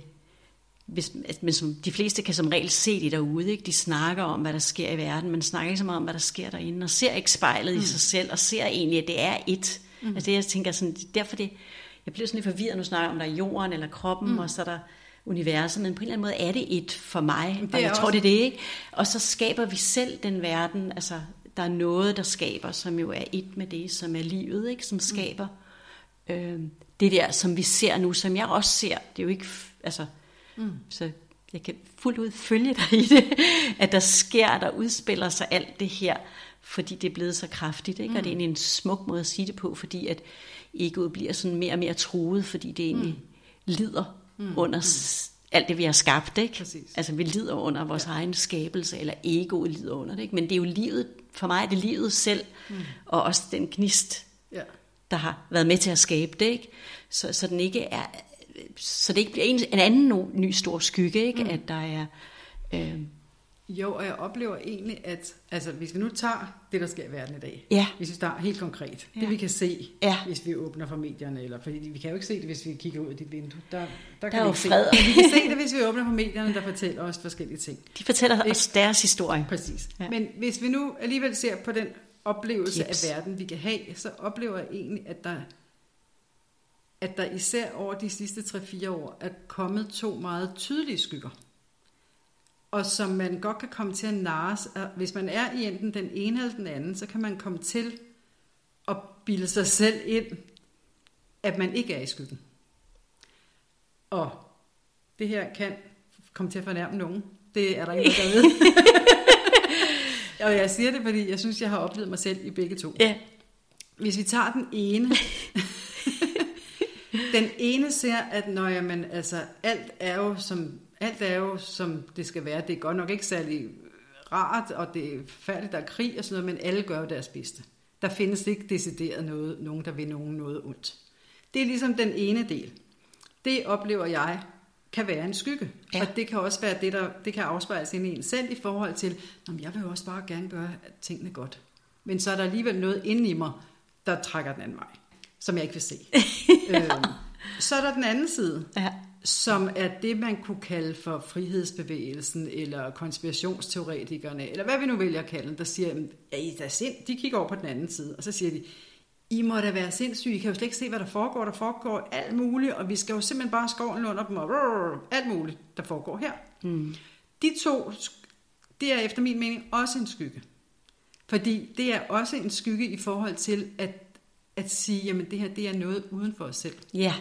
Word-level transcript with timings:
hvis, 0.87 1.13
at 1.29 1.43
men 1.43 1.53
som, 1.53 1.75
de 1.75 1.93
fleste 1.93 2.23
kan 2.23 2.35
som 2.35 2.49
regel 2.49 2.71
se 2.71 3.01
det 3.01 3.13
derude, 3.13 3.51
ikke? 3.51 3.63
De 3.67 3.73
snakker 3.73 4.23
om, 4.23 4.41
hvad 4.41 4.53
der 4.53 4.59
sker 4.59 4.91
i 4.91 4.97
verden, 4.97 5.31
men 5.31 5.43
snakker 5.43 5.69
ikke 5.69 5.79
så 5.79 5.85
meget 5.85 5.97
om, 5.97 6.03
hvad 6.03 6.15
der 6.15 6.21
sker 6.21 6.51
derinde, 6.51 6.85
og 6.85 6.91
ser 6.91 7.13
ikke 7.13 7.31
spejlet 7.31 7.75
mm. 7.75 7.81
i 7.81 7.85
sig 7.85 8.01
selv, 8.01 8.33
og 8.33 8.39
ser 8.39 8.67
egentlig, 8.67 8.99
at 8.99 9.07
det 9.07 9.21
er 9.21 9.37
et. 9.47 9.81
Mm. 10.03 10.15
Altså, 10.15 10.31
det, 10.31 10.37
jeg 10.37 10.47
tænker 10.47 10.73
sådan, 10.73 10.97
derfor 11.15 11.37
det, 11.37 11.51
jeg 12.07 12.13
bliver 12.13 12.27
sådan 12.27 12.39
lidt 12.39 12.55
forvirret, 12.55 12.77
nu 12.77 12.85
snakker 12.85 13.11
om, 13.11 13.19
der 13.19 13.25
er 13.25 13.31
jorden 13.31 13.73
eller 13.73 13.89
kroppen, 13.89 14.33
mm. 14.33 14.39
og 14.39 14.51
så 14.51 14.61
er 14.61 14.65
der 14.65 14.79
universet, 15.27 15.83
men 15.83 15.95
på 15.95 16.01
en 16.01 16.03
eller 16.03 16.13
anden 16.13 16.23
måde 16.23 16.49
er 16.49 16.53
det 16.53 16.77
et 16.77 16.93
for 16.93 17.21
mig, 17.21 17.59
det 17.63 17.75
og 17.75 17.83
jeg 17.83 17.91
også... 17.91 18.03
tror, 18.03 18.11
det 18.11 18.19
er 18.19 18.23
det, 18.23 18.29
ikke? 18.29 18.59
Og 18.93 19.07
så 19.07 19.19
skaber 19.19 19.65
vi 19.65 19.77
selv 19.77 20.19
den 20.23 20.43
verden, 20.43 20.93
altså 20.93 21.21
der 21.57 21.63
er 21.63 21.69
noget, 21.69 22.17
der 22.17 22.23
skaber, 22.23 22.73
som 22.73 22.99
jo 22.99 23.11
er 23.11 23.25
et 23.33 23.57
med 23.57 23.67
det, 23.67 23.91
som 23.91 24.17
er 24.17 24.23
livet, 24.23 24.71
ikke? 24.71 24.87
som 24.87 24.97
mm. 24.97 25.01
skaber 25.01 25.47
mm. 26.29 26.35
øh, 26.35 26.61
det 27.01 27.13
der, 27.13 27.31
som 27.31 27.57
vi 27.57 27.63
ser 27.63 27.99
nu, 27.99 28.13
som 28.13 28.37
jeg 28.37 28.47
også 28.47 28.71
ser. 28.71 28.99
Det 29.17 29.23
er 29.23 29.25
jo 29.25 29.29
ikke, 29.29 29.47
altså, 29.85 30.07
mm. 30.57 30.73
så 30.89 31.11
jeg 31.53 31.63
kan 31.63 31.75
fuldt 31.99 32.19
ud 32.19 32.31
følge 32.31 32.75
dig 32.75 32.99
i 32.99 33.05
det, 33.05 33.25
at 33.79 33.93
der 33.93 34.01
sker, 34.01 34.59
der 34.59 34.71
udspiller 34.71 35.29
sig 35.29 35.47
alt 35.51 35.81
det 35.81 35.89
her, 35.89 36.17
fordi 36.61 36.95
det 36.95 37.11
er 37.11 37.15
blevet 37.15 37.37
så 37.37 37.47
kraftigt, 37.47 37.99
ikke? 37.99 38.11
Mm. 38.11 38.17
og 38.17 38.25
det 38.25 38.31
er 38.31 38.35
mm. 38.35 38.41
egentlig 38.41 38.51
en 38.51 38.57
smuk 38.57 39.07
måde 39.07 39.21
at 39.21 39.27
sige 39.27 39.47
det 39.47 39.57
på, 39.57 39.75
fordi 39.75 40.07
at 40.07 40.23
egoet 40.75 41.13
bliver 41.13 41.33
sådan 41.33 41.57
mere 41.57 41.73
og 41.73 41.79
mere 41.79 41.95
truet, 41.95 42.45
fordi 42.45 42.73
det 42.73 42.87
egentlig 42.87 43.15
mm. 43.15 43.27
lider 43.67 44.05
mm. 44.37 44.53
under 44.57 44.81
alt 45.53 45.69
det, 45.69 45.79
vi 45.79 45.85
har 45.85 45.93
skabt, 45.93 46.39
ikke? 46.39 46.55
Præcis. 46.59 46.93
Altså, 46.97 47.15
vi 47.15 47.23
lider 47.23 47.55
under 47.55 47.85
vores 47.85 48.07
ja. 48.07 48.11
egen 48.11 48.35
skabelse, 48.35 48.99
eller 48.99 49.15
egoet 49.25 49.71
lider 49.71 49.95
under 49.95 50.15
det, 50.15 50.23
ikke? 50.23 50.35
Men 50.35 50.45
det 50.45 50.53
er 50.53 50.57
jo 50.57 50.65
livet, 50.65 51.07
for 51.37 51.47
mig 51.47 51.63
er 51.65 51.69
det 51.69 51.79
livet 51.79 52.13
selv, 52.13 52.45
mm. 52.69 52.77
og 53.07 53.23
også 53.23 53.43
den 53.51 53.69
gnist, 53.71 54.27
Ja. 54.53 54.63
der 55.11 55.17
har 55.17 55.47
været 55.51 55.67
med 55.67 55.79
til 55.79 55.91
at 55.91 55.99
skabe 55.99 56.37
det, 56.41 56.47
ikke? 56.47 56.69
Så, 57.11 57.33
så 57.33 57.47
den 57.47 57.61
ikke 57.61 57.81
er, 57.83 58.07
så 58.77 59.13
det 59.13 59.21
ikke 59.21 59.33
bliver 59.33 59.45
en, 59.45 59.61
en 59.73 59.79
anden 59.79 60.09
no, 60.09 60.25
ny 60.35 60.51
stor 60.51 60.79
skygge, 60.79 61.25
ikke? 61.27 61.45
Mm. 61.45 61.51
At 61.51 61.61
der 61.69 61.81
er, 61.81 62.07
øh, 62.75 63.01
Jo, 63.69 63.95
og 63.95 64.05
jeg 64.05 64.15
oplever 64.15 64.57
egentlig, 64.57 65.01
at 65.05 65.35
altså, 65.51 65.73
hvis 65.73 65.95
vi 65.95 65.99
nu 65.99 66.09
tager 66.09 66.67
det, 66.73 66.81
der 66.81 66.87
sker 66.87 67.05
i 67.05 67.13
verden 67.13 67.37
i 67.37 67.39
dag, 67.41 67.67
Ja. 67.71 67.87
hvis 67.97 68.09
vi 68.09 68.15
starter 68.15 68.43
helt 68.43 68.59
konkret, 68.59 69.09
Ja. 69.17 69.21
det 69.21 69.31
vi 69.31 69.37
kan 69.37 69.49
se, 69.49 69.89
Ja. 70.03 70.17
hvis 70.27 70.47
vi 70.47 70.55
åbner 70.57 70.87
for 70.87 70.97
medierne, 70.97 71.43
eller 71.43 71.61
fordi 71.61 71.77
vi 71.79 71.99
kan 71.99 72.11
jo 72.11 72.15
ikke 72.17 72.27
se 72.27 72.35
det, 72.37 72.45
hvis 72.45 72.67
vi 72.67 72.75
kigger 72.75 73.01
ud 73.01 73.07
af 73.07 73.17
dit 73.17 73.33
vindue. 73.33 73.61
Der, 73.73 73.79
der, 73.81 73.87
Der 74.21 74.29
kan 74.29 74.39
er 74.41 74.45
vi 74.45 74.49
ikke 74.49 74.59
se 74.61 74.69
fred. 74.69 74.85
det. 74.85 74.93
Men 74.93 75.07
vi 75.07 75.13
kan 75.13 75.31
se 75.31 75.49
det, 75.49 75.57
hvis 75.57 75.75
vi 75.75 75.83
åbner 75.85 76.05
for 76.05 76.13
medierne, 76.13 76.55
der 76.55 76.63
fortæller 76.63 77.03
os 77.03 77.19
forskellige 77.19 77.59
ting. 77.59 77.79
de 77.99 78.05
fortæller 78.05 78.43
Ikke? 78.43 78.51
os 78.51 78.67
deres 78.69 79.03
historie. 79.03 79.47
Præcis. 79.49 79.89
Ja. 80.01 80.11
Men 80.11 80.29
hvis 80.39 80.63
vi 80.63 80.69
nu 80.69 80.97
alligevel 81.01 81.37
ser 81.37 81.57
på 81.57 81.73
den 81.73 81.87
oplevelse 82.25 82.85
Jeps. 82.89 83.05
af 83.05 83.17
verden, 83.17 83.39
vi 83.39 83.45
kan 83.45 83.59
have, 83.59 83.79
så 83.95 84.11
oplever 84.19 84.59
jeg 84.59 84.67
egentlig, 84.73 85.03
at 85.09 85.25
der, 85.25 85.37
at 87.01 87.17
der 87.17 87.25
især 87.31 87.71
over 87.73 87.95
de 87.95 88.11
sidste 88.11 88.41
3-4 88.41 88.89
år 88.91 89.17
er 89.21 89.29
kommet 89.49 89.89
to 89.89 90.15
meget 90.15 90.51
tydelige 90.57 90.99
skygger. 90.99 91.29
Og 92.71 92.87
som 92.87 93.11
man 93.11 93.41
godt 93.41 93.59
kan 93.59 93.69
komme 93.69 93.93
til 93.93 94.07
at 94.07 94.15
narres, 94.15 94.69
at 94.75 94.89
hvis 94.97 95.15
man 95.15 95.29
er 95.29 95.53
i 95.53 95.65
enten 95.65 95.95
den 95.95 96.11
ene 96.13 96.41
eller 96.41 96.57
den 96.57 96.67
anden, 96.67 96.95
så 96.95 97.07
kan 97.07 97.23
man 97.23 97.39
komme 97.39 97.59
til 97.59 97.99
at 98.89 98.97
bilde 99.25 99.47
sig 99.49 99.67
selv 99.67 100.01
ind, 100.07 100.27
at 101.43 101.59
man 101.59 101.75
ikke 101.75 101.95
er 101.95 102.01
i 102.01 102.07
skyggen. 102.07 102.41
Og 104.11 104.31
det 105.19 105.29
her 105.29 105.55
kan 105.55 105.73
komme 106.33 106.53
til 106.53 106.59
at 106.59 106.65
fornærme 106.65 106.97
nogen. 106.99 107.25
Det 107.55 107.79
er 107.79 107.85
der 107.85 107.93
ikke 107.93 108.11
noget, 108.19 108.35
der 108.35 108.43
ved. 108.43 108.87
Og 110.47 110.57
jeg 110.57 110.71
siger 110.71 110.91
det, 110.91 111.03
fordi 111.03 111.31
jeg 111.31 111.41
synes, 111.41 111.61
jeg 111.61 111.71
har 111.71 111.79
oplevet 111.79 112.09
mig 112.09 112.19
selv 112.19 112.47
i 112.47 112.51
begge 112.51 112.77
to. 112.77 112.95
Ja, 113.01 113.15
Hvis 113.97 114.19
vi 114.19 114.23
tager 114.23 114.53
den 114.53 114.69
ene. 114.73 115.11
den 117.37 117.51
ene 117.59 117.93
ser, 117.93 118.17
at 118.17 118.49
når 118.49 118.69
jamen, 118.69 119.05
altså, 119.05 119.41
alt, 119.63 119.93
er 120.01 120.17
jo 120.17 120.37
som, 120.39 120.81
alt 121.01 121.23
er 121.23 121.37
jo 121.37 121.59
som 121.59 122.03
det 122.17 122.27
skal 122.27 122.45
være. 122.45 122.63
Det 122.67 122.77
er 122.77 122.81
godt 122.81 122.97
nok 122.97 123.11
ikke 123.11 123.27
særlig 123.27 123.69
rart, 124.33 124.71
og 124.71 124.95
det 124.95 125.15
er 125.15 125.19
færdigt, 125.27 125.73
der 125.73 125.79
er 125.79 125.87
krig 125.87 126.15
og 126.19 126.25
sådan 126.25 126.45
noget, 126.45 126.57
men 126.57 126.67
alle 126.67 126.83
gør 126.83 127.01
jo 127.01 127.07
deres 127.07 127.29
bedste. 127.29 127.63
Der 128.03 128.09
findes 128.09 128.47
ikke 128.47 128.67
decideret 128.67 129.25
noget, 129.25 129.61
nogen, 129.61 129.85
der 129.85 129.91
vil 129.91 130.09
nogen 130.09 130.35
noget 130.35 130.63
ondt. 130.65 130.95
Det 131.55 131.63
er 131.63 131.67
ligesom 131.67 131.95
den 131.95 132.13
ene 132.13 132.49
del. 132.49 132.73
Det 133.45 133.67
oplever 133.67 134.07
jeg 134.07 134.43
kan 134.93 135.07
være 135.07 135.25
en 135.25 135.35
skygge. 135.35 135.71
Ja. 135.95 135.99
Ja. 135.99 136.07
Og 136.07 136.17
det 136.17 136.27
kan 136.27 136.39
også 136.39 136.61
være 136.61 136.79
det, 136.81 136.93
der 136.93 137.11
det 137.25 137.35
kan 137.35 137.43
afspejles 137.43 137.95
ind 137.95 138.07
i 138.07 138.17
en 138.17 138.23
selv 138.23 138.53
i 138.53 138.55
forhold 138.63 138.95
til, 138.95 139.17
"Nå, 139.49 139.55
jeg 139.61 139.75
vil 139.75 139.83
jo 139.83 139.91
også 139.91 140.05
bare 140.05 140.23
gerne 140.27 140.49
gøre 140.49 140.71
tingene 141.01 141.31
godt. 141.31 141.61
Men 142.05 142.21
så 142.21 142.31
er 142.31 142.37
der 142.37 142.45
alligevel 142.45 142.81
noget 142.81 143.03
inde 143.05 143.29
i 143.29 143.33
mig, 143.33 143.53
der 144.07 144.23
trækker 144.23 144.53
den 144.53 144.63
anden 144.63 144.77
vej, 144.77 144.87
som 145.39 145.55
jeg 145.55 145.63
ikke 145.63 145.75
vil 145.75 145.83
se. 145.83 145.95
øhm, 146.75 147.05
så 147.61 147.75
er 147.75 147.81
der 147.81 147.95
den 147.95 148.05
anden 148.05 148.29
side, 148.29 148.67
ja. 148.77 148.93
Som 149.27 149.71
er 149.77 149.91
det, 150.03 150.19
man 150.19 150.43
kunne 150.43 150.61
kalde 150.61 150.95
for 150.95 151.25
frihedsbevægelsen, 151.27 152.49
eller 152.53 152.91
konspirationsteoretikerne, 152.91 154.51
eller 154.51 154.65
hvad 154.65 154.79
vi 154.79 154.87
nu 154.87 154.97
vælger 154.97 155.21
at 155.21 155.27
kalde 155.27 155.49
dem, 155.49 155.57
der 155.57 155.65
siger, 155.65 155.95
ja, 156.33 156.39
I 156.39 156.49
er 156.49 156.57
da 156.59 156.69
sind. 156.69 156.95
De 157.07 157.17
kigger 157.17 157.39
over 157.39 157.49
på 157.49 157.55
den 157.55 157.67
anden 157.67 157.89
side, 157.89 158.15
og 158.17 158.25
så 158.25 158.33
siger 158.33 158.51
de, 158.51 158.65
I 159.31 159.43
må 159.43 159.57
da 159.57 159.71
være 159.71 159.91
sindssyge, 159.91 160.35
I 160.35 160.39
kan 160.39 160.49
jo 160.49 160.55
slet 160.55 160.67
ikke 160.67 160.77
se, 160.77 160.89
hvad 160.89 160.99
der 160.99 161.07
foregår. 161.07 161.45
Der 161.45 161.53
foregår 161.53 162.09
alt 162.13 162.37
muligt, 162.37 162.73
og 162.73 162.89
vi 162.89 162.97
skal 162.97 163.15
jo 163.15 163.21
simpelthen 163.21 163.51
bare 163.51 163.69
skoven 163.69 164.07
under 164.07 164.27
dem, 164.27 164.37
og 164.37 164.51
rrr, 164.51 165.07
alt 165.11 165.29
muligt, 165.29 165.59
der 165.77 165.83
foregår 165.83 166.17
her. 166.17 166.33
Mm. 166.63 166.95
De 167.43 167.53
to, 167.65 167.93
det 168.81 168.93
er 168.93 168.99
efter 168.99 169.23
min 169.23 169.39
mening 169.39 169.65
også 169.73 169.99
en 169.99 170.07
skygge. 170.07 170.43
Fordi 171.29 171.75
det 171.77 171.95
er 171.95 172.01
også 172.01 172.37
en 172.37 172.51
skygge 172.51 172.87
i 172.87 172.97
forhold 172.97 173.35
til 173.35 173.71
at, 173.79 174.17
at 174.57 174.71
sige, 174.71 175.03
jamen 175.05 175.31
det 175.31 175.39
her 175.39 175.49
det 175.49 175.69
er 175.69 175.79
noget 175.79 176.05
uden 176.11 176.35
for 176.35 176.45
os 176.45 176.57
selv. 176.57 176.75
Ja, 176.95 177.15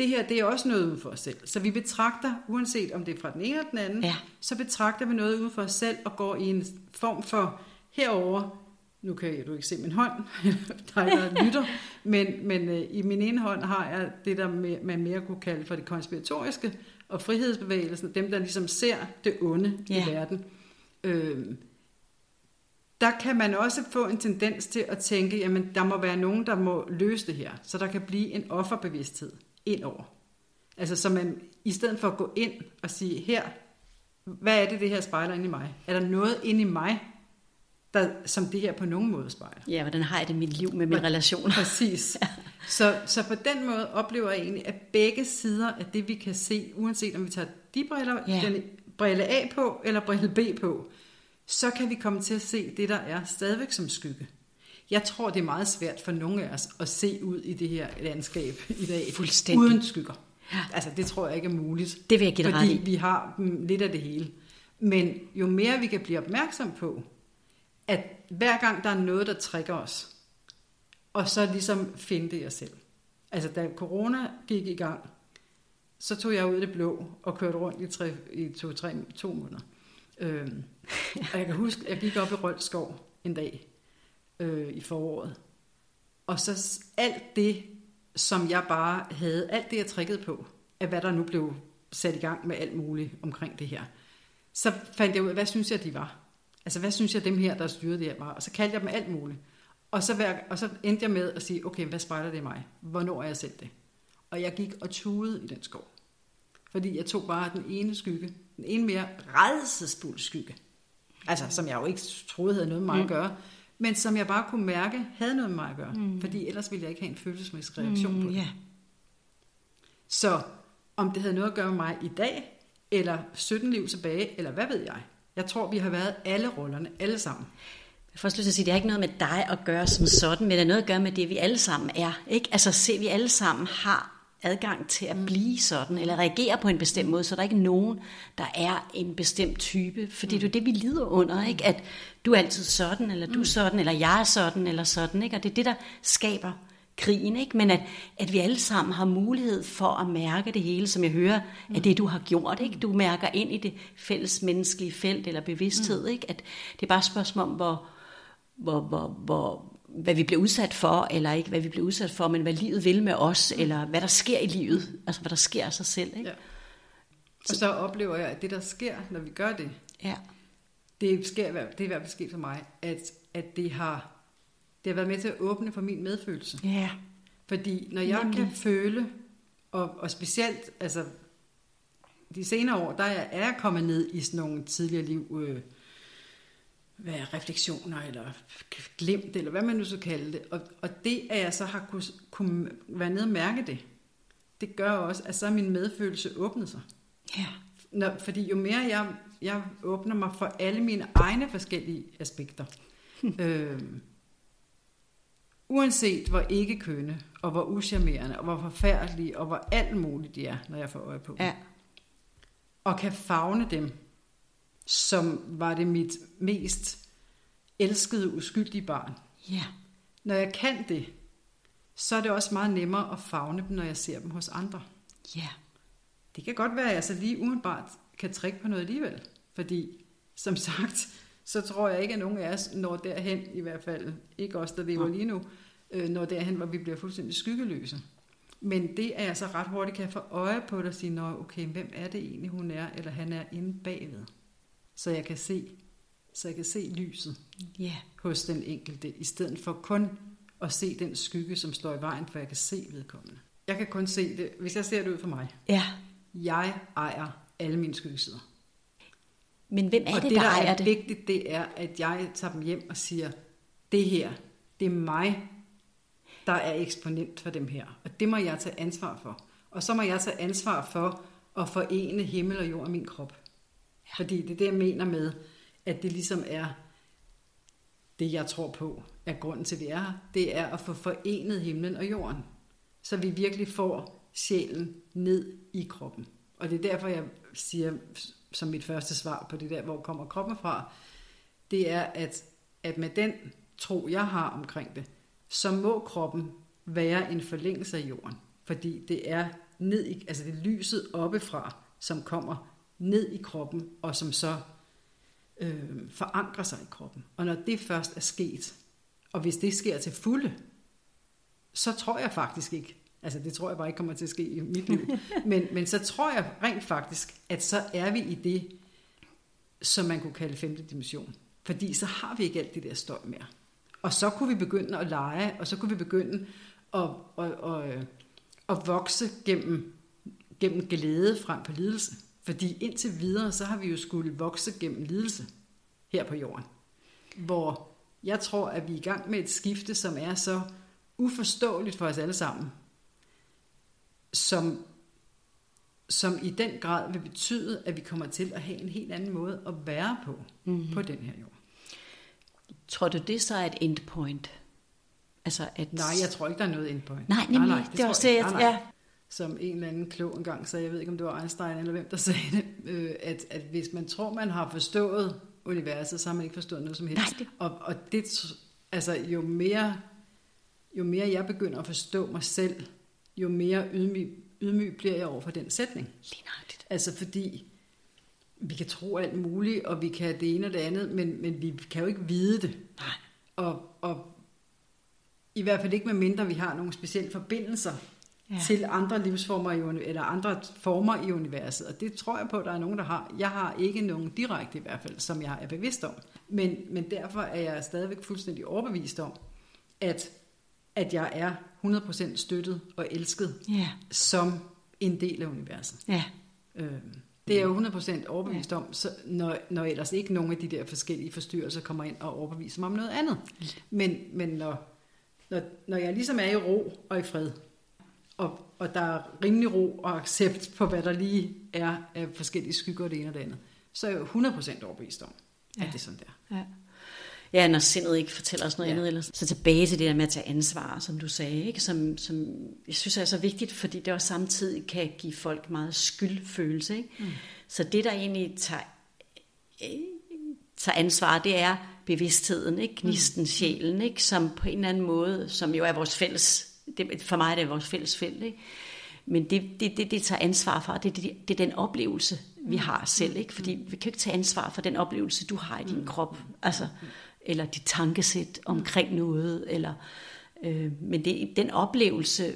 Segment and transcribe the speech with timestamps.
[0.00, 1.36] Det her, det er også noget uden for os selv.
[1.44, 4.16] Så vi betragter, uanset om det er fra den ene eller den anden, Ja.
[4.40, 8.56] så betragter vi noget uden for os selv og går i en form for herover.
[9.02, 10.12] Nu kan du ikke se min hånd,
[10.94, 11.64] dig der lytter,
[12.04, 14.48] men, men øh, i min ene hånd har jeg det, der
[14.84, 16.78] man mere kunne kalde for det konspiratoriske,
[17.08, 20.06] og frihedsbevægelsen, dem der ligesom ser det onde Ja.
[20.08, 20.44] i verden.
[21.04, 21.56] Øhm,
[23.00, 26.46] der kan man også få en tendens til at tænke, jamen der må være nogen,
[26.46, 29.32] der må løse det her, så der kan blive en offerbevidsthed
[29.66, 30.02] indover.
[30.76, 32.52] Altså så man, i stedet for at gå ind
[32.82, 33.42] og sige, her,
[34.24, 35.74] hvad er det, det her spejler ind i mig?
[35.86, 37.00] Er der noget ind i mig,
[37.94, 39.62] der, som det her på nogen måde spejler?
[39.68, 41.54] ja, hvordan har jeg det i mit liv med mine relationer?
[41.54, 42.16] Præcis.
[42.68, 46.34] Så, så på den måde oplever jeg egentlig, at begge sider af det, vi kan
[46.34, 48.40] se, uanset om vi tager de briller, ja.
[48.44, 48.62] den
[48.98, 50.90] brille A på, eller brille B på,
[51.46, 54.26] så kan vi komme til at se det, der er stadigvæk som skygge.
[54.90, 57.68] Jeg tror, det er meget svært for nogle af os at se ud i det
[57.68, 59.58] her landskab i dag, Fuldstændig.
[59.66, 60.14] uden skygger.
[60.72, 61.98] Altså, det tror jeg ikke er muligt.
[62.10, 62.78] Det vil jeg give Fordi i.
[62.78, 64.30] vi har mm, lidt af det hele.
[64.78, 67.02] Men jo mere vi kan blive opmærksom på,
[67.86, 70.16] at hver gang der er noget, der trigger os,
[71.12, 72.72] og så ligesom finde det jer selv.
[73.32, 75.10] Altså da corona gik i gang,
[75.98, 78.94] så tog jeg ud i det blå og kørte rundt i, tre, i to, tre,
[79.14, 79.60] to måneder.
[80.18, 80.64] Øhm,
[81.32, 83.69] og jeg kan huske, jeg gik op i Røldskov en dag
[84.40, 85.36] øh, i foråret.
[86.26, 87.64] Og så alt det,
[88.16, 90.46] som jeg bare havde, alt det jeg trikkede på,
[90.80, 91.54] af hvad der nu blev
[91.92, 93.84] sat i gang med alt muligt omkring det her,
[94.52, 96.16] så fandt jeg ud af, hvad synes jeg, de var?
[96.64, 98.32] Altså, hvad synes jeg, dem her, der styrede det her, var?
[98.32, 99.38] Og så kaldte jeg dem alt muligt.
[99.90, 102.40] Og så, hver, og så endte jeg med at sige, okay, hvad spejler det i
[102.40, 102.66] mig?
[102.80, 103.68] Hvornår er jeg selv det?
[104.30, 105.88] Og jeg gik og tudede i den skov.
[106.70, 110.56] Fordi jeg tog bare den ene skygge, den ene mere redselsfuld skygge.
[111.26, 113.36] Altså, som jeg jo ikke troede havde noget med mig at gøre,
[113.82, 115.92] men som jeg bare kunne mærke havde noget med mig at gøre.
[115.92, 116.20] Mm.
[116.20, 118.36] Fordi ellers ville jeg ikke have en følelsesmæssig reaktion mm, på det.
[118.36, 118.46] ja.
[120.08, 120.42] Så
[120.96, 122.60] om det havde noget at gøre med mig i dag,
[122.90, 125.02] eller 17 liv tilbage, eller hvad ved jeg.
[125.36, 127.46] Jeg tror, vi har været alle rollerne, alle sammen.
[128.14, 130.06] Jeg får lyst til at sige, det har ikke noget med dig at gøre som
[130.06, 132.12] sådan, men det har noget at gøre med det, vi alle sammen er.
[132.28, 132.48] Ikke?
[132.52, 136.78] Altså se, vi alle sammen har adgang til at blive sådan, eller reagere på en
[136.78, 138.00] bestemt måde, så der er ikke nogen,
[138.38, 140.08] der er en bestemt type.
[140.10, 141.66] Fordi det er jo det, vi lider under, ikke?
[141.66, 141.82] at
[142.24, 145.22] du er altid sådan, eller du er sådan, eller jeg er sådan, eller sådan.
[145.22, 145.36] Ikke?
[145.36, 146.52] Og det er det, der skaber
[146.96, 147.56] krigen, ikke?
[147.56, 147.80] men at,
[148.18, 151.40] at vi alle sammen har mulighed for at mærke det hele, som jeg hører
[151.74, 152.60] af det, du har gjort.
[152.60, 152.78] Ikke?
[152.78, 156.06] Du mærker ind i det fælles menneskelige felt eller bevidsthed.
[156.06, 156.30] Ikke?
[156.30, 156.42] At
[156.76, 157.82] det er bare et spørgsmål om, hvor,
[158.56, 162.28] hvor, hvor, hvor, hvad vi bliver udsat for, eller ikke hvad vi bliver udsat for,
[162.28, 165.36] men hvad livet vil med os, eller hvad der sker i livet, altså hvad der
[165.36, 166.16] sker af sig selv.
[166.16, 166.28] Ikke?
[166.28, 166.34] Ja.
[167.48, 169.70] Og så oplever jeg, at det, der sker, når vi gør det,
[170.04, 170.14] Ja.
[171.00, 172.98] det, sker, det er i hvert fald sket for mig, at,
[173.34, 174.10] at det, har,
[174.84, 176.58] det har været med til at åbne for min medfølelse.
[176.64, 176.90] Ja.
[177.46, 178.38] Fordi når jeg Nemlig.
[178.38, 179.06] kan føle,
[179.72, 181.04] og, og specielt altså,
[182.34, 185.60] de senere år, der er jeg kommet ned i sådan nogle tidligere liv, øh,
[187.02, 188.24] hvad er refleksioner, eller
[188.98, 190.42] glemt, eller hvad man nu så kalde det.
[190.50, 193.78] Og, og det, at jeg så har kunne, kunne være nede og mærke det,
[194.60, 196.80] det gør også, at så er min medfølelse åbnet sig.
[197.38, 197.46] Ja.
[197.92, 202.64] Når, fordi jo mere jeg, jeg åbner mig for alle mine egne forskellige aspekter,
[203.38, 203.80] øh,
[205.68, 210.46] uanset hvor ikke kønne, og hvor uschammerende, og hvor forfærdelige, og hvor alt muligt de
[210.46, 211.54] er, når jeg får øje på dem, Ja.
[212.84, 213.90] og kan fagne dem,
[214.90, 217.08] som var det mit mest
[217.78, 219.12] elskede, uskyldige barn.
[219.50, 219.64] Ja.
[220.24, 221.06] Når jeg kan det,
[221.94, 224.82] så er det også meget nemmere at fagne dem, når jeg ser dem hos andre.
[225.36, 225.48] Ja.
[226.36, 229.20] Det kan godt være, at jeg så lige umiddelbart kan trække på noget alligevel.
[229.54, 231.08] Fordi, som sagt,
[231.44, 234.72] så tror jeg ikke, at nogen af os når derhen, i hvert fald ikke os,
[234.72, 235.16] der lever Nej.
[235.16, 235.42] lige nu,
[235.90, 237.96] øh, når derhen, hvor vi bliver fuldstændig skyggeløse.
[238.60, 241.40] Men det er jeg så ret hurtigt kan få øje på det og sige, Nå,
[241.40, 244.24] okay, hvem er det egentlig, hun er, eller han er inde bagved.
[245.00, 245.68] Så jeg kan se,
[246.34, 247.36] så jeg kan se lyset
[247.78, 247.96] Ja.
[248.22, 250.08] hos den enkelte, i stedet for kun
[250.62, 253.38] at se den skygge, som står i vejen, for jeg kan se vedkommende.
[253.66, 255.48] Jeg kan kun se det, hvis jeg ser det ud for mig.
[255.68, 255.82] Ja.
[256.34, 258.48] Jeg ejer alle mine skyggesider.
[259.68, 260.86] Men hvem er og det, det, der, der ejer er det?
[260.86, 263.30] vigtigt, det er, at jeg tager dem hjem og siger,
[263.92, 264.32] det her,
[264.80, 265.48] det er mig,
[266.46, 268.00] der er eksponent for dem her.
[268.04, 269.44] Og det må jeg tage ansvar for.
[269.70, 271.24] Og så må jeg tage ansvar for
[271.56, 273.39] at forene himmel og jord i min krop.
[274.10, 274.24] Ja.
[274.24, 275.32] Fordi det er det, jeg mener med,
[275.86, 276.66] at det ligesom er
[278.18, 280.12] det, jeg tror på, er grunden til, at vi er her.
[280.34, 282.44] Det er at få forenet himlen og jorden.
[283.02, 286.26] Så vi virkelig får sjælen ned i kroppen.
[286.56, 287.92] Og det er derfor, jeg siger
[288.52, 290.92] som mit første svar på det der, hvor kommer kroppen fra,
[291.70, 292.44] det er, at,
[292.82, 293.32] at med den
[293.78, 295.04] tro, jeg har omkring det,
[295.48, 296.50] så må kroppen
[296.84, 298.34] være en forlængelse af jorden.
[298.64, 299.48] Fordi det er
[299.78, 302.69] ned i, altså det er lyset oppefra, som kommer
[303.00, 304.60] ned i kroppen, og som så
[305.60, 307.24] øh, forankrer sig i kroppen.
[307.36, 308.74] Og når det først er sket,
[309.32, 310.54] og hvis det sker til fulde,
[311.74, 314.48] så tror jeg faktisk ikke, altså det tror jeg bare ikke kommer til at ske
[314.48, 315.00] i mit liv,
[315.46, 318.68] men, men så tror jeg rent faktisk, at så er vi i det,
[319.82, 321.34] som man kunne kalde femte dimension.
[321.64, 323.46] Fordi så har vi ikke alt det der støj mere.
[324.02, 326.46] Og så kunne vi begynde at lege, og så kunne vi begynde
[326.94, 328.06] at, at, at, at,
[328.68, 329.94] at vokse gennem,
[330.60, 332.12] gennem glæde frem på lidelse.
[332.42, 335.46] Fordi indtil videre, så har vi jo skulle vokse gennem lidelse
[336.08, 336.64] her på jorden.
[337.36, 337.88] Hvor
[338.22, 340.60] jeg tror, at vi er i gang med et skifte, som er så
[341.18, 342.72] uforståeligt for os alle sammen,
[344.32, 344.84] som,
[346.08, 349.30] som i den grad vil betyde, at vi kommer til at have en helt anden
[349.30, 350.94] måde at være på, mm-hmm.
[350.94, 351.52] på den her jord.
[352.88, 354.50] Tror du, det så er et endpoint?
[355.44, 355.92] Altså at...
[355.92, 357.28] Nej, jeg tror ikke, der er noget endpoint.
[357.28, 357.68] Nej, nemlig.
[357.68, 358.52] nej, det, det er tror også jeg det.
[358.52, 358.70] Nej, nej.
[358.70, 358.78] Ja.
[359.32, 361.92] Som en eller anden klog engang sagde, jeg ved ikke, om det var Einstein eller
[361.92, 366.28] hvem, der sagde det, øh, at, at hvis man tror, man har forstået universet, så
[366.28, 367.22] har man ikke forstået noget som helst.
[367.22, 368.24] Nej, det- Og, og det,
[368.92, 369.96] altså, jo mere,
[370.98, 372.82] jo mere jeg begynder at forstå mig selv,
[373.36, 374.28] jo mere ydmyg,
[374.62, 376.08] ydmyg bliver jeg over for den sætning.
[376.22, 376.86] Lige nøjagtigt.
[376.90, 377.66] Altså fordi
[378.60, 381.62] vi kan tro alt muligt, og vi kan det ene og det andet, men, men
[381.62, 382.78] vi kan jo ikke vide det.
[382.98, 383.08] Nej.
[383.56, 384.26] Og, og
[385.54, 387.92] i hvert fald ikke med mindre vi har nogle specielle forbindelser
[388.50, 388.54] Ja.
[388.54, 388.60] ja.
[388.60, 391.86] til andre livsformer i, eller andre former i universet.
[391.86, 393.34] Og det tror jeg på, at der er nogen, der har.
[393.38, 396.14] Jeg har ikke nogen direkte i hvert fald, som jeg er bevidst om.
[396.48, 399.32] Men, men derfor er jeg stadigvæk fuldstændig overbevist om,
[400.00, 400.30] at,
[400.96, 401.52] at jeg er
[401.84, 403.88] 100% støttet og elsket Ja.
[404.10, 404.52] som
[405.00, 405.98] en del af universet.
[406.08, 406.24] Ja.
[406.74, 406.92] Øh,
[407.48, 410.68] det er jeg jo 100% overbevist om, så når, når ellers ikke nogen af de
[410.68, 413.38] der forskellige forstyrrelser kommer ind og overbeviser mig om noget andet.
[413.90, 414.96] Men, men når,
[415.50, 417.50] når, når jeg ligesom er i ro og i fred,
[418.40, 422.72] og, og der er rimelig ro og accept på, hvad der lige er af forskellige
[422.74, 423.58] skygger og det ene og det andet,
[423.92, 425.32] så er jeg jo 100% overbevist om,
[425.76, 425.86] at Ja.
[425.86, 426.56] det er sådan der.
[426.56, 426.64] Ja.
[427.52, 428.94] Ja, når sindet ikke fortæller os noget ja.
[428.94, 429.08] Andet.
[429.08, 429.30] Ellers.
[429.34, 431.80] Så tilbage til det der med at tage ansvar, som du sagde, ikke?
[431.80, 432.46] Som, som
[432.86, 436.96] jeg synes er så vigtigt, fordi det også samtidig kan give folk meget skyldfølelse.
[436.96, 437.08] Ikke?
[437.18, 437.26] Mm.
[437.68, 438.82] Så det, der egentlig tager,
[439.84, 440.00] øh,
[440.76, 441.76] tager ansvar, det er
[442.06, 442.94] bevidstheden, ikke?
[442.96, 443.46] gnisten, mm.
[443.46, 444.22] sjælen, ikke?
[444.22, 447.54] som på en eller anden måde, som jo er vores fælles, det, for mig er
[447.54, 448.58] det vores fælles felt, ikke?
[449.26, 452.76] Men det, det, det, det tager ansvar for, det, det, det er den oplevelse, vi
[452.76, 453.36] har selv.
[453.36, 453.54] Ikke?
[453.54, 456.36] Fordi vi kan ikke tage ansvar for den oplevelse, du har i din krop.
[456.62, 456.86] Altså,
[457.40, 459.64] eller dit tankesæt omkring noget.
[459.68, 459.94] Eller,
[460.64, 462.54] øh, men det, den oplevelse,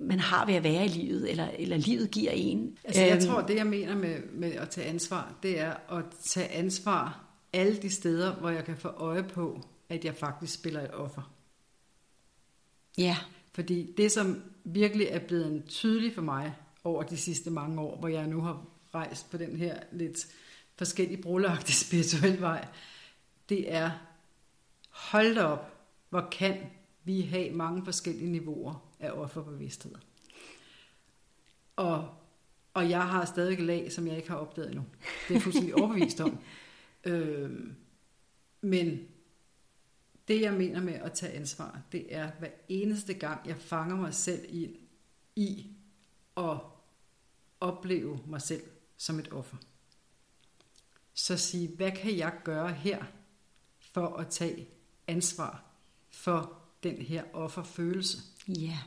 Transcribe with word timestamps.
man 0.00 0.20
har 0.20 0.46
ved 0.46 0.54
at 0.54 0.64
være 0.64 0.84
i 0.84 0.88
livet, 0.88 1.30
eller, 1.30 1.48
eller 1.58 1.76
livet 1.76 2.10
giver 2.10 2.30
en. 2.34 2.78
Altså, 2.84 3.02
jeg 3.02 3.22
tror, 3.22 3.40
det 3.40 3.56
jeg 3.56 3.66
mener 3.66 3.96
med, 3.96 4.16
med 4.32 4.52
at 4.52 4.70
tage 4.70 4.86
ansvar, 4.86 5.34
det 5.42 5.60
er 5.60 5.72
at 5.96 6.04
tage 6.24 6.48
ansvar 6.48 7.24
alle 7.52 7.76
de 7.76 7.90
steder, 7.90 8.34
hvor 8.34 8.50
jeg 8.50 8.64
kan 8.64 8.76
få 8.76 8.88
øje 8.88 9.22
på, 9.22 9.60
at 9.88 10.04
jeg 10.04 10.14
faktisk 10.14 10.54
spiller 10.54 10.80
et 10.80 10.94
offer. 10.94 11.37
Ja. 12.98 13.16
Fordi 13.54 13.92
det, 13.96 14.12
som 14.12 14.42
virkelig 14.64 15.06
er 15.06 15.18
blevet 15.18 15.64
tydeligt 15.68 16.14
for 16.14 16.22
mig 16.22 16.54
over 16.84 17.02
de 17.02 17.16
sidste 17.16 17.50
mange 17.50 17.80
år, 17.80 17.98
hvor 17.98 18.08
jeg 18.08 18.26
nu 18.26 18.40
har 18.40 18.66
rejst 18.94 19.30
på 19.30 19.36
den 19.36 19.56
her 19.56 19.80
lidt 19.92 20.26
forskellige 20.76 21.22
brulagtige 21.22 21.76
spirituelle 21.86 22.40
vej, 22.40 22.68
det 23.48 23.72
er, 23.72 23.90
hold 24.90 25.34
da 25.34 25.44
op, 25.44 25.74
hvor 26.08 26.28
kan 26.32 26.56
vi 27.04 27.20
have 27.20 27.50
mange 27.50 27.84
forskellige 27.84 28.30
niveauer 28.30 28.88
af 29.00 29.10
offerbevidsthed. 29.10 29.94
Og, 31.76 32.08
og 32.74 32.90
jeg 32.90 33.08
har 33.08 33.24
stadig 33.24 33.60
lag, 33.60 33.92
som 33.92 34.06
jeg 34.06 34.16
ikke 34.16 34.28
har 34.28 34.36
opdaget 34.36 34.68
endnu. 34.68 34.84
Det 35.28 35.36
er 35.36 35.40
fuldstændig 35.40 35.74
overbevist 35.82 36.20
om. 36.20 36.38
Øhm, 37.04 37.74
men 38.60 39.00
det, 40.28 40.40
jeg 40.40 40.52
mener 40.52 40.80
med 40.80 40.94
at 40.94 41.12
tage 41.12 41.32
ansvar, 41.32 41.80
det 41.92 42.14
er 42.14 42.30
hver 42.38 42.50
eneste 42.68 43.14
gang, 43.14 43.48
jeg 43.48 43.56
fanger 43.56 43.96
mig 43.96 44.14
selv 44.14 44.44
i, 44.48 44.76
i 45.36 45.66
at 46.36 46.56
opleve 47.60 48.20
mig 48.26 48.42
selv 48.42 48.62
som 48.96 49.18
et 49.18 49.32
offer. 49.32 49.56
Så 51.14 51.36
sige, 51.36 51.76
hvad 51.76 51.92
kan 51.92 52.16
jeg 52.16 52.32
gøre 52.44 52.72
her 52.72 53.04
for 53.78 54.16
at 54.16 54.28
tage 54.28 54.68
ansvar 55.06 55.64
for 56.10 56.62
den 56.82 56.96
her 56.96 57.24
offerfølelse? 57.32 58.18
Ja. 58.48 58.78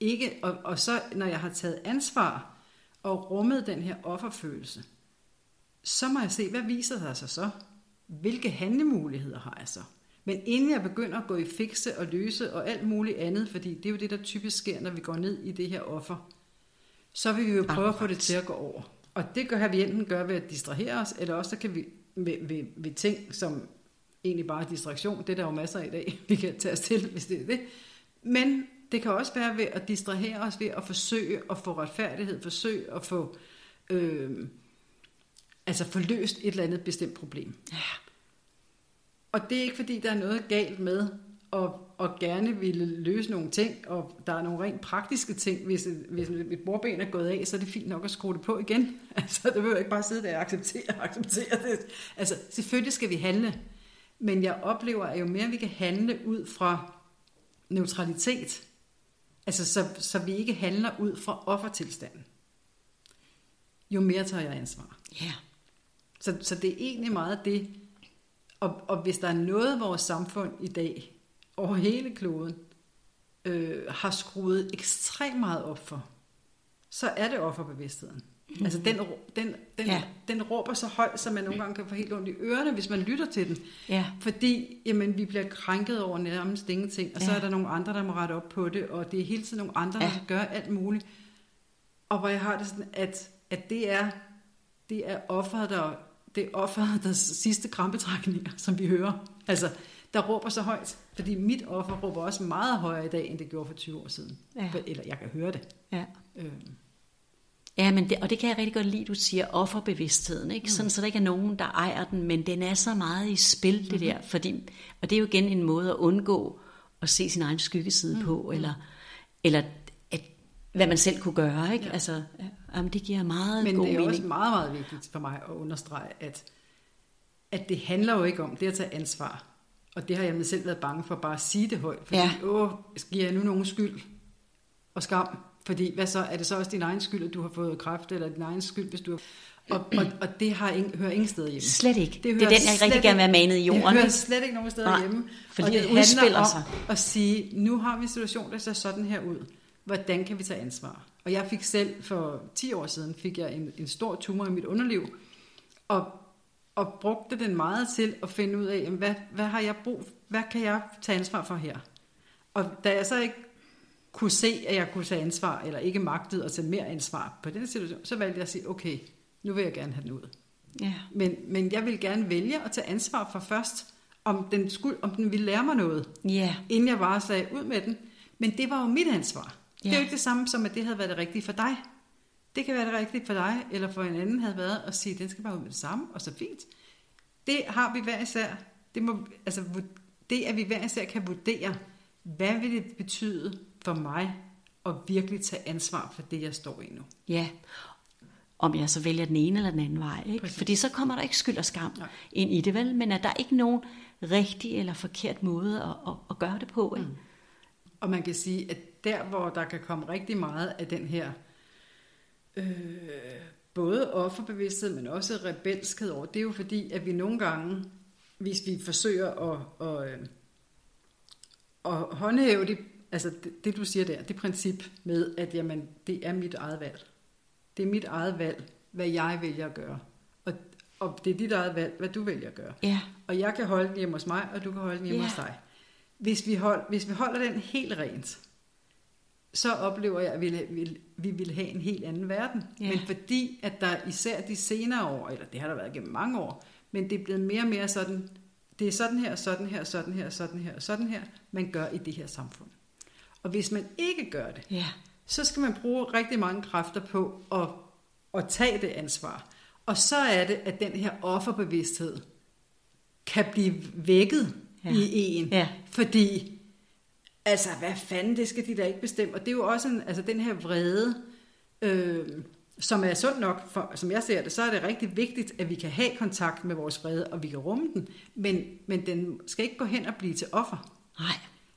Ikke, 0.00 0.40
og, 0.42 0.52
og 0.64 0.78
så 0.78 1.02
når 1.14 1.26
jeg 1.26 1.40
har 1.40 1.52
taget 1.52 1.80
ansvar 1.84 2.58
og 3.02 3.30
rummet 3.30 3.66
den 3.66 3.82
her 3.82 3.96
offerfølelse, 4.02 4.84
så 5.82 6.08
må 6.08 6.20
jeg 6.20 6.32
se, 6.32 6.50
hvad 6.50 6.62
viser 6.62 6.98
der 6.98 7.14
sig 7.14 7.28
så? 7.28 7.50
Hvilke 8.08 8.50
handlemuligheder 8.50 9.38
har 9.38 9.56
jeg 9.58 9.68
så? 9.68 9.80
Men 10.24 10.40
inden 10.44 10.70
jeg 10.70 10.82
begynder 10.82 11.18
at 11.18 11.26
gå 11.28 11.36
i 11.36 11.44
fikse 11.44 11.98
og 11.98 12.06
løse 12.06 12.54
og 12.54 12.68
alt 12.68 12.88
muligt 12.88 13.18
andet, 13.18 13.48
fordi 13.48 13.74
det 13.74 13.86
er 13.86 13.90
jo 13.90 13.96
det, 13.96 14.10
der 14.10 14.16
typisk 14.22 14.56
sker, 14.56 14.80
når 14.80 14.90
vi 14.90 15.00
går 15.00 15.16
ned 15.16 15.38
i 15.38 15.52
det 15.52 15.68
her 15.68 15.80
offer, 15.80 16.30
så 17.12 17.32
vil 17.32 17.46
vi 17.46 17.52
jo 17.52 17.64
prøve 17.68 17.88
at 17.88 17.94
få 17.94 18.06
det 18.06 18.18
til 18.18 18.34
at 18.34 18.46
gå 18.46 18.52
over. 18.52 18.82
Og 19.14 19.24
det 19.34 19.48
gør 19.48 19.68
vi 19.68 19.82
enten 19.82 20.04
gør 20.04 20.24
ved 20.24 20.34
at 20.34 20.50
distrahere 20.50 21.00
os, 21.00 21.14
eller 21.18 21.34
også 21.34 21.50
så 21.50 21.56
kan 21.56 21.74
vi 21.74 21.84
ved, 22.16 22.46
ved, 22.48 22.64
ved 22.76 22.94
ting, 22.94 23.34
som 23.34 23.68
egentlig 24.24 24.46
bare 24.46 24.64
er 24.64 24.68
distraktion. 24.68 25.18
Det 25.18 25.28
er 25.28 25.36
der 25.36 25.44
jo 25.44 25.50
masser 25.50 25.80
af 25.80 25.86
i 25.86 25.90
dag, 25.90 26.18
vi 26.28 26.34
kan 26.34 26.58
tage 26.58 26.72
os 26.72 26.80
til, 26.80 27.10
hvis 27.10 27.26
det 27.26 27.42
er 27.42 27.46
det. 27.46 27.60
Men 28.22 28.66
det 28.92 29.02
kan 29.02 29.12
også 29.12 29.34
være 29.34 29.56
ved 29.56 29.64
at 29.64 29.88
distrahere 29.88 30.40
os 30.40 30.60
ved 30.60 30.66
at 30.66 30.84
forsøge 30.84 31.40
at 31.50 31.58
få 31.58 31.72
retfærdighed, 31.72 32.42
forsøge 32.42 32.92
at 32.92 33.06
få, 33.06 33.36
øh, 33.90 34.30
altså 35.68 35.84
få 35.84 35.98
løst 35.98 36.38
et 36.38 36.46
eller 36.46 36.64
andet 36.64 36.84
bestemt 36.84 37.14
problem. 37.14 37.54
Ja. 37.72 37.76
Og 39.32 39.40
det 39.50 39.58
er 39.58 39.62
ikke 39.62 39.76
fordi, 39.76 39.98
der 39.98 40.10
er 40.10 40.18
noget 40.18 40.48
galt 40.48 40.78
med 40.78 41.08
at, 41.52 41.70
at 42.00 42.18
gerne 42.20 42.56
ville 42.56 42.86
løse 42.86 43.30
nogle 43.30 43.50
ting, 43.50 43.88
og 43.88 44.20
der 44.26 44.32
er 44.32 44.42
nogle 44.42 44.64
rent 44.64 44.80
praktiske 44.80 45.34
ting. 45.34 45.64
Hvis, 45.66 45.86
et, 45.86 46.06
hvis 46.08 46.28
et 46.28 46.60
bordben 46.66 47.00
er 47.00 47.10
gået 47.10 47.28
af, 47.28 47.46
så 47.46 47.56
er 47.56 47.60
det 47.60 47.68
fint 47.68 47.88
nok 47.88 48.04
at 48.04 48.10
skrue 48.10 48.34
det 48.34 48.42
på 48.42 48.58
igen. 48.58 49.00
Altså, 49.16 49.50
det 49.54 49.62
vil 49.62 49.68
jeg 49.68 49.78
ikke 49.78 49.90
bare 49.90 50.02
sidde 50.02 50.22
der 50.22 50.36
og 50.36 50.42
acceptere, 50.42 50.82
acceptere 51.08 51.62
det. 51.70 51.78
Altså, 52.16 52.34
selvfølgelig 52.50 52.92
skal 52.92 53.10
vi 53.10 53.16
handle, 53.16 53.60
men 54.18 54.42
jeg 54.42 54.60
oplever, 54.62 55.04
at 55.04 55.20
jo 55.20 55.26
mere 55.26 55.48
vi 55.48 55.56
kan 55.56 55.68
handle 55.68 56.20
ud 56.26 56.46
fra 56.46 56.94
neutralitet, 57.68 58.62
altså 59.46 59.64
så, 59.64 59.86
så 59.98 60.18
vi 60.18 60.36
ikke 60.36 60.54
handler 60.54 60.90
ud 60.98 61.16
fra 61.16 61.42
offertilstanden, 61.46 62.24
jo 63.90 64.00
mere 64.00 64.24
tager 64.24 64.42
jeg 64.42 64.52
ansvar. 64.52 64.98
Ja. 65.20 65.32
Så, 66.20 66.36
så 66.40 66.54
det 66.54 66.70
er 66.70 66.76
egentlig 66.78 67.12
meget 67.12 67.40
det, 67.44 67.68
og, 68.60 68.82
og 68.88 69.02
hvis 69.02 69.18
der 69.18 69.28
er 69.28 69.32
noget, 69.32 69.80
vores 69.80 70.00
samfund 70.00 70.52
i 70.60 70.68
dag, 70.68 71.12
over 71.56 71.74
hele 71.74 72.14
kloden, 72.14 72.56
øh, 73.44 73.82
har 73.88 74.10
skruet 74.10 74.70
ekstremt 74.72 75.40
meget 75.40 75.64
op 75.64 75.88
for, 75.88 76.04
så 76.90 77.08
er 77.16 77.28
det 77.28 77.38
offerbevidstheden. 77.38 78.22
Mm. 78.48 78.64
Altså 78.64 78.78
den, 78.78 78.98
den, 79.36 79.54
den, 79.78 79.86
ja. 79.86 80.02
den 80.28 80.42
råber 80.42 80.74
så 80.74 80.86
højt, 80.86 81.20
så 81.20 81.30
man 81.30 81.44
nogle 81.44 81.60
gange 81.60 81.74
kan 81.74 81.86
få 81.86 81.94
helt 81.94 82.12
ondt 82.12 82.28
i 82.28 82.32
ørerne, 82.32 82.72
hvis 82.72 82.90
man 82.90 82.98
lytter 82.98 83.26
til 83.26 83.48
den. 83.48 83.56
Ja. 83.88 84.06
Fordi 84.20 84.82
jamen, 84.86 85.16
vi 85.16 85.24
bliver 85.24 85.48
krænket 85.48 86.02
over 86.02 86.18
nærmest 86.18 86.68
ingenting, 86.68 87.10
og 87.14 87.20
ja. 87.20 87.26
så 87.26 87.32
er 87.32 87.40
der 87.40 87.50
nogle 87.50 87.68
andre, 87.68 87.92
der 87.92 88.02
må 88.02 88.12
rette 88.12 88.32
op 88.32 88.48
på 88.48 88.68
det, 88.68 88.88
og 88.88 89.12
det 89.12 89.20
er 89.20 89.24
hele 89.24 89.42
tiden 89.42 89.58
nogle 89.58 89.78
andre, 89.78 90.00
ja. 90.00 90.06
der 90.06 90.12
skal 90.12 90.26
gøre 90.26 90.54
alt 90.54 90.70
muligt. 90.70 91.06
Og 92.08 92.18
hvor 92.18 92.28
jeg 92.28 92.40
har 92.40 92.58
det 92.58 92.66
sådan, 92.66 92.88
at, 92.92 93.30
at 93.50 93.70
det 93.70 93.90
er 93.90 94.10
det 94.88 95.10
er 95.10 95.20
offeret, 95.28 95.70
der, 95.70 95.92
det 96.38 96.46
er 96.46 96.50
offeret, 96.58 97.00
der 97.02 97.12
sidste 97.12 97.68
krampetrækninger, 97.68 98.50
som 98.56 98.78
vi 98.78 98.86
hører. 98.86 99.12
Altså, 99.46 99.70
der 100.14 100.20
råber 100.20 100.48
så 100.48 100.62
højt. 100.62 100.96
Fordi 101.14 101.34
mit 101.34 101.64
offer 101.66 101.96
råber 101.96 102.22
også 102.22 102.42
meget 102.42 102.78
højere 102.78 103.06
i 103.06 103.08
dag, 103.08 103.28
end 103.28 103.38
det 103.38 103.48
gjorde 103.48 103.66
for 103.66 103.74
20 103.74 104.00
år 104.00 104.08
siden. 104.08 104.38
Ja. 104.56 104.70
Eller 104.86 105.02
jeg 105.06 105.18
kan 105.18 105.28
høre 105.28 105.52
det. 105.52 105.60
Ja. 105.92 106.04
Øhm. 106.36 106.50
Ja, 107.78 107.92
men 107.92 108.10
det, 108.10 108.18
og 108.22 108.30
det 108.30 108.38
kan 108.38 108.48
jeg 108.48 108.58
rigtig 108.58 108.74
godt 108.74 108.86
lide, 108.86 109.04
du 109.04 109.14
siger 109.14 109.46
offerbevidstheden, 109.46 110.50
ikke? 110.50 110.72
Sådan, 110.72 110.90
så 110.90 111.00
der 111.00 111.06
ikke 111.06 111.18
er 111.18 111.22
nogen, 111.22 111.58
der 111.58 111.64
ejer 111.64 112.04
den, 112.04 112.22
men 112.22 112.46
den 112.46 112.62
er 112.62 112.74
så 112.74 112.94
meget 112.94 113.28
i 113.28 113.36
spil, 113.36 113.78
det 113.78 113.92
mm-hmm. 113.92 114.06
der, 114.06 114.22
fordi, 114.22 114.68
og 115.00 115.10
det 115.10 115.16
er 115.16 115.20
jo 115.20 115.26
igen 115.26 115.44
en 115.44 115.62
måde 115.62 115.90
at 115.90 115.96
undgå 115.96 116.60
at 117.02 117.08
se 117.08 117.30
sin 117.30 117.42
egen 117.42 117.58
skyggeside 117.58 118.14
mm-hmm. 118.14 118.26
på, 118.26 118.50
eller, 118.54 118.74
eller 119.44 119.62
at, 120.10 120.20
hvad 120.72 120.86
man 120.86 120.96
selv 120.96 121.20
kunne 121.20 121.34
gøre, 121.34 121.72
ikke? 121.72 121.84
Ja. 121.84 121.92
Altså, 121.92 122.22
jamen, 122.74 122.92
det 122.92 123.02
giver 123.02 123.22
meget 123.22 123.64
Men 123.64 123.74
god 123.76 123.84
det 123.86 123.92
er 123.94 123.98
mening. 123.98 124.10
også 124.10 124.22
meget, 124.22 124.52
meget 124.52 124.72
vigtigt 124.78 125.12
for 125.12 125.18
mig 125.18 125.40
at 125.48 125.54
understrege, 125.54 126.08
at, 126.20 126.44
at 127.52 127.68
det 127.68 127.78
handler 127.80 128.14
jo 128.18 128.24
ikke 128.24 128.42
om 128.42 128.56
det 128.56 128.66
at 128.66 128.74
tage 128.74 128.94
ansvar. 128.94 129.44
Og 129.96 130.08
det 130.08 130.16
har 130.16 130.24
jeg 130.24 130.46
selv 130.46 130.64
været 130.64 130.78
bange 130.78 131.04
for 131.04 131.14
bare 131.14 131.34
at 131.34 131.40
sige 131.40 131.66
det 131.70 131.78
højt, 131.78 131.98
fordi, 132.04 132.18
Ja. 132.20 132.30
åh, 132.42 132.70
giver 133.12 133.24
jeg 133.24 133.34
nu 133.34 133.40
nogen 133.42 133.64
skyld 133.64 134.00
og 134.94 135.02
skam? 135.02 135.38
Fordi, 135.66 135.94
hvad 135.94 136.06
så, 136.06 136.18
er 136.18 136.36
det 136.36 136.46
så 136.46 136.58
også 136.58 136.70
din 136.70 136.82
egen 136.82 137.00
skyld, 137.00 137.24
at 137.28 137.34
du 137.34 137.42
har 137.42 137.50
fået 137.54 137.78
kræft, 137.78 138.12
eller 138.12 138.28
din 138.28 138.42
egen 138.42 138.62
skyld, 138.62 138.88
hvis 138.90 139.00
du 139.00 139.10
har... 139.10 139.20
Og, 139.70 139.86
og, 139.98 140.06
og 140.20 140.40
det 140.40 140.52
har 140.52 140.70
ingen, 140.70 140.94
hører 140.98 141.10
ingen 141.10 141.28
steder 141.28 141.48
hjemme. 141.48 141.60
Slet 141.60 141.96
ikke. 141.96 142.12
Det, 142.12 142.24
det 142.24 142.32
er 142.32 142.36
den, 142.38 142.50
jeg 142.50 142.78
rigtig 142.82 143.02
gerne 143.02 143.14
vil 143.16 143.22
have 143.22 143.32
manet 143.32 143.56
i 143.56 143.64
jorden. 143.64 143.82
Det 143.82 143.92
hører 143.92 144.08
slet 144.08 144.42
ikke 144.42 144.54
nogen 144.54 144.70
steder 144.70 144.88
Nej, 144.90 145.00
hjemme. 145.00 145.24
for 145.50 145.62
og 145.62 145.68
livet 145.70 145.82
det 145.82 145.88
handler 145.90 146.00
udspiller 146.02 146.38
om 146.38 146.46
sig. 146.46 146.62
at 146.88 146.98
sige, 146.98 147.50
nu 147.52 147.78
har 147.78 147.96
vi 147.96 148.02
en 148.02 148.08
situation, 148.08 148.52
der 148.52 148.58
ser 148.58 148.72
sådan 148.72 149.04
her 149.04 149.20
ud. 149.20 149.36
Hvordan 149.88 150.24
kan 150.24 150.38
vi 150.38 150.44
tage 150.44 150.60
ansvar? 150.60 151.06
Og 151.24 151.32
jeg 151.32 151.46
fik 151.50 151.62
selv 151.62 152.02
for 152.02 152.42
10 152.54 152.72
år 152.72 152.86
siden, 152.86 153.14
fik 153.14 153.38
jeg 153.38 153.54
en, 153.54 153.72
en 153.76 153.86
stor 153.86 154.14
tumor 154.14 154.46
i 154.46 154.50
mit 154.50 154.64
underliv, 154.64 155.18
og, 155.88 156.12
og 156.74 156.98
brugte 157.00 157.38
den 157.38 157.56
meget 157.56 157.88
til 157.96 158.14
at 158.22 158.30
finde 158.30 158.58
ud 158.58 158.64
af, 158.64 158.78
jamen, 158.78 158.98
hvad, 158.98 159.14
hvad 159.32 159.44
har 159.44 159.60
jeg 159.60 159.76
brug 159.84 160.04
hvad 160.28 160.42
kan 160.50 160.62
jeg 160.62 160.80
tage 161.02 161.18
ansvar 161.18 161.44
for 161.44 161.56
her? 161.56 161.78
Og 162.54 162.64
da 162.84 162.94
jeg 162.94 163.06
så 163.06 163.20
ikke 163.20 163.34
kunne 164.12 164.30
se, 164.30 164.64
at 164.68 164.76
jeg 164.76 164.88
kunne 164.92 165.04
tage 165.04 165.20
ansvar, 165.22 165.62
eller 165.62 165.78
ikke 165.78 165.98
magtede 165.98 166.44
at 166.44 166.52
tage 166.52 166.68
mere 166.68 166.86
ansvar 166.86 167.38
på 167.42 167.50
den 167.50 167.66
situation, 167.66 168.00
så 168.04 168.16
valgte 168.16 168.36
jeg 168.36 168.42
at 168.42 168.48
sige, 168.48 168.70
okay, 168.70 168.98
nu 169.42 169.52
vil 169.52 169.64
jeg 169.64 169.72
gerne 169.72 169.92
have 169.92 170.02
den 170.02 170.12
ud. 170.12 170.28
Ja. 170.80 170.94
Men, 171.14 171.36
men 171.46 171.72
jeg 171.72 171.86
vil 171.86 172.00
gerne 172.00 172.30
vælge 172.30 172.62
at 172.64 172.72
tage 172.72 172.86
ansvar 172.86 173.28
for 173.32 173.38
først, 173.38 173.86
om 174.24 174.48
den, 174.50 174.70
skulle, 174.70 174.96
om 175.02 175.10
den 175.10 175.32
ville 175.32 175.46
lære 175.46 175.64
mig 175.64 175.76
noget, 175.76 176.08
Ja. 176.24 176.56
inden 176.68 176.88
jeg 176.88 176.98
bare 176.98 177.20
sagde 177.20 177.46
ud 177.52 177.64
med 177.64 177.80
den. 177.80 177.96
Men 178.38 178.56
det 178.58 178.70
var 178.70 178.80
jo 178.82 178.86
mit 178.88 179.08
ansvar. 179.08 179.57
Ja. 179.84 179.88
Det 179.88 179.94
er 179.94 179.98
jo 179.98 180.02
ikke 180.02 180.12
det 180.12 180.20
samme 180.20 180.48
som, 180.48 180.66
at 180.66 180.74
det 180.74 180.84
havde 180.84 180.98
været 180.98 181.10
det 181.10 181.18
rigtige 181.18 181.42
for 181.42 181.52
dig. 181.52 181.76
Det 182.56 182.64
kan 182.64 182.74
være 182.74 182.86
det 182.86 182.94
rigtige 182.94 183.26
for 183.26 183.34
dig, 183.34 183.66
eller 183.70 183.92
for 183.92 184.02
en 184.02 184.14
anden 184.14 184.40
havde 184.40 184.56
været 184.56 184.82
at 184.86 184.94
sige, 184.94 185.18
den 185.18 185.28
skal 185.28 185.44
bare 185.44 185.54
ud 185.54 185.60
med 185.60 185.68
det 185.68 185.76
samme, 185.76 186.06
og 186.14 186.20
så 186.20 186.34
fint. 186.34 186.60
Det 187.46 187.62
har 187.68 187.92
vi 187.92 188.00
hver 188.00 188.22
især. 188.22 188.56
Det, 188.94 189.02
må, 189.02 189.26
altså, 189.46 189.64
det 190.30 190.42
at 190.42 190.56
vi 190.56 190.62
hver 190.62 190.84
især 190.84 191.04
kan 191.04 191.26
vurdere, 191.26 191.74
hvad 192.22 192.60
vil 192.60 192.72
det 192.72 192.96
betyde 192.96 193.58
for 193.84 193.94
mig 193.94 194.34
at 194.86 194.94
virkelig 195.06 195.40
tage 195.40 195.68
ansvar 195.68 196.12
for 196.14 196.22
det, 196.22 196.42
jeg 196.42 196.54
står 196.54 196.80
i 196.82 196.88
nu. 196.90 197.02
Ja. 197.28 197.48
Om 198.58 198.74
jeg 198.74 198.90
så 198.90 199.00
vælger 199.00 199.24
den 199.24 199.36
ene 199.36 199.58
eller 199.58 199.70
den 199.70 199.80
anden 199.80 199.98
vej. 199.98 200.22
Ikke? 200.26 200.38
Præcis. 200.38 200.58
Fordi 200.58 200.76
så 200.76 200.88
kommer 200.88 201.14
der 201.14 201.22
ikke 201.22 201.36
skyld 201.36 201.58
og 201.58 201.64
skam 201.64 201.92
Nej. 201.98 202.08
ind 202.32 202.52
i 202.52 202.60
det, 202.60 202.74
vel? 202.74 202.94
Men 202.94 203.12
at 203.12 203.22
der 203.22 203.28
er 203.28 203.34
ikke 203.38 203.56
nogen 203.56 203.80
rigtig 204.22 204.78
eller 204.78 204.92
forkert 204.92 205.42
måde 205.42 205.82
at, 205.82 206.12
at, 206.12 206.14
at 206.30 206.38
gøre 206.38 206.58
det 206.58 206.68
på. 206.68 206.94
Ikke? 206.96 207.08
Mm. 207.08 207.16
Og 208.00 208.10
man 208.10 208.22
kan 208.22 208.34
sige, 208.34 208.70
at 208.70 208.78
der, 209.08 209.24
hvor 209.24 209.48
der 209.48 209.64
kan 209.64 209.80
komme 209.80 210.08
rigtig 210.08 210.36
meget 210.36 210.74
af 210.78 210.86
den 210.86 211.06
her 211.06 211.32
øh, 212.56 212.64
både 213.74 214.14
offerbevidsthed, 214.14 214.94
men 214.94 215.06
også 215.06 215.34
rebelskhed 215.44 216.10
over, 216.10 216.26
det 216.26 216.40
er 216.40 216.42
jo 216.42 216.52
fordi, 216.52 216.92
at 216.92 217.06
vi 217.06 217.12
nogle 217.12 217.38
gange, 217.38 217.84
hvis 218.38 218.62
vi 218.66 218.78
forsøger 218.84 219.30
at, 219.30 219.88
at, 219.88 220.12
øh, 220.12 220.18
at 221.84 222.16
håndhæve 222.16 222.64
det, 222.66 222.78
altså 223.12 223.30
det, 223.44 223.64
det, 223.64 223.76
du 223.76 223.84
siger 223.84 224.04
der, 224.04 224.22
det 224.22 224.36
princip 224.36 224.84
med, 225.04 225.34
at 225.38 225.54
jamen, 225.54 225.88
det 226.06 226.26
er 226.26 226.32
mit 226.32 226.54
eget 226.54 226.80
valg. 226.80 227.06
Det 227.76 227.82
er 227.82 227.86
mit 227.86 228.04
eget 228.04 228.38
valg, 228.38 228.64
hvad 228.90 229.06
jeg 229.08 229.38
vælger 229.42 229.66
at 229.66 229.74
gøre. 229.74 229.98
Og, 230.44 230.52
og 231.00 231.18
det 231.24 231.32
er 231.34 231.38
dit 231.38 231.52
eget 231.52 231.74
valg, 231.74 231.94
hvad 231.98 232.08
du 232.08 232.22
vælger 232.22 232.48
at 232.48 232.54
gøre. 232.54 232.74
Ja. 232.82 233.00
Og 233.26 233.38
jeg 233.38 233.54
kan 233.54 233.66
holde 233.66 233.88
den 233.88 233.96
hjemme 233.96 234.14
hos 234.14 234.26
mig, 234.26 234.48
og 234.54 234.64
du 234.64 234.72
kan 234.72 234.80
holde 234.80 234.98
den 234.98 235.06
hjemme 235.06 235.22
Ja. 235.22 235.28
hos 235.28 235.36
dig. 235.36 235.58
Hvis 236.18 236.46
vi, 236.46 236.54
hold, 236.54 236.82
hvis 236.88 237.08
vi 237.08 237.12
holder 237.12 237.38
den 237.50 237.60
helt 237.60 237.92
rent, 237.98 238.38
så 239.54 239.72
oplever 239.72 240.20
jeg, 240.20 240.32
at 240.32 240.40
vi, 240.40 240.50
vi, 240.70 240.96
vi 241.16 241.30
vil 241.30 241.54
have 241.54 241.68
en 241.68 241.80
helt 241.80 242.04
anden 242.04 242.28
verden. 242.28 242.62
Ja. 242.80 242.88
Men 242.88 242.98
fordi, 243.06 243.60
at 243.62 243.80
der 243.80 243.96
især 244.08 244.40
de 244.40 244.56
senere 244.56 245.08
år, 245.08 245.28
eller 245.28 245.44
det 245.44 245.60
har 245.60 245.68
der 245.68 245.74
været 245.74 245.92
gennem 245.92 246.12
mange 246.12 246.40
år, 246.40 246.64
men 246.92 247.10
det 247.10 247.20
er 247.20 247.24
blevet 247.24 247.40
mere 247.42 247.62
og 247.62 247.68
mere 247.68 247.88
sådan, 247.88 248.28
det 248.78 248.88
er 248.88 248.92
sådan 248.92 249.18
her, 249.18 249.34
sådan 249.36 249.66
her, 249.66 249.84
sådan 249.84 250.12
her, 250.12 250.30
sådan 250.30 250.60
her, 250.60 250.80
sådan 250.80 251.08
her, 251.08 251.20
man 251.52 251.70
gør 251.72 251.88
i 251.88 251.98
det 251.98 252.14
her 252.14 252.26
samfund. 252.26 252.68
Og 253.42 253.50
hvis 253.50 253.70
man 253.72 253.84
ikke 253.98 254.30
gør 254.30 254.50
det, 254.50 254.66
Ja. 254.70 254.84
så 255.26 255.44
skal 255.44 255.60
man 255.60 255.74
bruge 255.82 256.04
rigtig 256.04 256.38
mange 256.38 256.62
kræfter 256.62 257.00
på 257.00 257.42
at, 257.52 257.68
at 258.34 258.48
tage 258.48 258.80
det 258.80 258.88
ansvar. 258.88 259.48
Og 259.86 259.96
så 259.96 260.16
er 260.16 260.46
det, 260.46 260.54
at 260.54 260.80
den 260.80 260.92
her 260.92 261.10
offerbevidsthed 261.22 262.16
kan 263.26 263.44
blive 263.52 263.74
vækket 263.94 264.54
ja. 264.84 264.90
i 264.90 265.34
en. 265.34 265.48
Ja. 265.48 265.68
Fordi, 265.90 266.57
altså, 267.50 267.68
hvad 267.78 267.92
fanden, 267.96 268.36
det 268.36 268.48
skal 268.48 268.66
de 268.66 268.76
da 268.76 268.84
ikke 268.84 269.00
bestemme. 269.00 269.34
Og 269.34 269.40
det 269.40 269.48
er 269.48 269.52
jo 269.52 269.66
også 269.66 269.88
en, 269.88 270.02
altså, 270.06 270.22
den 270.22 270.40
her 270.40 270.54
vrede, 270.54 271.22
øh, 271.82 272.28
som 272.80 273.04
er 273.04 273.14
sund 273.14 273.38
nok, 273.38 273.70
for, 273.70 273.92
som 273.94 274.10
jeg 274.10 274.22
ser 274.22 274.42
det, 274.42 274.52
så 274.52 274.62
er 274.62 274.70
det 274.70 274.82
rigtig 274.82 275.16
vigtigt, 275.16 275.52
at 275.58 275.70
vi 275.70 275.74
kan 275.74 275.90
have 275.90 276.10
kontakt 276.18 276.64
med 276.64 276.74
vores 276.76 277.04
vrede, 277.04 277.26
og 277.26 277.42
vi 277.42 277.48
kan 277.48 277.58
rumme 277.58 277.88
den. 277.94 278.08
Men, 278.34 278.64
men 278.86 279.06
den 279.06 279.40
skal 279.46 279.64
ikke 279.64 279.76
gå 279.76 279.84
hen 279.84 280.06
og 280.06 280.14
blive 280.18 280.34
til 280.34 280.46
offer. 280.52 280.94
Nej. 281.20 281.28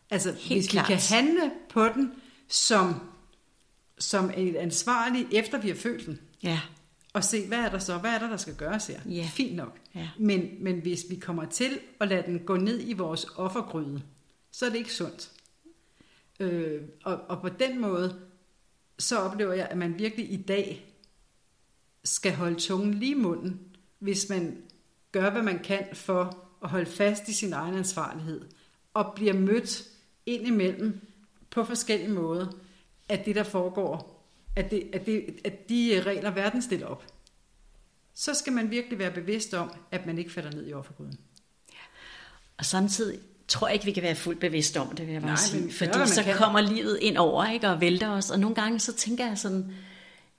Altså, 0.09 0.31
Helt 0.31 0.61
hvis 0.61 0.67
klart. 0.71 0.89
vi 0.89 0.93
kan 0.93 1.01
handle 1.17 1.51
på 1.69 1.85
den 1.87 2.11
som, 2.47 2.95
som 3.99 4.31
et 4.37 4.55
ansvarlig, 4.55 5.27
efter 5.31 5.57
vi 5.61 5.67
har 5.67 5.75
følt 5.75 6.05
den, 6.05 6.19
Ja. 6.43 6.59
og 7.13 7.23
se, 7.23 7.47
hvad 7.47 7.57
er 7.57 7.69
der 7.69 7.79
så, 7.79 7.97
hvad 7.97 8.11
er 8.11 8.19
der, 8.19 8.29
der 8.29 8.37
skal 8.37 8.55
gøres 8.55 8.87
her? 8.87 8.99
Ja. 9.05 9.29
Fint 9.33 9.55
nok. 9.55 9.77
Ja. 9.95 10.09
Men, 10.19 10.49
men 10.59 10.79
hvis 10.81 11.05
vi 11.09 11.15
kommer 11.15 11.45
til 11.45 11.79
at 11.99 12.07
lade 12.07 12.23
den 12.25 12.39
gå 12.39 12.55
ned 12.57 12.79
i 12.83 12.93
vores 12.93 13.25
offergryde, 13.35 14.01
så 14.51 14.65
er 14.65 14.69
det 14.69 14.77
ikke 14.77 14.93
sundt. 14.93 15.29
Øh, 16.41 16.81
og, 17.03 17.21
og 17.29 17.41
på 17.41 17.49
den 17.49 17.81
måde, 17.81 18.19
så 18.99 19.17
oplever 19.17 19.53
jeg, 19.53 19.67
at 19.67 19.77
man 19.77 19.99
virkelig 19.99 20.31
i 20.31 20.37
dag 20.37 20.95
skal 22.03 22.33
holde 22.33 22.59
tungen 22.59 22.93
lige 22.93 23.11
i 23.11 23.19
munden, 23.19 23.59
hvis 23.99 24.29
man 24.29 24.63
gør, 25.11 25.29
hvad 25.29 25.41
man 25.41 25.63
kan 25.63 25.87
for 25.93 26.47
at 26.63 26.69
holde 26.69 26.85
fast 26.85 27.27
i 27.27 27.33
sin 27.33 27.53
egen 27.53 27.75
ansvarlighed, 27.75 28.41
og 28.93 29.13
bliver 29.15 29.33
mødt 29.33 29.83
indimellem 30.25 31.01
på 31.49 31.63
forskellige 31.63 32.11
måder, 32.11 32.47
at 33.09 33.25
det, 33.25 33.35
der 33.35 33.43
foregår, 33.43 34.25
at, 34.55 34.71
det, 34.71 34.89
at, 34.93 35.05
det, 35.05 35.39
at 35.43 35.69
de 35.69 36.03
regler, 36.05 36.31
verden 36.31 36.61
stiller 36.61 36.87
op, 36.87 37.05
så 38.13 38.33
skal 38.33 38.53
man 38.53 38.71
virkelig 38.71 38.99
være 38.99 39.11
bevidst 39.11 39.53
om, 39.53 39.71
at 39.91 40.05
man 40.05 40.17
ikke 40.17 40.31
falder 40.31 40.51
ned 40.51 40.67
i 40.67 40.73
offergryden. 40.73 41.19
Og 42.57 42.65
samtidig 42.65 43.19
tror 43.51 43.67
jeg 43.67 43.73
ikke, 43.73 43.85
vi 43.85 43.91
kan 43.91 44.03
være 44.03 44.15
fuldt 44.15 44.39
bevidste 44.39 44.79
om 44.79 44.95
det, 44.95 45.07
vil 45.07 45.13
jeg 45.13 45.21
bare 45.21 45.31
Nej, 45.31 45.37
sige. 45.37 45.71
Fordi 45.71 45.97
man 45.97 46.07
så 46.07 46.23
kan. 46.23 46.35
kommer 46.35 46.61
livet 46.61 46.99
ind 47.01 47.17
over 47.17 47.45
ikke, 47.45 47.69
og 47.69 47.81
vælter 47.81 48.09
os. 48.09 48.29
Og 48.31 48.39
nogle 48.39 48.55
gange 48.55 48.79
så 48.79 48.93
tænker 48.93 49.27
jeg 49.27 49.37
sådan, 49.37 49.73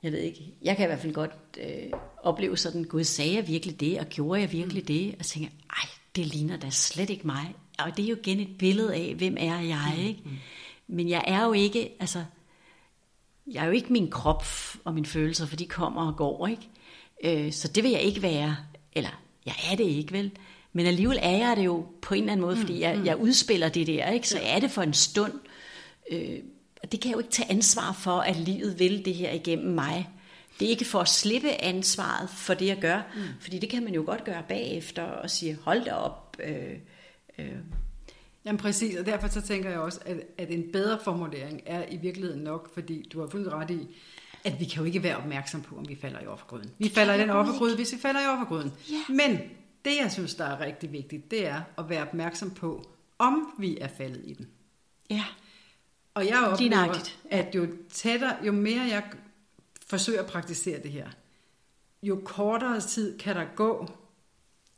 jeg 0.02 0.12
ved 0.12 0.18
ikke, 0.18 0.54
jeg 0.62 0.76
kan 0.76 0.84
i 0.84 0.86
hvert 0.86 1.00
fald 1.00 1.14
godt 1.14 1.30
øh, 1.60 1.98
opleve 2.22 2.56
sådan, 2.56 2.84
gud, 2.84 3.04
sagde 3.04 3.34
jeg 3.34 3.48
virkelig 3.48 3.80
det, 3.80 3.98
og 3.98 4.06
gjorde 4.06 4.40
jeg 4.40 4.52
virkelig 4.52 4.88
det? 4.88 5.14
Og 5.18 5.24
tænker, 5.24 5.48
ej, 5.70 5.88
det 6.16 6.26
ligner 6.26 6.56
da 6.56 6.70
slet 6.70 7.10
ikke 7.10 7.26
mig. 7.26 7.54
Og 7.78 7.96
det 7.96 8.04
er 8.04 8.08
jo 8.08 8.16
igen 8.16 8.40
et 8.40 8.58
billede 8.58 8.94
af, 8.94 9.14
hvem 9.14 9.36
er 9.38 9.60
jeg, 9.60 9.94
ikke? 9.98 10.20
Men 10.88 11.08
jeg 11.08 11.24
er 11.26 11.44
jo 11.44 11.52
ikke, 11.52 11.90
altså, 12.00 12.24
jeg 13.52 13.62
er 13.62 13.66
jo 13.66 13.72
ikke 13.72 13.92
min 13.92 14.10
krop 14.10 14.44
og 14.84 14.94
mine 14.94 15.06
følelser, 15.06 15.46
for 15.46 15.56
de 15.56 15.66
kommer 15.66 16.06
og 16.06 16.16
går, 16.16 16.46
ikke? 16.46 17.46
Øh, 17.46 17.52
så 17.52 17.68
det 17.68 17.82
vil 17.82 17.90
jeg 17.90 18.02
ikke 18.02 18.22
være, 18.22 18.56
eller 18.92 19.22
jeg 19.46 19.54
er 19.72 19.76
det 19.76 19.84
ikke, 19.84 20.12
vel? 20.12 20.30
Men 20.72 20.86
alligevel 20.86 21.18
er 21.22 21.36
jeg 21.36 21.56
det 21.56 21.64
jo 21.64 21.86
på 22.02 22.14
en 22.14 22.20
eller 22.20 22.32
anden 22.32 22.46
måde, 22.46 22.56
fordi 22.56 22.80
jeg, 22.80 23.00
jeg 23.04 23.16
udspiller 23.16 23.68
det 23.68 23.86
der, 23.86 24.10
ikke? 24.10 24.28
Så 24.28 24.38
er 24.42 24.60
det 24.60 24.70
for 24.70 24.82
en 24.82 24.94
stund. 24.94 25.32
Øh, 26.12 26.38
og 26.82 26.92
det 26.92 27.00
kan 27.00 27.08
jeg 27.08 27.14
jo 27.14 27.20
ikke 27.20 27.30
tage 27.30 27.50
ansvar 27.50 27.92
for, 27.92 28.18
at 28.18 28.36
livet 28.36 28.78
vil 28.78 29.04
det 29.04 29.14
her 29.14 29.32
igennem 29.32 29.74
mig. 29.74 30.08
Det 30.60 30.66
er 30.66 30.70
ikke 30.70 30.84
for 30.84 31.00
at 31.00 31.08
slippe 31.08 31.62
ansvaret 31.62 32.30
for 32.30 32.54
det, 32.54 32.66
jeg 32.66 32.78
gør, 32.80 33.12
mm. 33.14 33.22
fordi 33.40 33.58
det 33.58 33.68
kan 33.68 33.84
man 33.84 33.94
jo 33.94 34.02
godt 34.06 34.24
gøre 34.24 34.42
bagefter 34.48 35.02
og 35.02 35.30
sige, 35.30 35.58
hold 35.62 35.84
da 35.84 35.92
op. 35.92 36.36
Øh, 36.44 36.78
øh, 37.38 37.46
Jamen 38.44 38.58
præcis, 38.58 38.96
og 38.96 39.06
derfor 39.06 39.28
så 39.28 39.40
tænker 39.40 39.70
jeg 39.70 39.78
også, 39.78 40.00
at, 40.06 40.16
at 40.38 40.50
en 40.50 40.64
bedre 40.72 40.98
formulering 41.04 41.60
er 41.66 41.84
i 41.90 41.96
virkeligheden 41.96 42.42
nok, 42.42 42.74
fordi 42.74 43.08
du 43.12 43.20
har 43.20 43.28
fundet 43.28 43.52
ret 43.52 43.70
i, 43.70 43.96
at 44.44 44.60
vi 44.60 44.64
kan 44.64 44.78
jo 44.78 44.84
ikke 44.84 45.02
være 45.02 45.16
opmærksom 45.16 45.62
på, 45.62 45.76
om 45.76 45.88
vi 45.88 45.98
falder 46.00 46.20
i 46.20 46.26
offergryden. 46.26 46.70
Vi 46.78 46.88
falder 46.88 47.14
i 47.14 47.20
den 47.20 47.30
offergryde, 47.30 47.76
hvis 47.76 47.92
vi 47.92 47.98
falder 47.98 48.20
i 48.20 48.26
offergryden. 48.26 48.72
Ja. 48.90 49.14
Men 49.14 49.40
det, 49.84 49.96
jeg 50.02 50.12
synes, 50.12 50.34
der 50.34 50.44
er 50.44 50.60
rigtig 50.60 50.92
vigtigt, 50.92 51.30
det 51.30 51.46
er 51.46 51.60
at 51.78 51.88
være 51.88 52.02
opmærksom 52.02 52.50
på, 52.50 52.90
om 53.18 53.54
vi 53.58 53.78
er 53.80 53.88
faldet 53.88 54.22
i 54.24 54.32
den. 54.34 54.48
ja, 55.10 55.24
Og 56.14 56.26
jeg 56.26 56.38
oplever, 56.52 56.70
nøjagtigt. 56.70 57.18
at 57.30 57.54
jo 57.54 57.66
tættere, 57.90 58.36
jo 58.46 58.52
mere 58.52 58.80
jeg 58.82 59.02
forsøger 59.86 60.20
at 60.22 60.26
praktisere 60.30 60.82
det 60.82 60.90
her, 60.92 61.08
jo 62.02 62.22
kortere 62.24 62.80
tid 62.80 63.18
kan 63.18 63.36
der 63.36 63.44
gå 63.56 63.86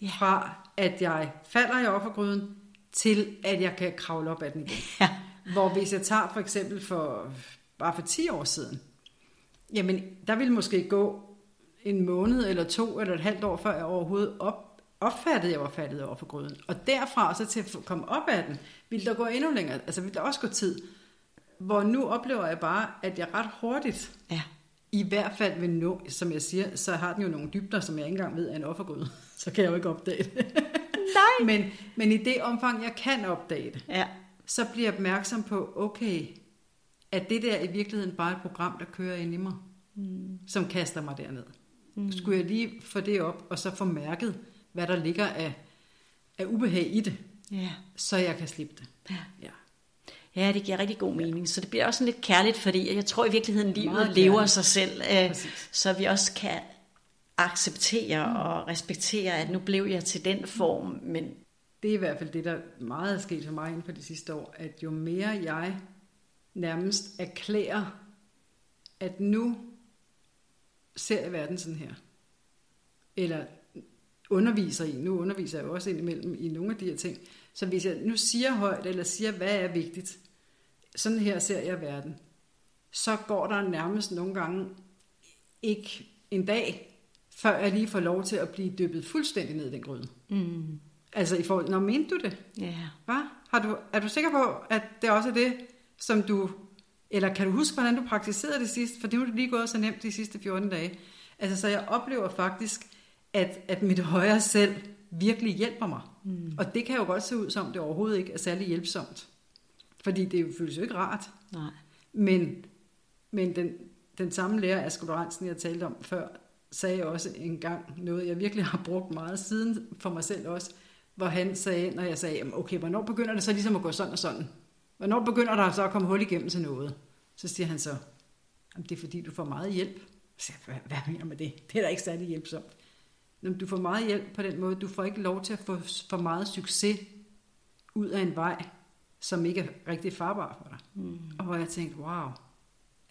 Ja. 0.00 0.10
fra, 0.18 0.54
at 0.76 1.02
jeg 1.02 1.32
falder 1.48 1.80
i 1.80 1.86
offergryden, 1.86 2.56
til 2.92 3.36
at 3.44 3.60
jeg 3.60 3.74
kan 3.78 3.92
kravle 3.96 4.30
op 4.30 4.42
ad 4.42 4.50
den 4.50 4.62
igen. 4.62 4.76
ja, 5.00 5.08
Hvor 5.52 5.68
hvis 5.68 5.92
jeg 5.92 6.02
tager 6.02 6.28
for 6.32 6.40
eksempel 6.40 6.80
for, 6.80 7.32
bare 7.78 7.94
for 7.94 8.02
10 8.02 8.28
år 8.28 8.44
siden, 8.44 8.80
jamen 9.74 10.02
der 10.26 10.34
ville 10.36 10.52
måske 10.52 10.88
gå 10.88 11.22
en 11.84 12.06
måned 12.06 12.48
eller 12.48 12.64
to 12.64 13.00
eller 13.00 13.14
et 13.14 13.20
halvt 13.20 13.44
år, 13.44 13.56
før 13.56 13.74
jeg 13.74 13.84
overhovedet 13.84 14.36
op, 14.40 14.63
opfattede, 15.06 15.46
at 15.46 15.52
jeg 15.52 15.60
var 15.60 15.70
faldet 15.70 16.02
over 16.02 16.16
for 16.16 16.26
gryden. 16.26 16.56
Og 16.68 16.86
derfra 16.86 17.34
så 17.34 17.46
til 17.46 17.60
at 17.60 17.84
komme 17.84 18.08
op 18.08 18.22
ad 18.28 18.42
den, 18.48 18.58
ville 18.90 19.04
der 19.04 19.14
gå 19.14 19.26
endnu 19.26 19.50
længere, 19.50 19.74
altså 19.74 20.00
ville 20.00 20.14
der 20.14 20.20
også 20.20 20.40
gå 20.40 20.48
tid. 20.48 20.78
Hvor 21.58 21.82
nu 21.82 22.08
oplever 22.08 22.46
jeg 22.46 22.58
bare, 22.58 22.86
at 23.02 23.18
jeg 23.18 23.28
ret 23.34 23.50
hurtigt, 23.60 24.12
ja, 24.30 24.42
i 24.92 25.08
hvert 25.08 25.32
fald 25.38 25.60
vil 25.60 25.70
nå, 25.70 26.00
som 26.08 26.32
jeg 26.32 26.42
siger, 26.42 26.76
så 26.76 26.92
har 26.92 27.14
den 27.14 27.22
jo 27.22 27.28
nogle 27.28 27.50
dybder, 27.54 27.80
som 27.80 27.98
jeg 27.98 28.06
ikke 28.06 28.16
engang 28.16 28.36
ved 28.36 28.48
er 28.50 28.56
en 28.56 28.64
offergryde. 28.64 29.08
Så 29.36 29.52
kan 29.52 29.64
jeg 29.64 29.70
jo 29.70 29.76
ikke 29.76 29.88
opdage 29.88 30.22
det. 30.22 30.54
Nej. 31.18 31.46
Men, 31.46 31.64
men 31.96 32.12
i 32.12 32.16
det 32.16 32.42
omfang, 32.42 32.82
jeg 32.82 32.94
kan 32.96 33.24
opdage 33.24 33.70
det, 33.70 33.84
ja, 33.88 34.06
så 34.46 34.66
bliver 34.72 34.86
jeg 34.86 34.94
opmærksom 34.94 35.42
på, 35.42 35.72
okay, 35.76 36.26
at 37.12 37.30
det 37.30 37.42
der 37.42 37.60
i 37.60 37.66
virkeligheden 37.66 38.16
bare 38.16 38.32
er 38.32 38.36
et 38.36 38.42
program, 38.42 38.78
der 38.78 38.84
kører 38.84 39.16
ind 39.16 39.34
i 39.34 39.36
mig, 39.36 39.52
mm. 39.94 40.38
som 40.48 40.68
kaster 40.68 41.00
mig 41.02 41.18
derned. 41.18 41.44
Mm. 41.94 42.12
Skulle 42.12 42.38
jeg 42.38 42.46
lige 42.46 42.82
få 42.82 43.00
det 43.00 43.22
op, 43.22 43.46
og 43.50 43.58
så 43.58 43.74
få 43.74 43.84
mærket, 43.84 44.38
hvad 44.74 44.86
der 44.86 44.96
ligger 44.96 45.26
af, 45.26 45.54
af 46.38 46.44
ubehag 46.44 46.94
i 46.96 47.00
det, 47.00 47.16
ja. 47.50 47.70
så 47.96 48.16
jeg 48.16 48.36
kan 48.36 48.48
slippe 48.48 48.74
det. 48.78 48.88
Ja. 49.10 49.16
Ja. 49.42 49.50
Ja, 50.36 50.52
det 50.52 50.62
giver 50.62 50.78
rigtig 50.78 50.98
god 50.98 51.14
mening. 51.14 51.48
Så 51.48 51.60
det 51.60 51.70
bliver 51.70 51.86
også 51.86 51.98
sådan 51.98 52.12
lidt 52.12 52.24
kærligt, 52.24 52.56
fordi 52.56 52.96
jeg 52.96 53.06
tror 53.06 53.24
i 53.24 53.30
virkeligheden, 53.30 53.72
livet 53.72 53.92
Meget 53.92 54.16
lever 54.16 54.34
kærligt. 54.34 54.50
sig 54.50 54.64
selv, 54.64 55.02
øh, 55.12 55.34
så 55.72 55.92
vi 55.92 56.04
også 56.04 56.34
kan 56.34 56.60
acceptere 57.36 58.28
mm. 58.28 58.36
og 58.36 58.68
respektere, 58.68 59.32
at 59.38 59.50
nu 59.50 59.58
blev 59.58 59.84
jeg 59.84 60.04
til 60.04 60.24
den 60.24 60.46
form, 60.46 60.98
men 61.02 61.34
Det 61.82 61.90
er 61.90 61.94
i 61.94 61.98
hvert 61.98 62.18
fald 62.18 62.30
det, 62.30 62.44
der 62.44 62.58
meget 62.80 63.14
er 63.14 63.18
sket 63.18 63.44
for 63.44 63.52
mig 63.52 63.68
inden 63.68 63.82
for 63.82 63.92
de 63.92 64.02
sidste 64.02 64.34
år, 64.34 64.54
at 64.56 64.82
jo 64.82 64.90
mere 64.90 65.28
jeg 65.28 65.76
nærmest 66.54 67.04
erklærer, 67.18 67.98
at 69.00 69.20
nu 69.20 69.56
ser 70.96 71.20
jeg 71.22 71.32
verden 71.32 71.58
sådan 71.58 71.78
her, 71.78 71.94
eller 73.16 73.44
underviser 74.34 74.84
i, 74.84 74.92
nu 74.92 75.18
underviser 75.20 75.58
jeg 75.58 75.66
jo 75.66 75.74
også 75.74 75.90
indimellem 75.90 76.36
i 76.38 76.48
nogle 76.48 76.70
af 76.70 76.76
de 76.76 76.84
her 76.84 76.96
ting, 76.96 77.18
så 77.54 77.66
hvis 77.66 77.86
jeg 77.86 77.96
nu 78.04 78.16
siger 78.16 78.52
højt, 78.52 78.86
eller 78.86 79.04
siger, 79.04 79.32
hvad 79.32 79.54
er 79.60 79.72
vigtigt, 79.72 80.18
sådan 80.96 81.18
her 81.18 81.38
ser 81.38 81.60
jeg 81.60 81.80
verden, 81.80 82.14
så 82.92 83.16
går 83.16 83.46
der 83.46 83.68
nærmest 83.68 84.12
nogle 84.12 84.34
gange 84.34 84.66
ikke 85.62 86.06
en 86.30 86.46
dag, 86.46 86.90
før 87.30 87.56
jeg 87.58 87.72
lige 87.72 87.86
får 87.88 88.00
lov 88.00 88.24
til 88.24 88.36
at 88.36 88.48
blive 88.48 88.72
dyppet 88.78 89.04
fuldstændig 89.06 89.56
ned 89.56 89.66
i 89.68 89.70
den 89.72 89.82
gryde. 89.82 90.08
mm, 90.28 90.80
Altså 91.12 91.36
i 91.36 91.42
forhold, 91.42 91.68
når 91.68 91.80
mente 91.80 92.10
du 92.10 92.18
det? 92.22 92.36
ja. 92.58 92.74
Hvad? 93.04 93.22
Har 93.48 93.62
du, 93.62 93.76
er 93.92 94.00
du 94.00 94.08
sikker 94.08 94.30
på, 94.30 94.54
at 94.70 94.82
det 95.02 95.10
også 95.10 95.28
er 95.28 95.32
det, 95.32 95.52
som 96.00 96.22
du... 96.22 96.50
Eller 97.10 97.34
kan 97.34 97.46
du 97.46 97.52
huske, 97.52 97.74
hvordan 97.74 97.96
du 97.96 98.02
praktiserede 98.08 98.58
det 98.60 98.70
sidst? 98.70 99.00
For 99.00 99.08
det 99.08 99.16
er 99.16 99.26
jo 99.26 99.32
lige 99.34 99.50
gået 99.50 99.68
så 99.70 99.78
nemt 99.78 100.02
de 100.02 100.12
sidste 100.12 100.38
14 100.38 100.68
dage. 100.68 100.98
Altså, 101.38 101.60
så 101.60 101.68
jeg 101.68 101.84
oplever 101.88 102.28
faktisk, 102.28 102.86
at, 103.34 103.60
at 103.68 103.82
mit 103.82 103.98
højere 103.98 104.40
selv 104.40 104.74
virkelig 105.10 105.54
hjælper 105.54 105.86
mig. 105.86 106.00
Mm. 106.24 106.52
Og 106.58 106.74
det 106.74 106.84
kan 106.84 106.96
jo 106.96 107.04
godt 107.04 107.22
se 107.22 107.36
ud 107.36 107.50
som, 107.50 107.66
det 107.72 107.76
overhovedet 107.82 108.18
ikke 108.18 108.32
er 108.32 108.38
særlig 108.38 108.66
hjælpsomt. 108.66 109.28
Fordi 110.04 110.24
det 110.24 110.54
føles 110.58 110.76
jo 110.76 110.82
ikke 110.82 110.94
rart. 110.94 111.30
Nej. 111.52 111.70
Men, 112.12 112.64
men 113.30 113.56
den, 113.56 113.72
den 114.18 114.30
samme 114.30 114.60
lærer, 114.60 114.86
Asger 114.86 115.06
Lorentzen, 115.06 115.46
jeg 115.46 115.56
talte 115.56 115.84
om 115.84 115.96
før, 116.02 116.28
sagde 116.72 117.06
også 117.06 117.30
en 117.36 117.58
gang 117.60 117.84
noget, 118.04 118.26
jeg 118.26 118.38
virkelig 118.38 118.64
har 118.64 118.82
brugt 118.84 119.14
meget 119.14 119.38
siden 119.38 119.86
for 119.98 120.10
mig 120.10 120.24
selv 120.24 120.48
også, 120.48 120.70
hvor 121.14 121.26
han 121.26 121.56
sagde, 121.56 121.90
når 121.90 122.02
jeg 122.02 122.18
sagde, 122.18 122.36
"Jamen, 122.36 122.54
okay, 122.54 122.78
hvornår 122.78 123.02
begynder 123.02 123.34
det 123.34 123.42
så 123.42 123.52
ligesom 123.52 123.76
at 123.76 123.82
gå 123.82 123.92
sådan 123.92 124.12
og 124.12 124.18
sådan? 124.18 124.48
Hvornår 124.96 125.24
begynder 125.24 125.54
der 125.54 125.72
så 125.72 125.84
at 125.84 125.90
komme 125.90 126.08
hul 126.08 126.22
igennem 126.22 126.48
til 126.48 126.60
noget? 126.60 126.94
Så 127.36 127.48
siger 127.48 127.66
han 127.66 127.78
så, 127.78 127.90
"Jamen, 128.74 128.86
det 128.88 128.96
er 128.96 129.00
fordi, 129.00 129.20
du 129.20 129.30
får 129.30 129.44
meget 129.44 129.72
hjælp. 129.72 130.00
Så 130.38 130.52
jeg, 130.52 130.56
hvad, 130.66 130.76
hvad 130.86 131.12
mener 131.12 131.24
med 131.24 131.36
det? 131.36 131.72
Det 131.72 131.78
er 131.78 131.82
da 131.82 131.88
ikke 131.88 132.02
særlig 132.02 132.26
hjælpsomt. 132.26 132.64
Du 133.52 133.66
får 133.66 133.76
meget 133.76 134.06
hjælp 134.06 134.34
på 134.34 134.42
den 134.42 134.60
måde. 134.60 134.74
Du 134.74 134.88
får 134.88 135.04
ikke 135.04 135.20
lov 135.20 135.42
til 135.42 135.52
at 135.52 135.58
få 135.58 135.78
for 136.10 136.16
meget 136.16 136.48
succes 136.48 137.00
ud 137.94 138.08
af 138.08 138.20
en 138.20 138.36
vej, 138.36 138.64
som 139.20 139.46
ikke 139.46 139.60
er 139.60 139.90
rigtig 139.90 140.12
farbar 140.12 140.58
for 140.62 140.68
dig. 140.70 140.78
Mm. 140.94 141.18
Og 141.38 141.44
hvor 141.44 141.54
jeg 141.54 141.68
tænkte, 141.68 141.98
wow, 141.98 142.30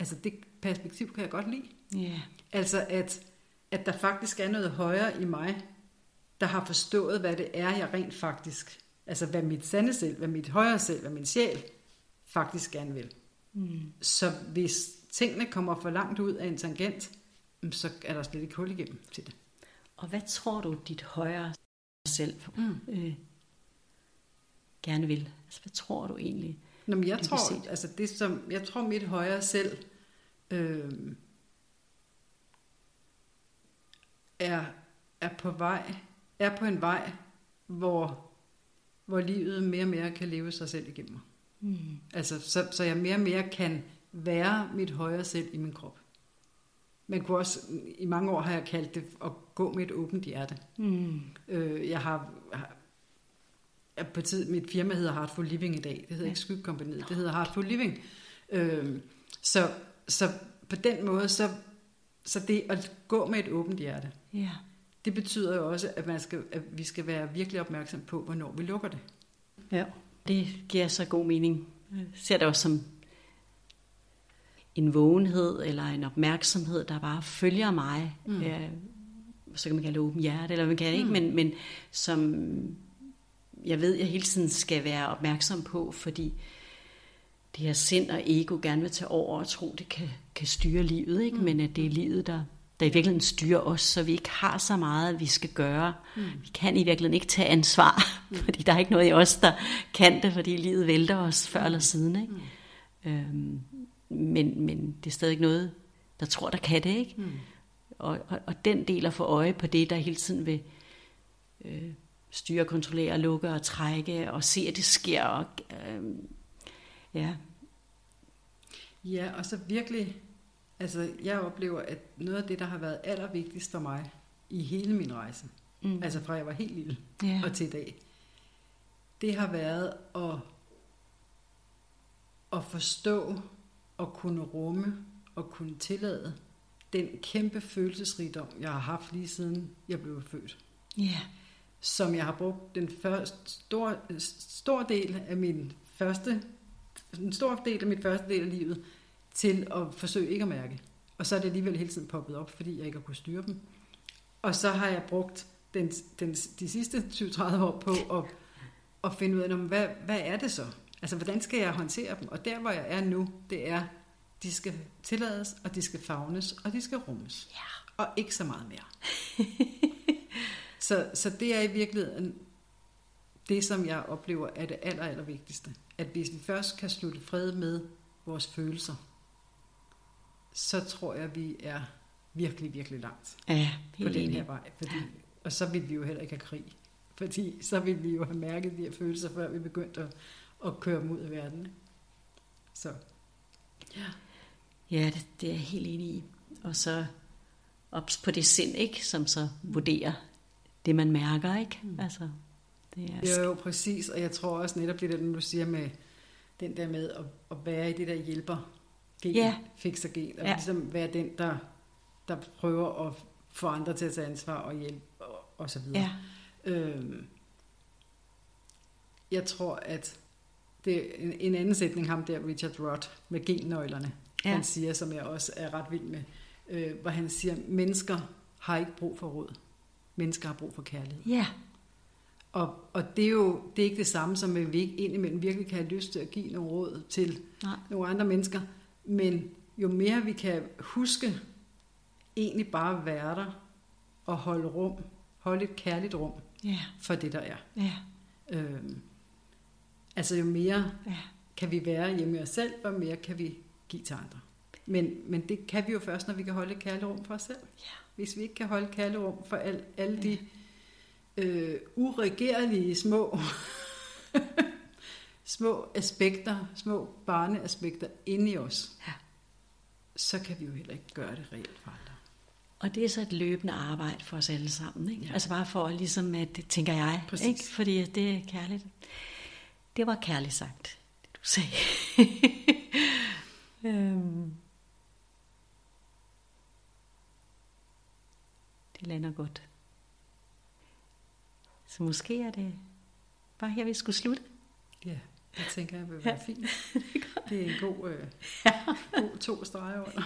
Altså 0.04 0.16
det 0.24 0.34
perspektiv 0.62 1.14
kan 1.14 1.22
jeg 1.22 1.30
godt 1.30 1.52
lide. 1.52 1.70
Ja. 1.96 2.22
Altså 2.52 2.86
at, 2.90 3.26
at 3.72 3.86
der 3.86 3.98
faktisk 3.98 4.40
er 4.40 4.50
noget 4.50 4.72
højere 4.72 5.22
i 5.22 5.26
mig, 5.26 5.62
der 6.42 6.48
har 6.48 6.66
forstået, 6.66 7.20
hvad 7.20 7.36
det 7.36 7.50
er, 7.54 7.78
jeg 7.78 7.90
rent 7.94 8.14
faktisk, 8.14 8.80
altså 9.06 9.26
hvad 9.26 9.42
mit 9.42 9.66
sande 9.66 9.94
selv, 9.94 10.18
hvad 10.18 10.28
mit 10.28 10.50
højere 10.50 10.80
selv, 10.80 11.02
hvad 11.02 11.12
min 11.12 11.26
sjæl 11.26 11.64
faktisk 12.26 12.72
gerne 12.72 12.94
vil. 12.94 13.14
Mm. 13.54 13.94
Så 14.02 14.32
hvis 14.54 14.90
tingene 15.12 15.46
kommer 15.46 15.82
for 15.82 15.90
langt 15.90 16.20
ud 16.20 16.34
af 16.34 16.48
en 16.48 16.58
tangent, 16.58 17.12
mm, 17.62 17.72
så 17.72 17.90
er 18.06 18.14
der 18.14 18.24
slet 18.24 18.42
ikke 18.42 18.56
hul 18.56 18.72
igennem 18.72 19.00
til 19.12 19.26
det. 19.26 19.36
Og 20.04 20.10
hvad 20.10 20.22
tror 20.28 20.62
du, 20.62 20.78
dit 20.88 21.02
højere 21.02 21.54
selv 22.08 22.42
mm. 22.58 22.76
øh, 22.88 23.14
gerne 24.82 25.08
vil? 25.08 25.30
Altså, 25.46 25.62
hvad 25.62 25.72
tror 25.72 26.08
du 26.08 26.18
egentlig? 26.18 26.60
Nå, 26.86 26.96
men 26.96 27.08
jeg 27.08 27.22
tror, 27.22 27.68
altså 27.70 27.88
det 27.98 28.10
som, 28.10 28.52
jeg 28.52 28.68
tror 28.68 28.88
mit 28.88 29.04
højere 29.04 29.42
selv 29.42 29.78
øh, 30.52 30.92
er, 34.40 34.66
er 35.22 35.38
på 35.38 35.52
vej, 35.52 35.96
er 36.40 36.58
på 36.58 36.66
en 36.66 36.82
vej, 36.82 37.12
hvor, 37.68 38.32
hvor 39.06 39.20
livet 39.20 39.64
mere 39.64 39.84
og 39.84 39.90
mere 39.90 40.12
kan 40.12 40.28
leve 40.28 40.52
sig 40.52 40.70
selv 40.70 40.88
igennem 40.88 41.12
mig. 41.12 41.22
Mm. 41.60 42.00
Altså, 42.14 42.42
så, 42.42 42.68
så 42.72 42.84
jeg 42.84 42.98
mere 42.98 43.16
og 43.16 43.22
mere 43.22 43.50
kan 43.50 43.84
være 44.12 44.72
mit 44.74 44.92
højere 44.92 45.24
selv 45.24 45.50
i 45.54 45.58
min 45.58 45.74
krop. 45.74 46.00
Man 47.08 47.22
kunne 47.22 47.38
også, 47.38 47.60
i 47.98 48.06
mange 48.06 48.32
år 48.32 48.42
har 48.42 48.52
jeg 48.52 48.66
kaldt 48.66 48.96
det 48.96 49.04
at 49.24 49.32
gå 49.56 49.74
med 49.74 49.84
et 49.84 49.92
åbent 49.92 50.24
hjerte. 50.24 50.58
Mm. 50.78 51.22
Øh, 51.48 51.90
jeg 51.90 52.00
har, 52.00 52.34
har 52.54 52.76
på 54.14 54.22
tid, 54.22 54.46
mit 54.46 54.72
firma 54.72 54.94
hedder 54.94 55.14
Heartful 55.14 55.46
Living 55.46 55.76
i 55.76 55.82
dag. 55.82 55.96
Det 55.96 56.10
hedder 56.10 56.26
ja. 56.26 56.30
ikke 56.30 56.40
Skyggekompaniet, 56.40 57.06
det 57.10 57.16
hedder 57.16 57.32
Heartful 57.32 57.66
Living. 57.66 58.00
Øh, 58.50 59.00
så, 59.42 59.72
så 60.08 60.30
på 60.70 60.76
den 60.76 61.06
måde, 61.06 61.30
så, 61.30 61.50
så 62.26 62.40
det 62.40 62.64
at 62.70 62.92
gå 63.08 63.26
med 63.26 63.40
et 63.40 63.48
åbent 63.48 63.80
hjerte, 63.80 64.12
ja. 64.34 64.50
det 65.06 65.14
betyder 65.14 65.56
jo 65.56 65.72
også, 65.72 65.94
at, 65.96 66.08
man 66.08 66.20
skal, 66.20 66.44
at 66.52 66.62
vi 66.72 66.84
skal 66.84 67.08
være 67.08 67.34
virkelig 67.34 67.62
opmærksom 67.62 68.02
på, 68.02 68.22
hvornår 68.22 68.52
vi 68.52 68.64
lukker 68.64 68.88
det. 68.88 69.00
Ja, 69.72 69.86
det 70.28 70.48
giver 70.70 70.88
så 70.88 71.06
god 71.06 71.26
mening. 71.26 71.68
Jeg 71.92 72.06
ser 72.16 72.38
det 72.38 72.48
også 72.48 72.62
som 72.62 72.82
en 74.76 74.94
vågenhed 74.94 75.64
eller 75.66 75.86
en 75.86 76.04
opmærksomhed, 76.04 76.86
der 76.86 77.00
bare 77.00 77.22
følger 77.22 77.72
mig. 77.72 78.16
Mm. 78.26 78.41
Ja, 78.41 78.58
så 79.56 79.70
kan 79.70 79.76
man 79.76 79.84
kalde 79.84 79.94
det 79.94 80.02
åben 80.02 80.22
hjerte, 80.22 80.54
eller 80.54 80.66
man 80.66 80.78
kan 80.78 80.94
mm. 80.94 81.00
ikke, 81.00 81.12
men, 81.12 81.36
men 81.36 81.52
som 81.91 82.36
jeg 83.66 83.82
ved, 83.82 83.95
jeg 83.95 84.08
hele 84.08 84.24
tiden 84.24 84.50
skal 84.50 84.84
være 84.84 85.08
opmærksom 85.08 85.62
på, 85.62 85.91
fordi 85.91 86.34
det 87.56 87.66
her 87.66 87.74
sind 87.74 88.10
og 88.10 88.22
ego 88.26 88.60
gerne 88.62 88.82
vil 88.82 88.91
tage 88.91 89.08
over 89.08 89.40
og 89.40 89.48
tro, 89.48 89.76
det 89.78 89.90
kan, 89.90 90.10
kan 90.36 90.48
styre 90.48 90.84
livet, 90.84 91.24
ikke? 91.24 91.38
Mm. 91.38 91.44
men 91.44 91.60
at 91.60 91.76
det 91.76 91.86
er 91.86 91.90
livet, 91.90 92.28
der, 92.28 92.44
der 92.80 92.86
i 92.86 92.90
virkeligheden 92.90 93.22
styrer 93.22 93.60
os, 93.60 93.82
så 93.82 94.04
vi 94.04 94.12
ikke 94.12 94.30
har 94.30 94.58
så 94.58 94.78
meget, 94.78 95.20
vi 95.20 95.26
skal 95.26 95.50
gøre. 95.50 95.94
Mm. 96.16 96.24
Vi 96.41 96.50
kan 96.54 96.78
i 96.78 96.84
virkeligheden 96.84 97.14
ikke 97.14 97.28
tage 97.28 97.48
ansvar, 97.48 98.22
mm. 98.30 98.38
fordi 98.38 98.64
der 98.64 98.74
er 98.74 98.80
ikke 98.80 98.91
noget 98.91 99.10
i 99.10 99.14
os, 99.14 99.36
der 99.36 99.52
kan 99.94 100.22
det, 100.24 100.34
fordi 100.34 100.58
livet 100.58 100.88
vælter 100.88 101.18
os 101.18 101.48
før 101.48 101.64
eller 101.64 101.80
siden. 101.80 102.16
Ikke? 102.16 102.34
Mm. 102.34 103.12
Øhm, 103.12 103.60
men, 104.15 104.65
men 104.65 104.95
det 105.03 105.10
er 105.10 105.14
stadig 105.14 105.40
noget, 105.40 105.72
der 106.19 106.26
tror, 106.26 106.49
der 106.49 106.57
kan 106.57 106.84
det. 106.84 106.90
ikke. 106.90 107.14
Mm. 107.18 107.31
Og, 107.99 108.19
og, 108.30 108.40
og 108.45 108.65
den 108.65 108.84
del 108.84 109.06
at 109.06 109.14
få 109.14 109.23
øje 109.23 109.53
på 109.53 109.68
det, 109.68 109.90
der 109.90 109.95
hele 109.95 110.15
tiden 110.15 110.45
vil 110.45 110.61
øh, 111.65 111.94
styre, 112.30 112.65
kontrollere, 112.65 113.18
lukke 113.18 113.49
og 113.49 113.61
trække, 113.61 114.31
og 114.31 114.44
se, 114.44 114.65
at 114.68 114.76
det 114.76 114.85
sker. 114.85 115.23
Og, 115.23 115.45
øh, 115.88 116.03
ja. 117.14 117.35
ja, 119.03 119.31
og 119.38 119.45
så 119.45 119.57
virkelig, 119.68 120.15
altså 120.80 121.10
jeg 121.23 121.40
oplever, 121.40 121.81
at 121.81 121.99
noget 122.18 122.38
af 122.38 122.48
det, 122.48 122.60
der 122.60 122.65
har 122.65 122.77
været 122.77 122.99
allervigtigst 123.03 123.72
for 123.72 123.80
mig 123.80 124.11
i 124.49 124.64
hele 124.64 124.94
min 124.94 125.14
rejse, 125.14 125.45
mm. 125.81 126.03
altså 126.03 126.23
fra 126.23 126.34
jeg 126.34 126.45
var 126.45 126.52
helt 126.52 126.76
lille 126.76 126.98
ja. 127.23 127.41
og 127.44 127.53
til 127.53 127.68
i 127.68 127.69
dag, 127.69 127.95
det 129.22 129.35
har 129.35 129.52
været 129.52 129.94
at, 130.15 130.35
at 132.53 132.65
forstå 132.65 133.40
og 133.98 134.14
kunne 134.14 134.41
rumme 134.41 135.06
og 135.36 135.49
kunne 135.49 135.76
tillade 135.76 136.34
den 136.94 137.07
kæmpe 137.22 137.61
følelsesrigdom, 137.61 138.48
jeg 138.60 138.72
har 138.72 138.80
haft 138.80 139.14
lige 139.14 139.28
siden 139.28 139.70
jeg 139.88 140.02
blev 140.02 140.22
født. 140.22 140.57
Ja. 140.98 141.03
Yeah. 141.03 141.22
Som 141.80 142.15
jeg 142.15 142.26
har 142.26 142.32
brugt 142.32 142.76
den 142.76 142.90
første 143.02 143.38
stor, 143.45 143.98
stor 144.20 144.84
del 144.84 145.22
af 145.28 145.38
min 145.38 145.74
første 145.95 146.44
en 147.20 147.34
stor 147.34 147.61
del 147.65 147.82
af 147.82 147.88
mit 147.88 148.02
første 148.02 148.28
del 148.28 148.41
af 148.41 148.49
livet 148.49 148.84
til 149.34 149.68
at 149.72 149.95
forsøge 149.95 150.30
ikke 150.30 150.44
at 150.44 150.49
mærke. 150.49 150.80
Og 151.18 151.26
så 151.26 151.36
er 151.36 151.40
det 151.40 151.48
alligevel 151.48 151.78
hele 151.78 151.90
tiden 151.90 152.07
poppet 152.07 152.36
op, 152.36 152.49
fordi 152.49 152.78
jeg 152.78 152.86
ikke 152.86 152.98
har 152.98 153.03
kunnet 153.03 153.18
styre 153.18 153.44
dem. 153.48 153.60
Og 154.41 154.56
så 154.56 154.72
har 154.72 154.88
jeg 154.88 155.03
brugt 155.07 155.48
den, 155.74 155.91
den, 156.20 156.34
de 156.34 156.70
sidste 156.70 156.98
20-30 156.98 157.41
år 157.56 157.80
på 157.80 158.18
at, 158.18 158.26
at 159.03 159.15
finde 159.15 159.38
ud 159.38 159.41
af, 159.41 159.56
hvad, 159.56 159.88
hvad 160.06 160.20
er 160.24 160.38
det 160.38 160.52
så? 160.52 160.65
Altså, 161.04 161.16
hvordan 161.16 161.42
skal 161.42 161.60
jeg 161.60 161.72
håndtere 161.72 162.18
dem? 162.20 162.28
Og 162.28 162.46
der, 162.46 162.60
hvor 162.60 162.70
jeg 162.70 162.86
er 162.88 163.02
nu, 163.02 163.28
det 163.50 163.70
er, 163.70 163.84
de 164.44 164.54
skal 164.54 164.74
tillades, 165.04 165.56
og 165.64 165.76
de 165.76 165.82
skal 165.82 166.02
fagnes, 166.02 166.52
og 166.52 166.74
de 166.74 166.82
skal 166.82 166.98
rummes. 166.98 167.50
Ja. 167.52 168.04
Og 168.04 168.08
ikke 168.18 168.36
så 168.36 168.44
meget 168.44 168.70
mere. 168.70 168.86
så, 170.80 171.12
så 171.14 171.30
det 171.30 171.56
er 171.56 171.62
i 171.62 171.68
virkeligheden 171.68 172.36
det, 173.50 173.64
som 173.64 173.86
jeg 173.86 174.04
oplever 174.04 174.50
er 174.56 174.66
det 174.66 174.78
aller, 174.82 175.04
aller 175.04 175.24
vigtigste. 175.24 175.76
At 175.98 176.08
hvis 176.08 176.34
vi 176.34 176.40
først 176.40 176.78
kan 176.78 176.90
slutte 176.90 177.22
fred 177.22 177.52
med 177.52 177.82
vores 178.26 178.48
følelser, 178.48 178.96
så 180.54 180.84
tror 180.86 181.14
jeg, 181.14 181.36
vi 181.36 181.56
er 181.64 181.82
virkelig, 182.34 182.74
virkelig 182.74 183.00
langt 183.00 183.38
ja, 183.48 183.72
på 184.04 184.10
den 184.10 184.32
her 184.32 184.44
vej. 184.44 184.72
Fordi, 184.78 185.00
og 185.44 185.52
så 185.52 185.70
vil 185.70 185.90
vi 185.90 185.94
jo 185.94 186.04
heller 186.04 186.22
ikke 186.22 186.34
have 186.34 186.40
krig. 186.40 186.66
Fordi 187.18 187.62
så 187.62 187.80
vil 187.80 188.04
vi 188.04 188.10
jo 188.10 188.24
have 188.24 188.38
mærket 188.38 188.72
de 188.72 188.84
her 188.84 188.92
følelser, 188.92 189.30
før 189.30 189.50
vi 189.50 189.60
begyndte 189.60 190.02
at 190.02 190.16
at 190.65 190.80
køre 190.80 191.02
dem 191.02 191.11
ud 191.11 191.19
af 191.19 191.31
verden. 191.31 191.68
Så. 192.73 192.94
Ja, 193.95 194.06
ja 194.91 195.06
det, 195.06 195.27
det 195.41 195.49
er 195.49 195.53
jeg 195.53 195.61
helt 195.61 195.88
enig 195.88 196.07
i. 196.07 196.23
Og 196.64 196.76
så 196.76 197.06
ops 197.91 198.18
på 198.18 198.31
det 198.31 198.45
sind, 198.45 198.76
ikke, 198.76 199.06
som 199.06 199.27
så 199.27 199.49
vurderer 199.64 200.14
det, 200.85 200.95
man 200.95 201.11
mærker. 201.11 201.57
Ikke? 201.57 201.80
Mm. 201.84 201.99
Altså, 201.99 202.30
det 202.95 203.10
er... 203.10 203.38
Jo, 203.38 203.44
jo, 203.44 203.53
præcis. 203.53 204.10
Og 204.10 204.22
jeg 204.22 204.31
tror 204.31 204.60
også 204.60 204.80
netop 204.80 204.99
det 204.99 205.10
der, 205.10 205.34
du 205.34 205.41
siger 205.41 205.65
med 205.65 205.90
den 206.60 206.77
der 206.77 206.88
med 206.88 207.10
at, 207.10 207.26
at 207.52 207.57
være 207.65 207.90
i 207.90 207.94
det 207.94 208.07
der 208.07 208.15
hjælper 208.15 208.72
gen, 209.22 209.35
ja. 209.35 209.57
fikser 209.76 210.10
gen, 210.10 210.40
og 210.40 210.45
ja. 210.45 210.53
ligesom 210.53 210.94
være 210.94 211.14
den, 211.14 211.38
der, 211.38 211.57
der 212.27 212.38
prøver 212.57 213.07
at 213.07 213.14
få 213.52 213.68
andre 213.68 213.94
til 213.94 214.06
at 214.06 214.14
tage 214.14 214.27
ansvar 214.27 214.56
og 214.56 214.76
hjælpe 214.76 215.02
og, 215.19 215.45
og 215.57 215.69
så 215.69 215.80
videre. 215.80 216.10
Ja. 216.65 216.72
Øhm, 216.72 217.27
jeg 219.31 219.45
tror, 219.45 219.76
at 219.76 220.19
det 220.86 220.98
er 220.98 221.24
en, 221.24 221.34
en 221.40 221.56
anden 221.56 221.76
sætning, 221.76 222.08
ham 222.08 222.24
der, 222.24 222.48
Richard 222.48 222.80
Roth, 222.80 223.08
med 223.30 223.46
gennøglerne, 223.46 224.12
ja. 224.46 224.50
han 224.50 224.64
siger, 224.64 224.94
som 224.94 225.14
jeg 225.14 225.24
også 225.24 225.52
er 225.58 225.74
ret 225.74 225.86
vild 225.92 226.02
med, 226.02 226.24
øh, 226.70 226.92
hvor 227.02 227.12
han 227.12 227.30
siger, 227.30 227.56
mennesker 227.68 228.18
har 228.60 228.78
ikke 228.78 228.96
brug 228.98 229.20
for 229.20 229.28
råd. 229.28 229.54
Mennesker 230.16 230.48
har 230.48 230.56
brug 230.56 230.74
for 230.74 230.82
kærlighed. 230.82 231.24
Ja. 231.26 231.48
Og, 232.52 232.76
og 232.94 233.18
det 233.18 233.26
er 233.26 233.30
jo 233.30 233.62
det 233.76 233.82
er 233.82 233.84
ikke 233.86 233.98
det 233.98 234.08
samme, 234.08 234.38
som 234.38 234.58
at 234.58 234.74
vi 234.74 234.80
ikke 234.80 234.96
indimellem 234.96 235.42
virkelig 235.42 235.68
kan 235.68 235.78
have 235.78 235.90
lyst 235.90 236.12
til 236.12 236.20
at 236.20 236.32
give 236.32 236.48
nogle 236.48 236.70
råd 236.70 237.02
til 237.10 237.40
Nej. 237.64 237.76
nogle 237.90 238.08
andre 238.08 238.26
mennesker. 238.26 238.62
Men 239.06 239.52
jo 239.78 239.88
mere 239.88 240.22
vi 240.22 240.32
kan 240.32 240.64
huske 240.80 241.40
egentlig 242.36 242.72
bare 242.72 243.06
være 243.06 243.36
der 243.36 243.60
og 244.26 244.38
holde 244.38 244.68
rum, 244.68 244.94
holde 245.40 245.64
et 245.64 245.76
kærligt 245.76 246.16
rum 246.16 246.32
ja. 246.64 246.80
for 247.02 247.16
det, 247.16 247.32
der 247.32 247.40
er. 247.40 247.58
Ja. 247.76 247.92
Øhm, 248.50 249.02
Altså 250.15 250.35
jo 250.35 250.45
mere 250.45 250.91
ja. 251.06 251.18
kan 251.57 251.72
vi 251.72 251.85
være 251.85 252.18
hjemme 252.18 252.38
i 252.38 252.41
os 252.41 252.49
selv, 252.49 252.73
og 252.84 252.94
mere 252.94 253.15
kan 253.15 253.38
vi 253.38 253.57
give 253.90 254.03
til 254.03 254.14
andre. 254.14 254.40
Men, 254.85 255.14
men 255.27 255.41
det 255.41 255.68
kan 255.68 255.88
vi 255.88 255.91
jo 255.91 255.99
først, 255.99 256.27
når 256.27 256.35
vi 256.35 256.44
kan 256.44 256.53
holde 256.53 256.72
et 256.72 256.80
kærligt 256.80 257.06
rum 257.06 257.26
for 257.26 257.34
os 257.34 257.41
selv. 257.41 257.57
Ja. 257.80 257.91
Hvis 258.15 258.38
vi 258.38 258.41
ikke 258.41 258.56
kan 258.56 258.68
holde 258.68 258.85
et 258.85 258.91
kærligt 258.91 259.19
rum 259.19 259.44
for 259.45 259.57
al, 259.57 259.84
alle 259.98 260.23
de 260.23 260.38
øh, 261.38 261.80
uregerlige 261.95 262.95
små, 262.95 263.40
små 265.44 265.91
aspekter, 265.95 266.68
små 266.76 267.10
barneaspekter 267.26 268.07
inde 268.26 268.52
i 268.52 268.57
os, 268.57 268.91
ja. 269.07 269.14
så 270.15 270.40
kan 270.40 270.56
vi 270.60 270.65
jo 270.65 270.72
heller 270.72 270.94
ikke 270.94 271.14
gøre 271.14 271.35
det 271.35 271.45
reelt 271.52 271.80
for 271.84 271.90
andre. 271.90 272.14
Og 272.80 272.95
det 272.95 273.06
er 273.06 273.10
så 273.10 273.22
et 273.22 273.34
løbende 273.34 273.73
arbejde 273.73 274.23
for 274.23 274.38
os 274.38 274.49
alle 274.49 274.69
sammen. 274.69 275.10
Ikke? 275.10 275.26
Ja. 275.26 275.34
Altså 275.34 275.49
bare 275.49 275.65
for 275.65 275.90
ligesom, 275.90 276.35
at 276.35 276.56
det 276.56 276.68
tænker 276.68 276.94
jeg. 276.94 277.23
Præcis. 277.27 277.48
Ikke? 277.48 277.64
Fordi 277.72 278.06
det 278.06 278.35
er 278.35 278.40
kærligt. 278.48 278.85
Det 279.95 280.07
var 280.07 280.15
kærligt 280.22 280.53
sagt, 280.53 280.99
det 281.22 281.30
du 281.34 281.40
sagde. 281.44 281.70
øhm. 283.88 284.53
Det 288.99 289.07
lander 289.07 289.32
godt. 289.32 289.64
Så 291.88 292.03
måske 292.03 292.41
er 292.41 292.52
det 292.52 292.74
bare 293.57 293.70
her, 293.70 293.86
vi 293.86 293.94
skulle 293.94 294.15
slutte. 294.15 294.44
Ja, 295.06 295.20
det 295.57 295.65
tænker 295.70 295.98
jeg 295.98 296.10
vil 296.10 296.26
være 296.26 296.34
ja. 296.34 296.45
fint. 296.45 296.68
Det 297.49 297.61
er 297.61 297.65
en 297.74 297.80
god, 297.82 298.10
øh, 298.10 298.28
god 299.14 299.38
to 299.38 299.64
streger 299.64 300.03
under. 300.07 300.24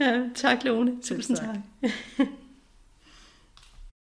ja, 0.00 0.30
tak 0.34 0.64
Lone. 0.64 1.02
Tusind 1.02 1.36
tak. 1.36 1.56
tak. 1.80 2.26